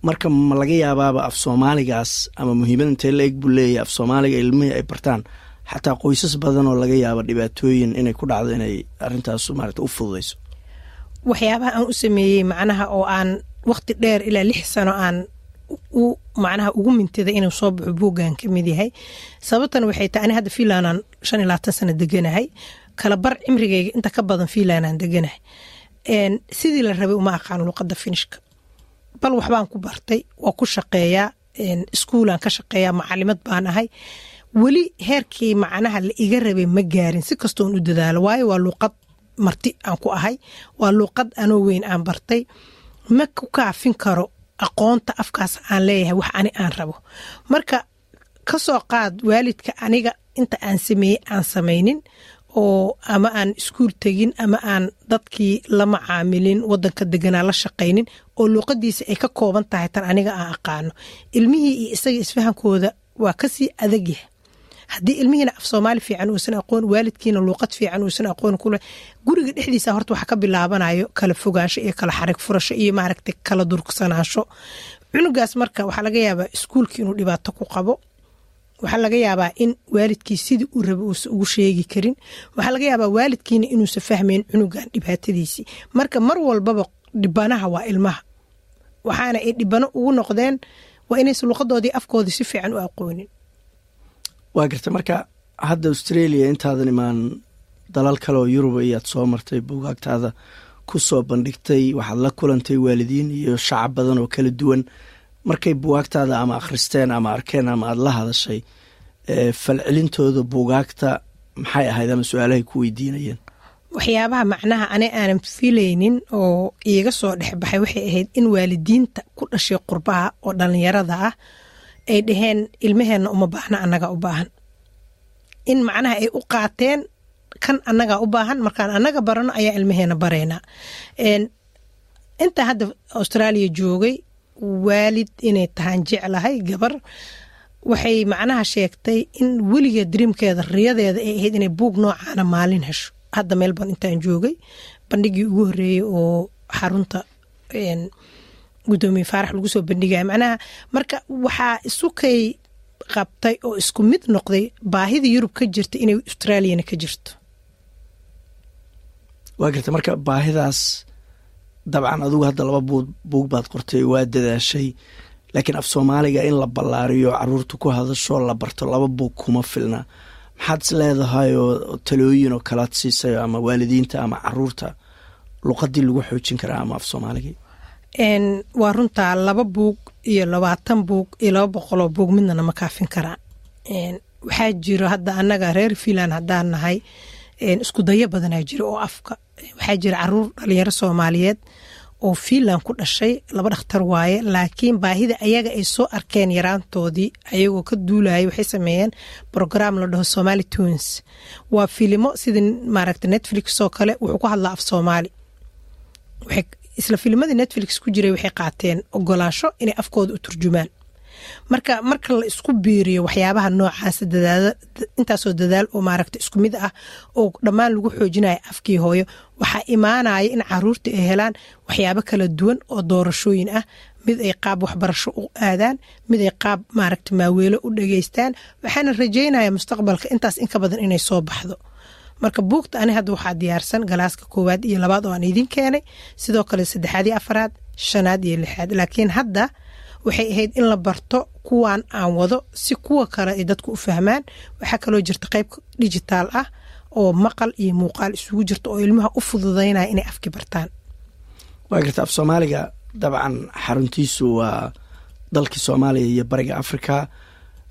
Marka 0.07 0.27
ma 0.49 0.55
laga 0.61 0.75
yaabaaba 0.85 1.21
af 1.29 1.35
soomaaligaas 1.45 2.13
ama 2.41 2.53
muhiimad 2.61 2.89
intee 2.93 3.13
la 3.19 3.23
eg 3.29 3.35
buu 3.41 3.49
leeyahay 3.57 3.83
af 3.85 3.91
soomaaliga 3.97 4.39
ilmihii 4.45 4.75
ay 4.79 4.83
bartaan 4.91 5.23
xataa 5.71 5.95
qoysas 6.03 6.35
badan 6.43 6.67
oo 6.71 6.75
laga 6.83 6.95
yaabo 7.05 7.23
dhibaatooyin 7.29 7.91
inay 8.01 8.13
ku 8.19 8.25
dhacdo 8.31 8.51
inay 8.59 8.75
arintaas 9.05 9.45
maarata 9.59 9.81
u 9.83 9.89
fududayso 9.97 10.35
waxyaabaha 11.31 11.71
aan 11.77 11.85
u 11.87 11.93
sameeyey 12.03 12.43
macnaha 12.51 12.85
oo 12.97 13.05
aan 13.17 13.31
waqti 13.71 13.93
dheer 14.03 14.21
ilaa 14.29 14.45
lix 14.51 14.61
sano 14.75 14.91
aan 15.05 15.17
u 15.93 16.17
macnaha 16.45 16.71
ugu 16.79 16.91
mintiday 16.99 17.35
inuu 17.39 17.51
soo 17.59 17.71
baxo 17.77 17.93
buuggan 18.01 18.35
ka 18.39 18.45
yahay. 18.49 18.91
Sababtan 19.49 19.85
waxay 19.89 20.09
tahay 20.13 20.25
ani 20.27 20.35
hadda 20.39 20.51
fiinlandaan 20.57 20.99
shan 21.27 21.41
iyo 21.41 21.49
labaatan 21.51 21.73
sano 21.79 21.93
deganahay. 22.01 22.47
Kala 23.01 23.17
cimrigayga 23.45 23.91
inta 23.97 24.11
ka 24.17 24.23
badan 24.29 24.49
fiinlandaan 24.55 24.99
deganahay. 25.03 25.41
Sidii 26.59 26.83
la 26.83 26.93
rabay 26.93 27.15
uma 27.23 27.33
aqaano 27.39 27.65
luqadda 27.69 27.95
finishka. 28.03 28.39
Bal 29.21 29.33
waxbaan 29.39 29.67
ku 29.71 29.79
bartay 29.79 30.21
waa 30.45 30.53
ku 30.59 30.65
shaqeeyaa 30.67 31.29
iskuulaan 31.95 32.39
ka 32.45 32.51
shaqeeyaa 32.57 32.93
macalimad 32.93 33.39
baan 33.47 33.67
ahay. 33.67 33.87
Weli 34.55 34.93
heerkii 35.09 35.55
macnaha 35.55 35.99
la 36.01 36.13
iga 36.25 36.39
rabay 36.47 36.67
ma 36.67 36.83
gaarin 36.83 37.23
si 37.23 37.35
kastoon 37.37 37.75
u 37.77 37.81
dadaalo 37.81 38.21
waayo 38.27 38.45
waa 38.51 38.59
luuqad 38.65 38.93
marti 39.45 39.71
aan 39.87 39.97
ku 40.03 40.09
ahay 40.17 40.37
waa 40.81 40.93
luuqad 40.99 41.29
anoo 41.43 41.61
weyn 41.67 41.85
aan 41.85 42.03
bartay. 42.09 42.41
Ma 43.17 43.25
ku 43.37 43.47
kaafin 43.57 43.95
karo 43.95 44.31
aqoonta 44.67 45.13
afkaas 45.23 45.53
aan 45.71 45.83
leeyahay 45.87 46.17
wax 46.21 46.31
ani 46.39 46.51
aan 46.61 46.73
rabo. 46.79 46.95
Marka 47.53 47.77
ka 48.49 48.57
soo 48.65 48.81
qaad 48.93 49.15
waalidka 49.29 49.73
aniga 49.87 50.13
inta 50.41 50.57
aan 50.67 50.79
sameeyey 50.87 51.19
aan 51.33 51.45
samaynin 51.53 51.99
oo 52.63 52.97
ama 53.15 53.29
aan 53.39 53.51
iskuul 53.61 53.93
tegin 54.03 54.33
ama 54.45 54.59
aan 54.73 54.85
dadkii 55.11 55.55
la 55.79 55.85
macaamilin 55.93 56.61
wadanka 56.71 57.05
deganaa 57.13 57.45
la 57.49 57.53
shaqaynin 57.63 58.07
oo 58.39 58.47
luuqadiisa 58.55 59.03
ay 59.11 59.17
ka 59.23 59.29
kooban 59.39 59.65
tahay 59.71 59.89
tan 59.95 60.05
aniga 60.11 60.33
aan 60.41 60.51
aqaano. 60.57 60.91
Ilmihii 61.39 61.75
iyo 61.83 61.89
isaga 61.97 62.19
isfahankooda 62.25 62.89
waa 63.23 63.33
ka 63.41 63.47
sii 63.55 63.69
adagyahay 63.85 64.27
haddii 64.95 65.17
ilmihiina 65.23 65.53
af 65.59 65.65
soomaali 65.71 66.01
fiican 66.07 66.31
uusan 66.35 66.55
aqoon 66.61 66.85
waalidkiina 66.93 67.41
luuqad 67.47 67.73
fiican 67.79 68.03
uusan 68.07 68.27
aqoon 68.33 68.57
kule 68.63 68.79
guriga 69.27 69.53
dhexdiisa 69.57 69.91
horta 69.97 70.11
waxa 70.15 70.27
ka 70.31 70.37
bilaabanayo 70.43 71.07
kala 71.19 71.35
fogaansho 71.43 71.81
iyo 71.85 71.93
kala 72.01 72.13
xarig 72.19 72.39
furasho 72.45 72.75
iyo 72.83 72.93
maaragta 72.99 73.33
kala 73.47 73.65
durgsanaasho. 73.71 74.43
Cunugaas 75.13 75.53
marka 75.61 75.81
waxaa 75.89 76.03
laga 76.07 76.19
yaabaa 76.27 76.49
iskuulkii 76.57 77.03
inuu 77.03 77.15
dhibaato 77.19 77.51
ku 77.59 77.65
qabo. 77.75 77.95
Waxaa 78.83 78.99
laga 79.05 79.17
yaabaa 79.27 79.51
in 79.63 79.71
waalidkii 79.95 80.37
sidii 80.47 80.69
uu 80.77 80.83
raba 80.89 81.03
uusan 81.09 81.33
ugu 81.35 81.47
sheegi 81.53 81.85
karin. 81.93 82.15
Waxaa 82.57 82.73
laga 82.75 82.85
yaabaa 82.91 83.09
waalidkiina 83.17 83.67
inuusan 83.75 84.03
fahmayn 84.09 84.43
cunugan 84.51 84.87
dhibaatadiisii. 84.95 85.65
Marka 85.97 86.19
mar 86.29 86.39
walbaba 86.49 86.85
dhibanaha 87.23 87.67
waa 87.75 87.85
ilmaha. 87.93 88.21
Waxaana 89.07 89.39
ay 89.47 89.53
dhibano 89.59 89.87
ugu 89.99 90.13
noqdeen 90.19 90.55
waa 91.09 91.19
inaysan 91.23 91.49
luqadoodii 91.51 91.93
afkoodii 91.99 92.31
si 92.39 92.45
fiican 92.51 92.73
u 92.75 92.79
aqoonin 92.87 93.29
waa 94.57 94.69
garta 94.73 94.91
marka 94.97 95.17
hadda 95.69 95.89
australia 95.93 96.45
intaadan 96.53 96.89
imaan 96.95 97.19
dalal 97.95 98.17
kale 98.25 98.39
oo 98.43 98.49
yuruba 98.55 98.81
iyaad 98.89 99.07
soo 99.13 99.25
martay 99.33 99.61
buugaagtaada 99.69 100.31
ku 100.89 100.97
soo 101.09 101.23
bandhigtay 101.31 101.85
waxaad 101.99 102.19
la 102.25 102.31
kulantay 102.39 102.77
waalidiin 102.85 103.29
iyo 103.41 103.55
shacab 103.67 103.91
badan 103.97 104.19
oo 104.23 104.29
kala 104.35 104.51
duwan. 104.61 104.83
Markay 105.49 105.75
buugaagtaada 105.83 106.35
ama 106.43 106.55
akhristeen 106.61 107.11
ama 107.17 107.29
arkeen 107.37 107.69
ama 107.73 107.85
aada 107.91 108.03
la 108.07 108.13
hadashay 108.19 108.61
falcelintooda 109.63 110.43
buugaagta 110.53 111.11
maxay 111.63 111.87
ahayd 111.93 112.11
ama 112.15 112.25
su'aalahay 112.31 112.63
ku 112.71 112.75
weydiinayeen? 112.83 113.39
Waxyaabaha 113.97 114.45
macnaha 114.53 114.85
ani 114.95 115.07
aanan 115.21 115.41
filaynin 115.57 116.17
oo 116.33 116.75
iiga 116.93 117.13
soo 117.21 117.33
dhexbaxay 117.41 117.79
waxay 117.85 118.05
ahayd 118.11 118.29
in 118.39 118.47
waalidiinta 118.55 119.21
ku 119.37 119.45
dhashay 119.53 119.79
qurbaha 119.89 120.27
oo 120.47 120.53
dhallinyarada 120.59 121.15
ah 121.29 121.35
ay 122.11 122.21
dhaheen 122.29 122.61
ilmaheenna 122.87 123.29
uma 123.35 123.47
baahna 123.55 123.77
annagaa 123.85 124.11
u 124.11 124.17
baahan. 124.25 124.49
In 125.71 125.79
macnaha 125.89 126.15
ay 126.23 126.29
u 126.33 126.41
qaateen 126.53 127.01
kan 127.65 127.77
annagaa 127.91 128.19
u 128.25 128.27
baahan 128.35 128.59
markaan 128.67 128.91
annaga 128.97 129.21
barano 129.29 129.53
ayaa 129.59 129.75
ilmaheena 129.79 130.15
baraynaa 130.23 130.61
intaa 132.45 132.65
hadda 132.71 132.87
austraaliya 133.19 133.69
joogay 133.79 134.15
waalid 134.87 135.31
inay 135.49 135.67
tahaan 135.77 136.01
jeclahay 136.09 136.57
gabar 136.69 136.93
waxay 137.91 138.19
macnaha 138.33 138.65
sheegtay 138.73 139.21
in 139.41 139.49
weligeed 139.73 140.09
dariimkeeda 140.13 140.63
riyadeeda 140.75 141.21
ay 141.27 141.33
ahayd 141.39 141.55
inay 141.59 141.73
buug 141.79 141.95
noocaana 142.03 142.43
maalin 142.55 142.83
hesho. 142.89 143.09
Hadda 143.37 143.55
melbourne 143.61 143.93
intaan 143.95 144.19
joogay 144.25 144.55
bandhigii 145.11 145.47
ugu 145.51 145.63
horeeyey 145.69 146.03
oo 146.03 146.51
xarunta 146.79 147.19
gudoomiye 148.91 149.25
faarax 149.31 149.51
lagu 149.57 149.69
soo 149.75 149.83
bandhigaya. 149.89 150.25
Macnaha 150.31 150.55
marka 150.95 151.17
waxaa 151.45 151.75
isukay 151.89 152.39
qabtay 153.15 153.55
oo 153.67 153.75
isku 153.83 154.01
mid 154.11 154.23
noqday 154.35 154.65
baahida 154.93 155.29
yurub 155.35 155.53
ka 155.59 155.65
jirta 155.75 155.97
inay 156.03 156.17
australiana 156.29 156.83
ka 156.91 156.95
jirto. 157.03 157.31
Waa 159.59 159.71
garta 159.75 159.91
marka 159.95 160.13
baahidaas 160.27 160.81
dabcan 161.93 162.23
adigu 162.27 162.45
hadda 162.49 162.63
laba 162.69 162.81
buug 163.31 163.47
baad 163.53 163.67
qortay 163.73 164.03
waa 164.13 164.25
dadaashay. 164.35 164.89
Laakiin 165.55 165.77
af 165.81 165.87
soomaaliga 165.93 166.41
in 166.49 166.57
la 166.61 166.67
ballaariyo 166.77 167.31
carruurta 167.39 167.75
ku 167.83 167.89
hadasho 167.97 168.35
la 168.49 168.55
barto 168.63 168.85
laba 168.93 169.09
buug 169.19 169.33
kuma 169.41 169.63
filna. 169.73 170.01
Maxaad 170.59 170.81
is 170.85 170.91
leedahay 171.01 171.51
oo 171.63 171.97
talooyin 172.07 172.53
oo 172.57 172.61
kalaad 172.69 172.93
siisay 173.01 173.35
ama 173.45 173.59
waalidiinta 173.67 174.17
ama 174.25 174.37
carruurta 174.45 174.89
luqadii 175.67 176.03
lagu 176.07 176.21
xoojin 176.29 176.57
karaa 176.63 176.81
ama 176.85 176.95
af 176.99 177.05
soomaaligii 177.11 177.57
waa 178.19 178.93
runtaa 178.93 179.35
laba 179.35 179.65
buug 179.65 179.97
iyo 180.25 180.47
labaatan 180.47 181.03
buug 181.05 181.29
iyo 181.41 181.53
laba 181.53 181.67
boqoloo 181.67 182.09
buug 182.09 182.31
midnana 182.33 182.63
ma 182.63 182.73
kaafin 182.73 183.09
karaan 183.09 183.39
waxaa 184.47 184.73
jiro 184.73 185.09
hadda 185.09 185.33
annaga 185.41 185.73
reer 185.73 185.95
fiinland 185.95 186.33
haddaan 186.33 186.67
nahay 186.71 187.01
isku 187.61 188.03
dayo 188.03 188.29
badanaa 188.29 188.63
jiro 188.63 188.85
oo 188.93 188.99
afka. 188.99 189.37
Waxaa 189.79 189.97
jira 190.03 190.17
carruur 190.21 190.47
dhalinyaro 190.59 190.91
soomaaliyeed 190.91 191.59
oo 192.23 192.35
fiinland 192.35 192.83
ku 192.83 192.93
dhashay 192.99 193.43
laba 193.57 193.69
dhakhtar 193.71 194.03
waaye 194.03 194.43
laakiin 194.43 194.99
baahida 194.99 195.35
ayaga 195.47 195.71
ay 195.71 195.85
soo 195.85 196.07
arkeen 196.17 196.51
yaraantoodii 196.59 197.33
ayagoo 197.53 197.83
ka 197.83 197.97
duulaya 197.97 198.47
waxay 198.49 198.65
sameeyeen 198.65 199.11
brograam 199.53 199.95
la 200.01 200.07
dhaho 200.07 200.25
somali 200.25 200.65
tunes. 200.65 201.23
Waa 201.75 201.87
filimo 201.87 202.37
sidii 202.37 202.67
maaragta 202.95 203.29
netflix 203.29 203.81
oo 203.81 203.89
kale 203.97 204.13
wuxuu 204.21 204.39
ku 204.43 204.47
hadlaa 204.53 204.73
af 204.77 204.81
soomaali 204.81 205.31
isla 207.01 207.17
filimadii 207.23 207.57
netflix 207.61 207.91
ku 208.03 208.09
jiray 208.15 208.33
waxay 208.35 208.53
qaateen 208.61 208.99
ogolaansho 209.17 209.69
inay 209.83 209.95
afkooda 210.03 210.33
u 210.37 210.39
turjumaan. 210.47 210.89
Marka 211.73 211.93
marka 212.11 212.31
la 212.39 212.45
isku 212.51 212.71
biiriyo 212.85 213.21
waxyaabaha 213.27 213.69
noocaas 213.79 214.19
intaasoo 215.21 215.53
dadaal 215.61 215.87
oo 215.95 216.01
maaragta 216.09 216.39
isku 216.43 216.59
mid 216.65 216.75
ah 216.87 216.93
oo 217.41 217.49
dhammaan 217.65 217.93
lagu 217.95 218.09
xoojinaya 218.19 218.59
afkii 218.71 218.99
hooyo 219.05 219.25
waxaa 219.61 219.83
imaanaya 219.95 220.49
in 220.55 220.63
carruurta 220.71 221.09
ay 221.11 221.23
helaan 221.31 221.55
waxyaabo 221.89 222.23
kala 222.29 222.47
duwan 222.59 222.79
oo 222.93 223.01
doorashooyin 223.11 223.69
ah 223.79 223.85
mid 224.27 224.39
ay 224.47 224.53
qaab 224.65 224.79
waxbarasho 224.85 225.31
u 225.41 225.43
aadaan 225.69 225.97
mid 226.31 226.41
ay 226.47 226.53
qaab 226.63 226.81
maaragta 226.99 227.31
maaweelo 227.41 227.79
u 227.87 227.89
dhageystaan 227.97 228.53
waxaana 228.85 229.11
rajeynaya 229.23 229.71
mustaqbalka 229.77 230.27
intaas 230.35 230.57
inka 230.65 230.77
badan 230.83 231.01
inay 231.07 231.19
soo 231.29 231.41
baxdo 231.49 231.75
marka 232.43 232.61
buugta 232.71 232.97
ani 233.03 233.13
hadda 233.17 233.33
waxaa 233.37 233.55
diyaarsan 233.63 234.03
galaaska 234.11 234.45
koowaad 234.53 234.83
iyo 234.85 234.99
labaad 235.05 235.25
oo 235.27 235.33
aan 235.37 235.45
idin 235.51 235.69
keenay 235.75 236.03
sidoo 236.43 236.65
kale 236.65 236.85
saddexaad 236.93 237.27
iyo 237.27 237.37
afaraad 237.41 237.73
shanaad 238.09 238.45
iyo 238.45 238.57
lixaad. 238.63 238.91
Laakiin 238.99 239.31
hadda 239.39 239.63
waxay 240.25 240.49
ahayd 240.53 240.71
in 240.79 240.87
la 240.91 240.97
barto 240.97 241.39
kuwan 241.67 242.01
aan 242.19 242.33
wado 242.39 242.59
si 242.83 242.95
kuwa 243.07 243.27
kale 243.35 243.51
ay 243.59 243.65
dadku 243.71 243.89
u 243.93 243.97
fahmaan. 243.97 244.43
Waxaa 244.81 244.99
kaloo 245.05 245.21
jirta 245.27 245.47
qayb 245.55 245.69
dijitaal 246.01 246.49
ah 246.61 246.67
oo 247.19 247.33
maqal 247.45 247.71
iyo 247.83 247.95
muuqaal 248.01 248.33
isugu 248.39 248.63
jirta 248.69 248.91
oo 248.91 248.99
ilmaha 249.07 249.31
u 249.39 249.41
fududaynaya 249.41 250.09
inay 250.13 250.25
afki 250.31 250.51
bartaan. 250.51 250.89
Waa 251.91 252.01
garta 252.05 252.23
af 252.23 252.31
soomaaliga 252.37 252.81
dabcan 253.23 253.55
xaruntiisu 253.85 254.47
waa 254.59 254.93
dalkii 255.55 255.83
soomaaliya 255.87 256.27
iyo 256.35 256.45
bariga 256.51 256.75
afrika 256.83 257.15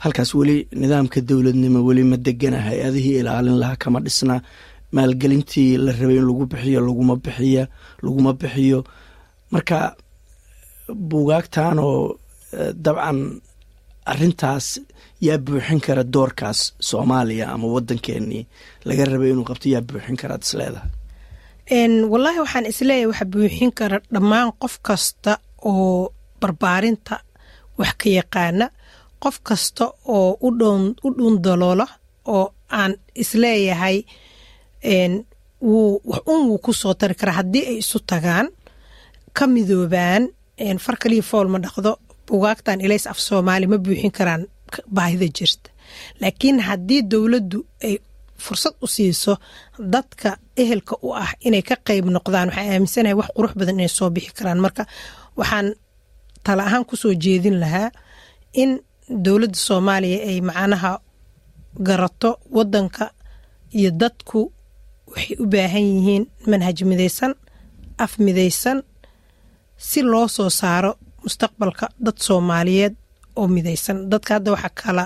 halkaas 0.03 0.31
weli 0.39 0.57
nidaamka 0.81 1.19
dowladnimo 1.29 1.79
weli 1.87 2.03
ma 2.11 2.17
degana 2.25 2.59
hay'adihii 2.67 3.17
ilaalin 3.21 3.57
lahaa 3.61 3.75
kama 3.83 3.99
dhisna. 4.05 4.35
Maalgelintii 4.95 5.77
la 5.85 5.91
rabay 5.99 6.17
in 6.19 6.25
lagu 6.29 6.45
bixiyo 6.51 6.79
laguma 6.87 7.15
bixiya 7.25 7.63
laguma 8.03 8.31
bixiyo. 8.41 8.79
Marka 9.53 9.79
buugaagtan 11.09 11.77
oo 11.79 12.19
dabcan 12.85 13.19
arintaas 14.11 14.67
yaa 15.25 15.37
buuxin 15.45 15.79
kara 15.85 16.03
doorkaas 16.13 16.59
soomaaliya 16.89 17.45
ama 17.53 17.67
wadankeenii 17.75 18.43
laga 18.87 19.03
rabay 19.11 19.29
inuu 19.31 19.45
qabto 19.49 19.67
yaa 19.73 19.81
buuxin 19.89 20.17
karaad 20.21 20.43
isleedahay 20.47 20.89
wallaahi 22.11 22.39
waxaan 22.43 22.65
is 22.71 22.79
leeyahay 22.87 23.07
waxa 23.11 23.25
buuxin 23.33 23.71
kara 23.79 23.97
dhammaan 24.13 24.49
qof 24.61 24.73
kasta 24.87 25.33
oo 25.71 26.13
barbaarinta 26.41 27.15
wax 27.79 27.93
ka 28.01 28.07
yaqaana 28.19 28.65
qof 29.23 29.35
kasta 29.47 29.85
oo 30.15 30.29
u 30.45 31.09
dhuundaloola 31.17 31.85
oo 32.35 32.45
aan 32.79 32.91
is 33.21 33.31
leeyahay 33.43 33.97
wuu 35.61 36.01
wax 36.11 36.21
un 36.33 36.41
wuu 36.49 36.57
ku 36.65 36.71
soo 36.73 36.93
tari 36.99 37.15
karaa 37.19 37.37
haddii 37.39 37.65
ay 37.71 37.77
isu 37.83 37.99
tagaan 38.11 38.47
ka 39.37 39.43
midoobaan 39.53 40.23
far 40.85 40.95
kaliya 41.01 41.23
fool 41.29 41.47
ma 41.53 41.59
dhaqdo 41.65 41.91
bugaagtan 42.27 42.81
ilays 42.85 43.05
af 43.11 43.19
soomaali 43.27 43.65
ma 43.71 43.77
buuxin 43.85 44.11
karaan 44.17 44.43
baahida 44.95 45.27
jirta. 45.37 45.69
Laakiin 46.21 46.57
haddii 46.67 47.01
dowladdu 47.11 47.59
ay 47.87 47.95
fursad 48.43 48.73
u 48.81 48.87
siiso 48.87 49.33
dadka 49.93 50.29
ehelka 50.61 50.95
u 51.05 51.09
ah 51.23 51.31
inay 51.47 51.61
ka 51.69 51.75
qayb 51.87 52.05
noqdaan 52.15 52.47
waxaa 52.49 52.67
aaminsanahay 52.73 53.15
wax 53.19 53.29
qurux 53.35 53.53
badan 53.59 53.75
inay 53.79 53.91
soo 53.97 54.09
bixi 54.15 54.31
karaan. 54.37 54.59
Marka 54.65 54.83
waxaan 55.39 55.67
tala 56.45 56.63
ahaan 56.67 56.85
ku 56.89 56.95
soo 57.01 57.13
jeedin 57.23 57.57
lahaa 57.63 57.89
in 58.61 58.71
dowladda 59.25 59.59
soomaaliya 59.67 60.19
ay 60.29 60.37
macnaha 60.49 60.91
garato 61.87 62.29
wadanka 62.55 63.05
iyo 63.77 63.89
dadku 64.01 64.39
waxay 65.11 65.35
u 65.43 65.45
baahan 65.53 65.85
yihiin 65.95 66.23
manhaj 66.51 66.77
midaysan 66.91 67.33
af 68.03 68.11
midaysan 68.25 68.77
si 69.87 69.99
loo 70.11 70.27
soo 70.35 70.49
saaro 70.59 70.91
mustaqbalka 71.23 71.85
dad 72.05 72.17
soomaaliyeed 72.27 72.93
oo 73.39 73.47
midaysan. 73.55 73.97
Dadka 74.11 74.31
hadda 74.35 74.51
waxaa 74.55 74.73
kala 74.81 75.05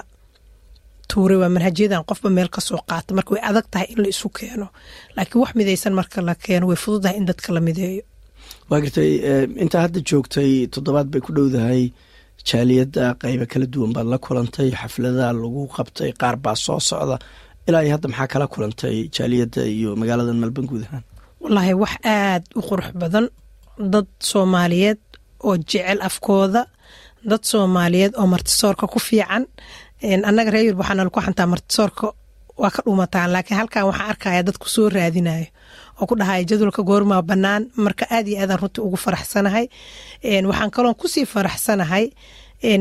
tuuray 1.10 1.38
waa 1.42 1.50
manhajyadan 1.56 2.04
qofba 2.10 2.30
meel 2.36 2.50
ka 2.56 2.62
soo 2.68 2.80
qaata 2.90 3.12
marka 3.18 3.32
way 3.34 3.42
adag 3.50 3.66
tahay 3.72 3.88
in 3.94 4.00
la 4.04 4.08
isu 4.14 4.28
keeno. 4.38 4.68
Laakiin 5.16 5.42
wax 5.42 5.52
midaysan 5.60 5.94
marka 6.00 6.20
la 6.28 6.34
keeno 6.46 6.66
way 6.70 6.80
fududahay 6.84 7.18
in 7.20 7.26
dadka 7.30 7.50
la 7.56 7.62
mideeyo. 7.68 8.04
Waa 8.70 8.80
gartay 8.84 9.12
intaa 9.64 9.82
hadda 9.86 10.00
joogtay 10.10 10.52
toddobaad 10.74 11.08
bay 11.12 11.22
ku 11.26 11.32
dhowdahay 11.38 11.84
jaaliyadda 12.50 13.04
qayba 13.22 13.46
kala 13.52 13.66
duwan 13.74 13.92
baad 13.96 14.08
la 14.14 14.18
kulantay 14.26 14.70
xafladaha 14.82 15.32
lagu 15.42 15.62
qabtay 15.76 16.12
qaar 16.22 16.36
baa 16.44 16.56
soo 16.66 16.80
socda. 16.90 17.18
Ilaa 17.68 17.82
iyo 17.86 17.92
hadda 17.96 18.08
maxaa 18.12 18.28
kala 18.34 18.46
kulantay 18.54 18.96
jaaliyadda 19.16 19.62
iyo 19.78 19.90
magaalada 20.00 20.34
melbourne 20.42 20.70
guud 20.72 20.84
ahaan? 20.88 21.04
Wallaahi 21.44 21.74
wax 21.84 21.94
aad 22.18 22.44
u 22.60 22.62
qurux 22.70 22.88
badan. 23.02 23.26
Dad 23.94 24.08
soomaaliyeed 24.30 25.02
oo 25.48 25.54
jecel 25.70 26.00
afkooda. 26.08 26.62
Dad 27.30 27.44
soomaaliyeed 27.52 28.14
oo 28.20 28.28
martisoorka 28.34 28.86
ku 28.94 29.00
fiican. 29.08 29.44
Annaga 30.30 30.52
reer 30.54 30.66
yurub 30.68 30.80
waxaa 30.82 30.98
nalaku 31.00 31.20
xantaa 31.26 31.48
martisoorka 31.54 32.06
waa 32.62 32.72
ka 32.76 32.82
dhuumataan 32.86 33.30
laakiin 33.34 33.58
halkan 33.60 33.84
waxaa 33.90 34.08
arkaya 34.12 34.42
dadku 34.48 34.68
soo 34.76 34.88
raadinayo 34.96 35.48
oo 36.02 36.06
ku 36.10 36.16
dhahaya 36.20 36.44
jadwalka 36.50 36.82
goormaa 36.90 37.22
bannaan. 37.30 37.64
Marka 37.86 38.06
aad 38.16 38.28
iyo 38.28 38.38
aadaan 38.42 38.60
runtii 38.62 38.82
ugu 38.88 38.98
faraxsanahay 39.06 39.66
waxaan 40.50 40.72
kaloon 40.76 40.96
ku 41.02 41.08
sii 41.14 41.26
faraxsanahay 41.34 42.06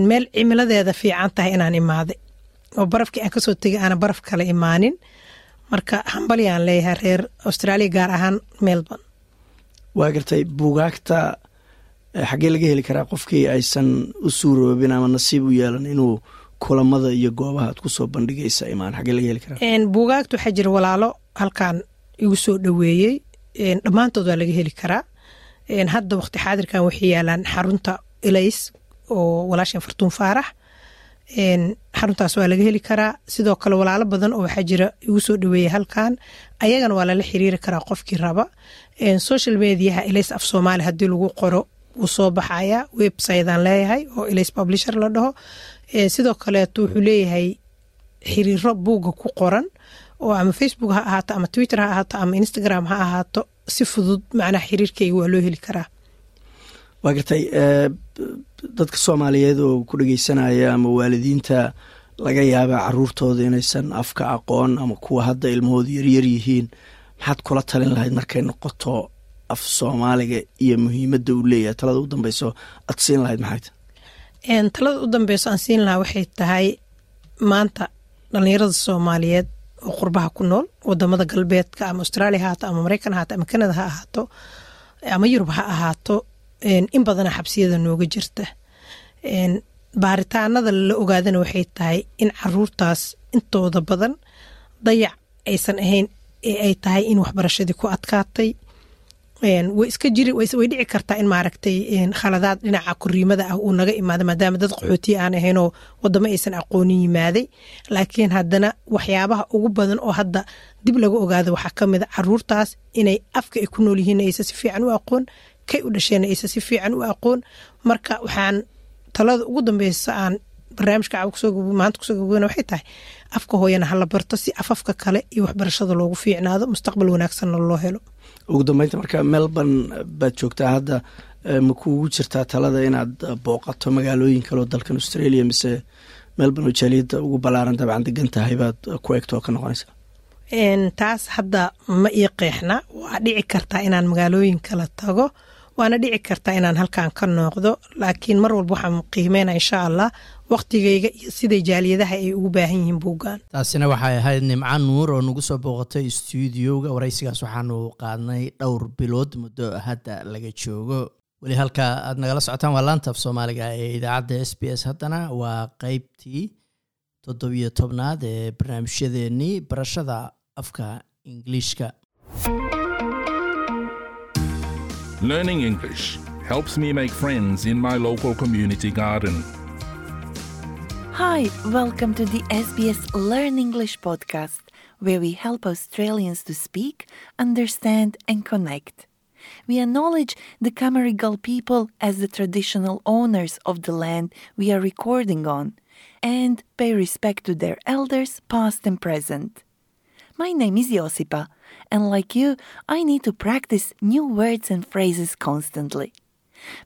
meel 0.08 0.24
cimiladeeda 0.34 0.92
fiican 1.00 1.30
tahay 1.36 1.52
inaan 1.56 1.74
imaaday 1.82 2.18
oo 2.78 2.86
barafkii 2.92 3.22
aan 3.22 3.30
ka 3.34 3.40
soo 3.40 3.54
tegay 3.54 3.80
aana 3.82 3.96
baraf 4.02 4.20
kale 4.28 4.44
imaanin. 4.54 4.94
Marka 5.70 5.96
hambalyaan 6.14 6.62
leeyahay 6.66 6.96
reer 7.02 7.22
australia 7.48 7.88
gaar 7.96 8.10
ahaan 8.16 8.36
melbourne. 8.66 9.04
Waa 9.98 10.10
gartay 10.14 10.42
buugaagta 10.58 11.18
xaggee 12.30 12.50
laga 12.54 12.66
heli 12.70 12.82
karaa 12.88 13.04
qofkii 13.12 13.44
aysan 13.54 13.88
u 14.26 14.30
suuroobin 14.38 14.92
ama 14.96 15.08
nasiib 15.08 15.44
u 15.48 15.50
yeelan 15.60 15.86
inuu 15.86 16.14
kulamada 16.64 17.08
iyo 17.18 17.30
goobaha 17.38 17.68
ad 17.72 17.78
ku 17.82 17.88
soo 17.88 18.06
bandhigaysa 18.14 18.64
imaan? 18.74 18.92
Xaggee 18.98 19.14
laga 19.16 19.28
heli 19.30 19.40
karaa? 19.44 19.58
Buugaagta 19.94 20.36
waxaa 20.36 20.52
jira 20.56 20.70
walaalo 20.76 21.08
halkan 21.40 21.76
igu 22.22 22.36
soo 22.44 22.56
dhoweeyey 22.64 23.14
dhammaantood 23.84 24.26
waa 24.28 24.36
laga 24.40 24.52
heli 24.58 24.70
karaa. 24.80 25.02
Hadda 25.94 26.16
waqti 26.20 26.38
xaadirkan 26.44 26.80
waxay 26.86 27.08
yaalaan 27.14 27.42
xarunta 27.52 27.92
elays 28.28 28.58
oo 29.10 29.46
walaashan 29.50 29.80
fartuun 29.86 30.10
faarax 30.18 30.48
xaruntaas 31.98 32.36
waa 32.36 32.48
laga 32.48 32.62
heli 32.68 32.80
karaa. 32.80 33.12
Sidoo 33.26 33.56
kale 33.62 33.74
walaalo 33.80 34.04
badan 34.04 34.32
oo 34.32 34.42
waxaa 34.46 34.62
jira 34.70 34.86
igu 35.08 35.20
soo 35.20 35.36
dhaweeya 35.36 35.70
halkan 35.70 36.12
ayagana 36.64 36.94
waa 36.94 37.04
lala 37.08 37.22
xiriiri 37.22 37.58
karaa 37.58 37.80
qofkii 37.88 38.18
raba. 38.24 38.44
Social 39.18 39.56
mediaha 39.58 40.00
elays 40.10 40.32
af 40.32 40.42
soomaali 40.50 40.82
haddii 40.82 41.08
lagu 41.12 41.28
qoro 41.40 41.60
wuu 41.96 42.06
soo 42.16 42.30
baxaya 42.30 42.86
websitean 43.00 43.62
leeyahay 43.66 44.02
oo 44.16 44.26
elays 44.32 44.50
publisher 44.52 44.94
la 45.02 45.08
dhaho. 45.08 45.30
Sidoo 46.14 46.34
kaleeto 46.34 46.82
wuxuu 46.82 47.00
leeyahay 47.08 47.46
xiriiro 48.30 48.74
buugga 48.74 49.10
ku 49.20 49.28
qoran 49.38 49.66
oo 50.20 50.32
ama 50.40 50.52
facebook 50.52 50.92
ha 50.96 51.00
ahaato 51.08 51.34
ama 51.34 51.46
twitter 51.54 51.78
ha 51.80 51.86
ahaato 51.92 52.14
ama 52.22 52.36
instagram 52.42 52.84
ha 52.90 52.96
ahaato 53.06 53.40
si 53.74 53.84
fudud 53.92 54.22
macnaha 54.38 54.66
xiriirkayga 54.68 55.14
waa 55.18 55.28
loo 55.32 55.40
heli 55.46 55.56
karaa. 55.66 55.86
Waa 57.02 57.12
gartay 57.16 57.42
dadka 58.78 58.96
soomaaliyeed 59.04 59.58
oo 59.66 59.84
ku 59.88 59.94
dhegeysanaya 59.98 60.74
ama 60.74 60.88
waalidiinta 60.98 61.72
laga 62.26 62.42
yaaba 62.52 62.76
caruurtooda 62.86 63.42
inaysan 63.48 63.92
afka 64.02 64.22
aqoon 64.36 64.78
ama 64.82 64.94
kuwa 65.04 65.22
hadda 65.28 65.48
ilmahooda 65.54 65.90
yaryar 65.98 66.24
yihiin. 66.34 66.66
Maxaad 67.18 67.40
kula 67.46 67.62
talin 67.70 67.92
lahayd 67.96 68.12
markay 68.18 68.42
noqoto 68.42 69.10
af 69.52 69.60
soomaaliga 69.78 70.38
iyo 70.64 70.76
muhiimadda 70.84 71.30
uu 71.34 71.46
leeyahay? 71.50 71.74
Talada 71.80 71.98
u 72.04 72.06
dambeyso 72.12 72.48
aad 72.88 72.98
siin 73.04 73.20
lahayd 73.24 73.40
maxay 73.40 73.60
tahay 74.46 74.70
talada 74.76 74.98
u 75.04 75.06
dambeyso 75.14 75.46
aan 75.50 75.58
siin 75.64 75.80
lahaa 75.86 75.98
waxay 76.02 76.24
tahay 76.38 76.66
maanta 77.50 77.84
dhalinyarada 78.32 78.72
soomaaliyeed 78.86 79.48
oo 79.88 79.92
qurbaha 80.00 80.28
ku 80.36 80.42
nool 80.50 80.66
waddamada 80.88 81.24
galbeedka 81.32 81.82
ama 81.90 82.00
australia 82.04 82.40
ha 82.44 82.50
ama 82.70 82.80
mareykan 82.86 83.12
ha 83.16 83.20
ahaato 83.20 83.34
ama 83.36 83.44
canada 83.52 83.72
ha 83.78 83.84
ahaato 83.90 84.22
ama 85.16 85.26
yurub 85.32 85.50
ha 85.56 85.62
ahaato 85.74 86.16
in 86.96 87.02
badana 87.08 87.30
xabsiyada 87.36 87.76
nooga 87.84 88.06
jirta. 88.14 88.44
Baaritaanada 90.02 90.70
la 90.88 90.94
ogaadana 91.02 91.38
waxay 91.42 91.64
tahay 91.76 91.98
in 92.22 92.30
caruurtaas 92.40 93.00
intooda 93.36 93.80
badan 93.90 94.12
dayac 94.86 95.14
aysan 95.50 95.78
ahayn 95.84 96.06
ee 96.50 96.56
ay 96.66 96.74
tahay 96.84 97.02
in 97.10 97.18
waxbarashadii 97.24 97.76
ku 97.80 97.86
adkaatay 97.96 98.48
way 99.78 99.88
iska 99.88 100.08
jiri 100.16 100.32
way 100.38 100.46
dhici 100.70 100.84
kartaa 100.92 101.16
in 101.20 101.26
maaragtay 101.32 101.76
khaladaad 102.20 102.58
dhinaca 102.64 102.94
koriimada 103.02 103.44
ah 103.52 103.56
uu 103.64 103.72
naga 103.78 103.92
imaado 104.00 104.24
maadaama 104.28 104.58
dad 104.62 104.70
qaxootiya 104.76 105.18
aan 105.24 105.34
ahaynoo 105.38 105.68
wadamo 106.02 106.26
aysan 106.32 106.54
aqoonin 106.60 107.00
yimaaday. 107.04 107.44
Laakiin 107.94 108.30
haddana 108.36 108.68
waxyaabaha 108.94 109.44
ugu 109.56 109.68
badan 109.76 109.98
oo 110.06 110.12
hadda 110.18 110.40
dib 110.84 110.96
laga 111.02 111.16
ogaado 111.24 111.50
waxaa 111.56 111.74
ka 111.78 111.84
mida 111.92 112.06
caruurtaas 112.14 112.68
inay 113.00 113.18
afka 113.38 113.56
ay 113.62 113.66
ku 113.72 113.78
nool 113.84 113.98
yihiin 114.00 114.20
aysan 114.24 114.44
si 114.48 114.54
fiican 114.60 114.82
u 114.84 114.90
aqoon 114.98 115.24
kay 115.70 115.80
u 115.86 115.90
dhasheen 115.94 116.24
aysan 116.30 116.48
si 116.54 116.60
fiican 116.68 116.92
u 116.94 117.00
aqoon. 117.12 117.38
Marka 117.88 118.14
waxaan 118.24 118.56
talada 119.16 119.44
ugu 119.50 119.60
dambeysa 119.66 120.10
aan 120.22 120.34
barnaamijka 120.78 121.16
maanta 121.80 121.96
ku 122.00 122.04
soo 122.08 122.14
gabagabana 122.18 122.46
waxay 122.48 122.64
tahay 122.70 122.84
afka 123.36 123.54
hooyana 123.60 123.86
hala 123.90 124.06
barto 124.12 124.34
si 124.42 124.50
afafka 124.62 124.92
kale 125.02 125.20
iyo 125.34 125.42
waxbarashada 125.46 125.94
loogu 126.00 126.16
fiicnaado 126.22 126.64
mustaqbal 126.72 127.08
wanaagsanna 127.14 127.58
loo 127.70 127.78
helo. 127.84 128.00
Ugu 128.52 128.62
dambeynta 128.68 128.96
marka 129.00 129.16
melbourne 129.34 129.76
baad 130.20 130.34
joogtaa 130.40 130.70
hadda 130.76 130.96
ma 131.66 131.72
kuugu 131.80 132.06
jirtaa 132.14 132.44
talada 132.52 132.78
inaad 132.88 133.12
booqato 133.44 133.86
magaalooyin 133.96 134.42
kaleo 134.48 134.64
dalkan 134.72 134.96
australia 135.00 135.44
mise 135.50 135.70
melbourne 136.38 136.68
oo 136.70 136.76
jaaliyadda 136.80 137.16
ugu 137.26 137.36
ballaaran 137.44 137.76
dabcan 137.80 138.04
degan 138.06 138.28
tahay 138.34 138.56
baad 138.62 138.78
ku 139.04 139.08
egto 139.18 139.32
oo 139.36 139.42
ka 139.46 139.50
noqonaysa? 139.54 139.86
Taas 141.00 141.22
hadda 141.36 141.62
ma 142.02 142.08
ii 142.20 142.28
qeexna 142.40 142.76
waa 143.00 143.18
dhici 143.24 143.42
kartaa 143.52 143.80
inaan 143.86 144.06
magaalooyin 144.12 144.60
kala 144.68 144.86
tago 145.00 145.26
waana 145.78 145.96
dhici 146.02 146.18
kartaa 146.28 146.54
inaan 146.58 146.76
halkan 146.80 147.10
ka 147.18 147.26
nooqdo 147.26 147.70
laakiin 148.02 148.38
mar 148.44 148.52
walba 148.56 148.74
waxaan 148.74 148.96
qiimeyna 149.14 149.52
insha 149.60 149.78
allah 149.88 150.08
waqtigayga 150.52 151.08
iyo 151.18 151.30
siday 151.38 151.60
jaaliyadaha 151.68 152.14
ay 152.22 152.28
ugu 152.38 152.50
baahan 152.56 152.78
yihiin 152.82 152.98
buuggaan 153.04 153.40
taasina 153.54 153.86
waxay 153.92 154.16
ahayd 154.20 154.42
nimco 154.50 154.76
nuur 154.86 155.08
oo 155.16 155.20
nagu 155.28 155.42
soo 155.48 155.58
booqatay 155.64 156.06
stuudioga 156.18 156.88
waraysigaas 156.96 157.40
waxaanu 157.46 157.76
qaadnay 158.02 158.42
dhowr 158.60 158.82
bilood 158.98 159.30
muddo 159.42 159.66
hadda 159.86 160.14
laga 160.32 160.50
joogo. 160.62 161.00
Weli 161.42 161.56
halka 161.60 161.84
aad 162.08 162.18
nagala 162.22 162.40
socotaan 162.46 162.72
waa 162.76 162.84
laanta 162.88 163.08
af 163.12 163.18
soomaaliga 163.24 163.64
ee 163.82 163.88
idaacadda 163.98 164.34
s 164.50 164.52
b 164.60 164.62
s. 164.78 164.82
Haddana 164.88 165.18
waa 165.40 165.60
qeybtii 165.82 166.42
toddobiyo 167.24 167.68
tobnaad 167.80 168.20
ee 168.32 168.52
barnaamijyadeenii 168.58 169.54
barashada 169.70 170.16
afka 170.62 170.84
ingiliishka 171.30 171.86
Learning 175.24 175.62
English 175.62 176.18
helps 176.46 176.76
me 176.76 176.92
make 176.92 177.10
friends 177.10 177.64
in 177.64 177.78
my 177.80 177.96
local 177.96 178.34
community 178.34 178.90
garden. 178.90 179.42
Hi, 181.12 181.48
welcome 181.64 182.12
to 182.16 182.26
the 182.26 182.42
SBS 182.50 183.08
Learn 183.14 183.58
English 183.58 183.98
podcast, 184.00 184.64
where 184.98 185.20
we 185.20 185.32
help 185.32 185.64
Australians 185.64 186.44
to 186.44 186.54
speak, 186.54 187.08
understand, 187.38 188.18
and 188.28 188.44
connect. 188.44 189.06
We 189.66 189.80
acknowledge 189.80 190.36
the 190.60 190.70
Camarigal 190.70 191.40
people 191.40 191.88
as 192.02 192.18
the 192.18 192.28
traditional 192.28 193.00
owners 193.06 193.58
of 193.64 193.80
the 193.80 193.92
land 193.92 194.34
we 194.58 194.70
are 194.72 194.80
recording 194.80 195.46
on 195.46 195.72
and 196.22 196.62
pay 196.76 196.92
respect 196.92 197.44
to 197.44 197.54
their 197.54 197.78
elders, 197.86 198.42
past 198.50 198.86
and 198.86 199.00
present. 199.00 199.64
My 200.36 200.52
name 200.52 200.76
is 200.76 200.90
Josipa, 200.90 201.46
and 201.94 202.10
like 202.10 202.34
you, 202.34 202.56
I 202.88 203.04
need 203.04 203.22
to 203.22 203.32
practice 203.32 203.94
new 204.00 204.26
words 204.26 204.68
and 204.68 204.84
phrases 204.84 205.36
constantly. 205.36 206.12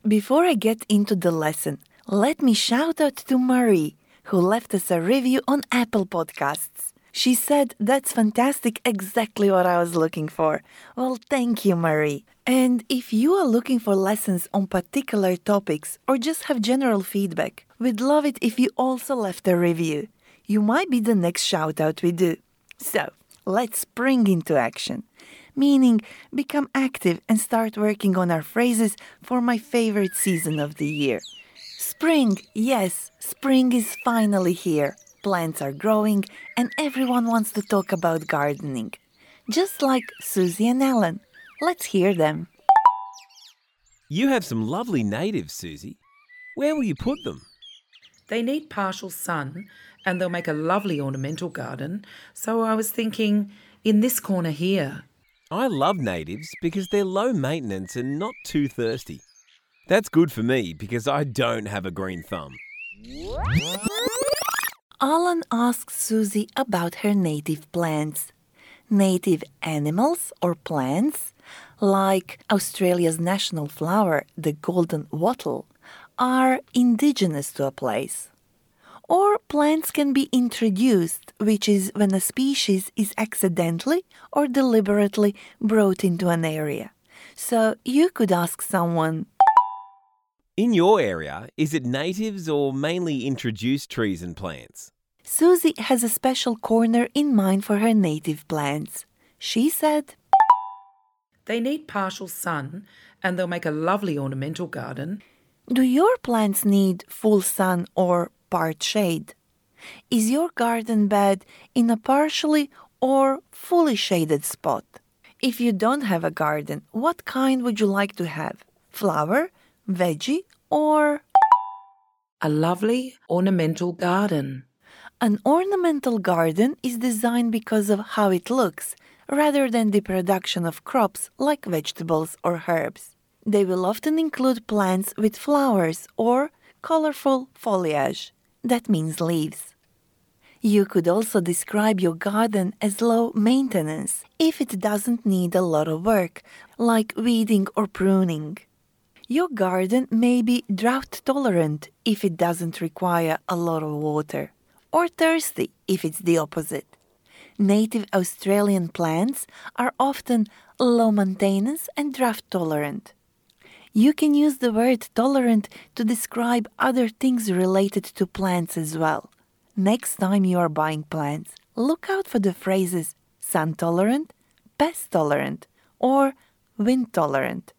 Before 0.07 0.45
I 0.45 0.53
get 0.53 0.85
into 0.87 1.17
the 1.17 1.31
lesson, 1.31 1.79
let 2.07 2.43
me 2.43 2.53
shout 2.53 3.01
out 3.01 3.17
to 3.29 3.39
Marie, 3.39 3.97
who 4.25 4.39
left 4.39 4.75
us 4.75 4.91
a 4.91 5.01
review 5.01 5.41
on 5.49 5.63
Apple 5.73 6.05
Podcasts. 6.05 6.93
She 7.11 7.35
said, 7.35 7.75
That's 7.81 8.13
fantastic, 8.13 8.83
exactly 8.85 9.51
what 9.51 9.65
I 9.65 9.79
was 9.79 9.97
looking 9.97 10.29
for. 10.29 10.63
Well, 10.95 11.17
thank 11.31 11.65
you, 11.65 11.75
Marie. 11.75 12.27
And 12.47 12.85
if 12.91 13.11
you 13.11 13.33
are 13.33 13.47
looking 13.47 13.79
for 13.79 13.95
lessons 13.97 14.47
on 14.53 14.67
particular 14.67 15.37
topics 15.37 15.99
or 16.07 16.19
just 16.19 16.45
have 16.45 16.61
general 16.61 17.03
feedback, 17.03 17.65
we'd 17.79 18.03
love 18.03 18.27
it 18.27 18.39
if 18.43 18.61
you 18.61 18.69
also 18.77 19.15
left 19.15 19.49
a 19.49 19.57
review. 19.57 20.09
You 20.45 20.61
might 20.61 20.91
be 20.91 21.01
the 21.01 21.15
next 21.15 21.45
shout 21.45 21.81
out 21.81 22.03
we 22.03 22.13
do. 22.13 22.37
So, 22.77 23.11
let's 23.49 23.79
spring 23.81 24.27
into 24.29 24.57
action. 24.57 25.03
Meaning, 25.57 26.01
become 26.35 26.69
active 26.75 27.21
and 27.29 27.41
start 27.41 27.77
working 27.77 28.17
on 28.17 28.31
our 28.31 28.43
phrases 28.43 28.95
for 29.23 29.41
my 29.41 29.59
favorite 29.59 30.15
season 30.15 30.61
of 30.61 30.77
the 30.77 30.87
year. 30.87 31.21
Spring, 31.79 32.39
yes, 32.55 33.11
spring 33.19 33.73
is 33.73 33.97
finally 34.05 34.53
here. 34.53 34.97
Plants 35.23 35.63
are 35.63 35.73
growing, 35.73 36.25
and 36.57 36.71
everyone 36.79 37.27
wants 37.27 37.51
to 37.53 37.63
talk 37.63 37.91
about 37.91 38.27
gardening. 38.27 38.93
Just 39.51 39.83
like 39.83 40.05
Susie 40.21 40.69
and 40.69 40.83
Alan. 40.83 41.21
Let's 41.61 41.87
hear 41.87 42.15
them. 42.15 42.49
You 44.11 44.29
have 44.29 44.45
some 44.45 44.63
lovely 44.67 45.03
natives, 45.03 45.55
Susie. 45.55 45.99
Where 46.55 46.75
will 46.75 46.85
you 46.85 46.95
put 46.95 47.19
them? 47.25 47.41
They 48.29 48.43
need 48.43 48.69
partial 48.69 49.11
sun 49.11 49.65
and 50.09 50.21
they'll 50.21 50.31
make 50.31 50.49
a 50.49 50.53
lovely 50.53 51.01
ornamental 51.01 51.51
garden. 51.51 52.05
So 52.33 52.63
I 52.63 52.75
was 52.75 52.91
thinking 52.91 53.51
in 53.85 54.01
this 54.01 54.21
corner 54.21 54.51
here. 54.51 55.05
I 55.51 55.67
love 55.67 55.97
natives 55.97 56.49
because 56.63 56.89
they're 56.89 57.05
low 57.05 57.33
maintenance 57.33 57.95
and 57.95 58.19
not 58.19 58.35
too 58.45 58.69
thirsty. 58.69 59.21
That's 59.87 60.09
good 60.09 60.33
for 60.33 60.43
me 60.43 60.75
because 60.75 61.07
I 61.07 61.25
don't 61.25 61.67
have 61.67 61.87
a 61.87 61.91
green 61.91 62.23
thumb. 62.23 62.55
Alan 65.01 65.43
asks 65.53 65.95
Susie 65.95 66.49
about 66.57 66.97
her 66.97 67.15
native 67.15 67.71
plants. 67.73 68.33
Native 68.91 69.45
animals 69.63 70.33
or 70.41 70.55
plants, 70.55 71.35
like 71.81 72.41
Australia's 72.51 73.21
national 73.21 73.69
flower, 73.69 74.25
the 74.37 74.53
golden 74.53 75.07
wattle, 75.11 75.67
are 76.19 76.61
indigenous 76.73 77.53
to 77.53 77.67
a 77.67 77.71
place. 77.71 78.29
Or 79.09 79.39
plants 79.49 79.91
can 79.91 80.13
be 80.13 80.29
introduced, 80.33 81.33
which 81.39 81.67
is 81.67 81.91
when 81.95 82.15
a 82.15 82.21
species 82.21 82.93
is 82.95 83.15
accidentally 83.17 84.05
or 84.33 84.47
deliberately 84.47 85.35
brought 85.61 86.05
into 86.05 86.29
an 86.29 86.45
area. 86.45 86.91
So 87.35 87.75
you 87.87 88.11
could 88.11 88.31
ask 88.31 88.61
someone, 88.61 89.25
In 90.59 90.75
your 90.75 91.01
area, 91.01 91.49
is 91.57 91.73
it 91.73 91.87
natives 91.87 92.51
or 92.51 92.75
mainly 92.75 93.27
introduced 93.27 93.91
trees 93.91 94.23
and 94.23 94.37
plants? 94.37 94.93
Susie 95.23 95.75
has 95.79 96.03
a 96.03 96.09
special 96.09 96.57
corner 96.57 97.09
in 97.15 97.35
mind 97.35 97.65
for 97.65 97.79
her 97.79 97.95
native 97.95 98.47
plants. 98.47 99.07
She 99.39 99.71
said, 99.71 100.17
They 101.47 101.61
need 101.61 101.89
partial 101.89 102.29
sun 102.29 102.87
and 103.23 103.39
they'll 103.39 103.47
make 103.47 103.67
a 103.67 103.71
lovely 103.71 104.19
ornamental 104.19 104.67
garden. 104.67 105.23
Do 105.73 105.83
your 105.83 106.17
plants 106.19 106.65
need 106.65 107.05
full 107.09 107.43
sun 107.43 107.87
or 107.95 108.31
part 108.51 108.83
shade? 108.83 109.35
Is 110.11 110.31
your 110.31 110.51
garden 110.55 111.09
bed 111.09 111.45
in 111.75 111.91
a 111.91 111.97
partially 111.97 112.71
or 113.01 113.41
fully 113.51 113.97
shaded 113.97 114.45
spot? 114.45 114.85
If 115.41 115.61
you 115.61 115.73
don't 115.73 116.01
have 116.01 116.25
a 116.25 116.33
garden, 116.33 116.83
what 116.91 117.25
kind 117.25 117.63
would 117.63 117.79
you 117.79 117.87
like 117.87 118.17
to 118.17 118.27
have? 118.27 118.65
Flower, 118.91 119.51
veggie, 119.89 120.43
or 120.69 121.23
a 122.41 122.49
lovely 122.49 123.15
ornamental 123.31 123.93
garden? 123.93 124.65
An 125.21 125.39
ornamental 125.45 126.19
garden 126.19 126.77
is 126.83 126.99
designed 126.99 127.53
because 127.53 127.91
of 127.91 128.01
how 128.15 128.31
it 128.31 128.51
looks, 128.51 128.97
rather 129.31 129.71
than 129.71 129.91
the 129.91 130.01
production 130.01 130.65
of 130.65 130.85
crops 130.85 131.31
like 131.39 131.65
vegetables 131.65 132.37
or 132.43 132.65
herbs. 132.67 133.17
They 133.45 133.65
will 133.65 133.85
often 133.87 134.19
include 134.19 134.67
plants 134.67 135.15
with 135.17 135.37
flowers 135.37 136.07
or 136.17 136.51
colorful 136.83 137.49
foliage. 137.55 138.33
That 138.65 138.89
means 138.89 139.21
leaves. 139.21 139.75
You 140.61 140.87
could 140.87 141.07
also 141.07 141.41
describe 141.41 142.01
your 142.01 142.15
garden 142.15 142.75
as 142.81 143.01
low 143.01 143.31
maintenance 143.35 144.25
if 144.39 144.61
it 144.61 144.81
doesn't 144.81 145.25
need 145.25 145.55
a 145.55 145.63
lot 145.63 145.87
of 145.87 146.05
work, 146.05 146.43
like 146.77 147.15
weeding 147.17 147.69
or 147.77 147.87
pruning. 147.87 148.59
Your 149.29 149.49
garden 149.49 150.09
may 150.11 150.43
be 150.43 150.65
drought 150.75 151.21
tolerant 151.25 151.91
if 152.05 152.25
it 152.25 152.37
doesn't 152.37 152.81
require 152.81 153.39
a 153.49 153.55
lot 153.55 153.85
of 153.85 153.93
water, 153.93 154.53
or 154.91 155.07
thirsty 155.07 155.71
if 155.87 156.05
it's 156.05 156.19
the 156.19 156.39
opposite. 156.39 156.97
Native 157.57 158.07
Australian 158.13 158.89
plants 158.89 159.47
are 159.77 159.93
often 160.01 160.47
low 160.81 161.13
maintenance 161.13 161.89
and 161.97 162.13
drought 162.13 162.43
tolerant. 162.51 163.13
You 163.93 164.12
can 164.12 164.34
use 164.34 164.59
the 164.59 164.72
word 164.72 165.09
tolerant 165.14 165.68
to 165.95 166.05
describe 166.05 166.68
other 166.78 167.09
things 167.09 167.51
related 167.51 168.05
to 168.05 168.26
plants 168.26 168.76
as 168.76 168.99
well. 168.99 169.30
Next 169.76 170.16
time 170.16 170.45
you 170.45 170.59
are 170.59 170.68
buying 170.68 171.05
plants, 171.05 171.55
look 171.74 172.09
out 172.11 172.26
for 172.26 172.39
the 172.39 172.53
phrases 172.53 173.14
sun 173.41 173.74
tolerant, 173.74 174.32
pest 174.76 175.11
tolerant, 175.11 175.66
or 175.99 176.34
wind 176.76 177.12
tolerant. 177.12 177.72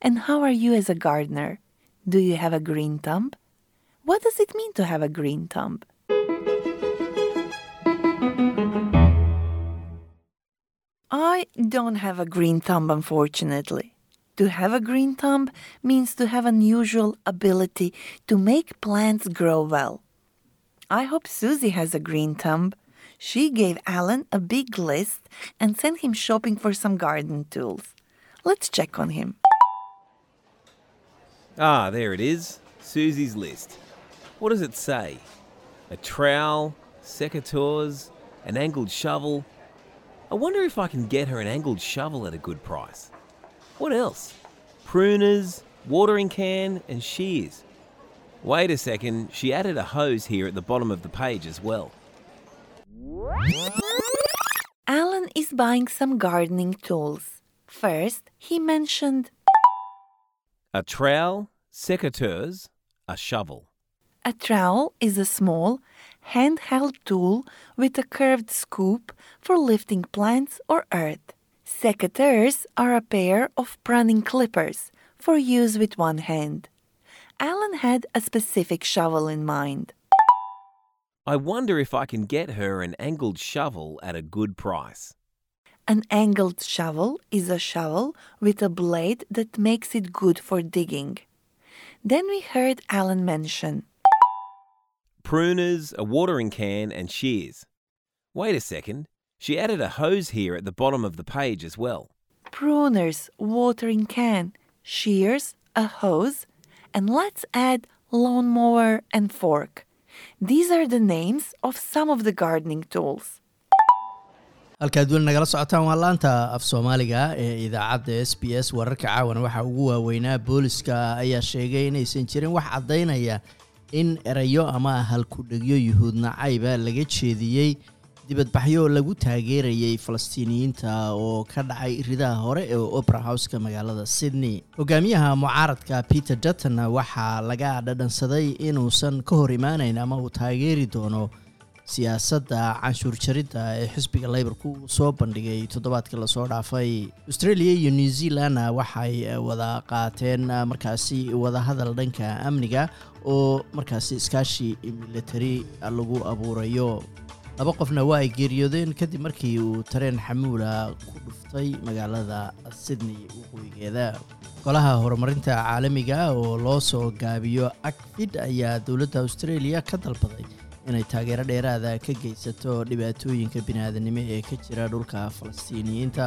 And 0.00 0.18
how 0.20 0.42
are 0.42 0.50
you 0.50 0.74
as 0.74 0.90
a 0.90 0.94
gardener? 0.94 1.60
Do 2.08 2.18
you 2.18 2.36
have 2.36 2.52
a 2.52 2.60
green 2.60 2.98
thumb? 2.98 3.30
What 4.04 4.22
does 4.22 4.40
it 4.40 4.56
mean 4.56 4.72
to 4.72 4.84
have 4.84 5.02
a 5.02 5.08
green 5.08 5.46
thumb? 5.46 5.80
I 11.10 11.46
don't 11.68 11.96
have 11.96 12.18
a 12.18 12.26
green 12.26 12.60
thumb, 12.60 12.90
unfortunately. 12.90 13.91
To 14.36 14.48
have 14.48 14.72
a 14.72 14.80
green 14.80 15.14
thumb 15.14 15.50
means 15.82 16.14
to 16.14 16.26
have 16.26 16.46
unusual 16.46 17.16
ability 17.26 17.92
to 18.26 18.38
make 18.38 18.80
plants 18.80 19.28
grow 19.28 19.62
well. 19.62 20.02
I 20.88 21.04
hope 21.04 21.26
Susie 21.26 21.70
has 21.70 21.94
a 21.94 22.00
green 22.00 22.34
thumb. 22.34 22.72
She 23.18 23.50
gave 23.50 23.78
Alan 23.86 24.26
a 24.32 24.40
big 24.40 24.78
list 24.78 25.28
and 25.60 25.78
sent 25.78 26.00
him 26.00 26.12
shopping 26.12 26.56
for 26.56 26.72
some 26.72 26.96
garden 26.96 27.46
tools. 27.50 27.94
Let's 28.42 28.68
check 28.68 28.98
on 28.98 29.10
him. 29.10 29.36
Ah, 31.58 31.90
there 31.90 32.14
it 32.14 32.20
is. 32.20 32.58
Susie's 32.80 33.36
list. 33.36 33.78
What 34.38 34.48
does 34.48 34.62
it 34.62 34.74
say? 34.74 35.18
A 35.90 35.96
trowel, 35.98 36.74
secateurs, 37.02 38.10
an 38.46 38.56
angled 38.56 38.90
shovel. 38.90 39.44
I 40.30 40.34
wonder 40.34 40.62
if 40.62 40.78
I 40.78 40.88
can 40.88 41.06
get 41.06 41.28
her 41.28 41.38
an 41.38 41.46
angled 41.46 41.80
shovel 41.80 42.26
at 42.26 42.34
a 42.34 42.38
good 42.38 42.62
price. 42.62 43.10
What 43.78 43.92
else? 43.92 44.34
Pruners, 44.86 45.62
watering 45.86 46.28
can, 46.28 46.82
and 46.88 47.02
shears. 47.02 47.62
Wait 48.42 48.70
a 48.70 48.76
second, 48.76 49.30
she 49.32 49.52
added 49.52 49.76
a 49.76 49.82
hose 49.84 50.26
here 50.26 50.46
at 50.46 50.54
the 50.54 50.62
bottom 50.62 50.90
of 50.90 51.02
the 51.02 51.08
page 51.08 51.46
as 51.46 51.62
well. 51.62 51.92
Alan 54.86 55.28
is 55.34 55.52
buying 55.52 55.88
some 55.88 56.18
gardening 56.18 56.74
tools. 56.74 57.42
First, 57.66 58.30
he 58.38 58.58
mentioned 58.58 59.30
A 60.74 60.82
trowel, 60.82 61.50
secateurs, 61.72 62.68
a 63.08 63.16
shovel. 63.16 63.68
a 64.24 64.32
trowel 64.32 64.92
is 65.00 65.18
a 65.18 65.24
small, 65.24 65.80
handheld 66.32 66.94
tool 67.04 67.44
with 67.76 67.96
a 67.98 68.02
curved 68.04 68.50
scoop 68.50 69.12
for 69.40 69.56
lifting 69.58 70.02
plants 70.12 70.60
or 70.68 70.84
earth. 70.92 71.32
Secateurs 71.80 72.64
are 72.76 72.94
a 72.94 73.00
pair 73.00 73.48
of 73.56 73.76
pruning 73.82 74.22
clippers 74.22 74.92
for 75.18 75.36
use 75.36 75.78
with 75.78 75.98
one 75.98 76.18
hand. 76.18 76.68
Alan 77.40 77.74
had 77.74 78.06
a 78.14 78.20
specific 78.20 78.84
shovel 78.84 79.26
in 79.26 79.44
mind. 79.44 79.92
I 81.26 81.36
wonder 81.36 81.78
if 81.78 81.92
I 81.94 82.06
can 82.06 82.26
get 82.26 82.50
her 82.50 82.82
an 82.82 82.94
angled 83.00 83.38
shovel 83.38 83.98
at 84.02 84.14
a 84.14 84.22
good 84.22 84.56
price. 84.56 85.14
An 85.88 86.02
angled 86.10 86.62
shovel 86.62 87.20
is 87.32 87.48
a 87.48 87.58
shovel 87.58 88.14
with 88.38 88.62
a 88.62 88.68
blade 88.68 89.24
that 89.30 89.58
makes 89.58 89.94
it 89.94 90.12
good 90.12 90.38
for 90.38 90.62
digging. 90.62 91.18
Then 92.04 92.26
we 92.28 92.40
heard 92.40 92.80
Alan 92.90 93.24
mention 93.24 93.84
Pruners, 95.24 95.94
a 95.98 96.04
watering 96.04 96.50
can, 96.50 96.92
and 96.92 97.10
shears. 97.10 97.64
Wait 98.34 98.54
a 98.54 98.60
second, 98.60 99.08
she 99.44 99.52
added 99.64 99.80
a 99.88 99.90
hose 100.00 100.26
here 100.38 100.54
at 100.58 100.64
the 100.68 100.76
bottom 100.82 101.02
of 101.08 101.14
the 101.20 101.26
page 101.38 101.62
as 101.70 101.76
well. 101.84 102.02
pruners, 102.58 103.18
watering 103.56 104.04
can, 104.18 104.44
shears, 104.96 105.44
a 105.74 105.86
hose, 106.02 106.38
and 106.94 107.04
let's 107.20 107.42
add 107.68 107.80
lawnmower 108.24 108.90
and 109.16 109.26
fork. 109.42 109.74
These 110.50 110.68
are 110.76 110.86
the 110.94 111.00
names 111.16 111.44
of 111.68 111.74
some 111.92 112.08
of 112.14 112.20
the 112.28 112.34
gardening 112.44 112.82
tools. 112.94 113.26
halkaad 114.82 115.10
weli 115.14 115.24
nagala 115.28 115.46
socotaan 115.50 115.84
waa 115.88 115.96
laanta 116.04 116.30
af 116.56 116.62
soomaaliga 116.70 117.20
ee 117.44 117.50
idaacadda 117.66 118.14
s 118.28 118.32
b 118.40 118.42
s 118.64 118.68
wararka 118.78 119.06
caawana 119.08 119.40
waxaa 119.46 119.62
ugu 119.70 119.84
waaweynaa 119.90 120.38
booliska 120.48 120.96
ayaa 121.22 121.42
sheegay 121.50 121.84
inaysan 121.90 122.24
jirin 122.32 122.52
wax 122.56 122.66
caddaynaya 122.72 123.36
in 124.00 124.08
erayo 124.30 124.64
ama 124.76 124.94
halkudhegyo 125.10 125.76
yuhuud 125.88 126.16
nacayba 126.24 126.72
laga 126.86 127.04
jeediyey 127.16 127.70
dibadbaxyo 128.32 128.88
lagu 128.88 129.12
taageerayay 129.24 129.96
falastiiniyiinta 130.00 130.92
oo 131.12 131.44
ka 131.44 131.60
dhacay 131.70 132.00
ridaha 132.08 132.40
hore 132.44 132.62
ee 132.64 132.80
opera 132.98 133.20
houseka 133.28 133.60
magaalada 133.60 134.06
sydney. 134.08 134.54
Hogaamiyaha 134.80 135.36
mucaaradka 135.36 135.96
peter 136.10 136.36
dutton 136.44 136.78
waxaa 136.96 137.40
laga 137.50 137.72
dhadhansaday 137.86 138.46
inuusan 138.68 139.20
ka 139.28 139.36
hor 139.36 139.50
imaanayn 139.58 139.98
ama 140.04 140.16
uu 140.16 140.30
taageeri 140.38 140.86
doono 140.94 141.28
siyaasadda 141.92 142.60
canshuur 142.82 143.16
jaridda 143.24 143.62
ee 143.82 143.88
xisbiga 143.94 144.28
leybarku 144.34 144.68
uu 144.80 144.88
soo 144.96 145.10
bandhigay 145.20 145.60
toddobaadkii 145.72 146.16
la 146.22 146.26
soo 146.34 146.46
dhaafay. 146.52 146.90
Australia 147.28 147.72
iyo 147.80 147.90
new 147.98 148.08
zealandna 148.18 148.64
waxay 148.78 149.14
wada 149.48 149.70
qaateen 149.92 150.46
markaasi 150.70 151.20
wadahadal 151.42 151.92
dhanka 151.98 152.28
amniga 152.48 152.88
oo 153.34 153.60
markaasi 153.76 154.14
iskaashi 154.22 154.68
militari 155.02 155.54
lagu 155.98 156.16
abuurayo 156.32 156.88
laba 157.58 157.72
qofna 157.78 158.02
waa 158.10 158.20
ay 158.24 158.28
geeriyoodeen 158.38 158.92
kadib 159.00 159.20
markii 159.26 159.56
uu 159.66 159.82
tareen 159.92 160.18
xamuula 160.26 160.72
ku 161.08 161.16
dhuftay 161.26 161.68
magaalada 161.86 162.40
sydney 162.84 163.18
waqooyigeeda 163.36 164.06
golaha 164.64 164.92
horumarinta 165.02 165.54
caalamiga 165.68 166.18
oo 166.40 166.56
loo 166.64 166.80
soo 166.90 167.06
gaabiyo 167.22 167.66
acfid 167.90 168.32
ayaa 168.48 168.78
dowladda 168.86 169.20
australia 169.24 169.82
ka 169.90 169.96
dalbaday 170.04 170.46
inay 170.88 171.04
taageero 171.12 171.44
dheeraada 171.52 171.92
ka 172.06 172.12
geysato 172.24 172.72
dhibaatooyinka 172.90 173.60
biniaadanimo 173.68 174.22
ee 174.36 174.42
ka 174.48 174.56
jira 174.66 174.88
dhulka 174.92 175.30
falastiiniyiinta. 175.38 176.26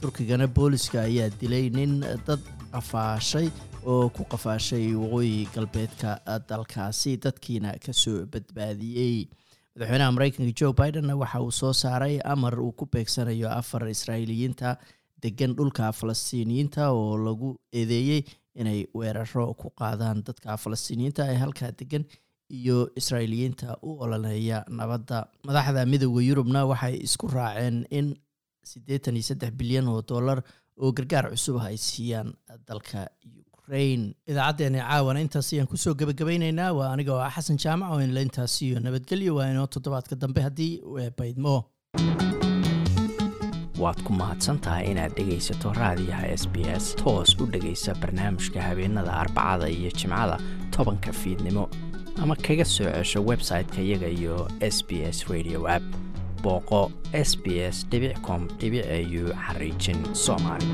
Turkigana 0.00 0.46
booliska 0.56 0.98
ayaa 1.08 1.28
dilay 1.40 1.66
nin 1.76 1.92
dad 2.26 2.40
qafaashay 2.72 3.48
oo 3.92 4.08
ku 4.16 4.22
qafaashay 4.32 4.86
waqooyi 5.02 5.36
galbeedka 5.54 6.10
dalkaasi 6.48 7.12
dadkiina 7.24 7.70
ka 7.84 7.92
soo 8.02 8.18
badbaadiyey 8.32 9.16
madaxweynaha 9.76 10.12
mareykanka 10.16 10.52
joe 10.60 10.72
bidenna 10.72 11.14
waxa 11.22 11.40
uu 11.42 11.50
soo 11.50 11.72
saaray 11.72 12.18
amar 12.24 12.54
uu 12.60 12.72
ku 12.72 12.86
beegsanayo 12.86 13.48
afar 13.50 13.82
israa'iiliyiinta 13.88 14.76
degan 15.22 15.54
dhulka 15.56 15.92
falastiiniyiinta 15.92 16.90
oo 16.92 17.16
lagu 17.18 17.56
eedeeyey 17.72 18.22
inay 18.54 18.86
weeraro 18.94 19.54
ku 19.54 19.70
qaadaan 19.80 20.22
dadka 20.26 20.56
falastiiniyiinta 20.56 21.26
ee 21.32 21.38
halkaa 21.42 21.72
degan 21.80 22.04
iyo 22.50 22.76
israa'iiliyiinta 22.96 23.76
u 23.82 23.98
ololeeya 24.04 24.64
nabadda. 24.68 25.26
Madaxda 25.48 25.86
midooda 25.86 26.22
yurubna 26.28 26.60
waxay 26.70 26.94
isku 27.06 27.26
raaceen 27.36 27.86
in 27.90 28.14
siddeetan 28.70 29.16
iyo 29.16 29.22
saddex 29.30 29.50
bilyan 29.58 29.88
oo 29.88 30.02
dollar 30.08 30.38
oo 30.82 30.92
gargaar 30.92 31.26
cusub 31.34 31.56
ah 31.58 31.66
ay 31.72 31.76
siiyaan 31.76 32.30
dalka 32.68 33.08
ukraine 33.68 34.14
idaacaddeenii 34.28 34.80
caawana 34.88 35.20
intaas 35.24 35.52
ayaan 35.52 35.66
ku 35.72 35.76
soo 35.76 35.94
gebagabaynaynaa 36.00 36.72
waa 36.78 36.92
aniga 36.92 37.12
oo 37.14 37.20
ah 37.26 37.30
xasan 37.36 37.56
jaamac 37.64 37.90
oo 37.92 38.00
inla 38.06 38.20
intaas 38.20 38.62
iyo 38.62 38.80
nabadgelyo. 38.80 39.34
Waa 39.36 39.48
inoo 39.50 39.66
toddobaadka 39.66 40.16
dambe 40.16 40.40
haddii 40.46 40.80
baydmo 41.18 41.54
waad 43.82 44.02
ku 44.06 44.12
mahadsantahay 44.12 44.90
inaad 44.90 45.12
dhegaysato 45.16 45.72
raadiyaha 45.72 46.26
s 46.42 46.44
b 46.52 46.56
s. 46.82 46.94
Toos 46.96 47.36
u 47.40 47.46
dhegaysa 47.46 47.94
barnaamijka 47.94 48.62
habeenada 48.62 49.12
arbacada 49.22 49.68
iyo 49.68 49.90
jimcada 49.90 50.38
tobanka 50.70 51.12
fiidnimo. 51.12 51.68
Ama 52.22 52.36
kaga 52.36 52.64
soo 52.64 52.90
cesho 52.90 53.20
website-ka 53.30 53.80
iyaga 53.82 54.08
iyo 54.08 54.48
s 54.60 54.84
b 54.88 55.02
s 55.02 55.24
radio 55.28 55.68
app. 55.68 55.82
Booqo 56.42 56.92
s 57.12 57.36
b 57.42 57.46
s 57.72 57.86
com 58.26 58.48
au 58.48 59.32
xariijin 59.46 60.00
soomaali 60.14 60.66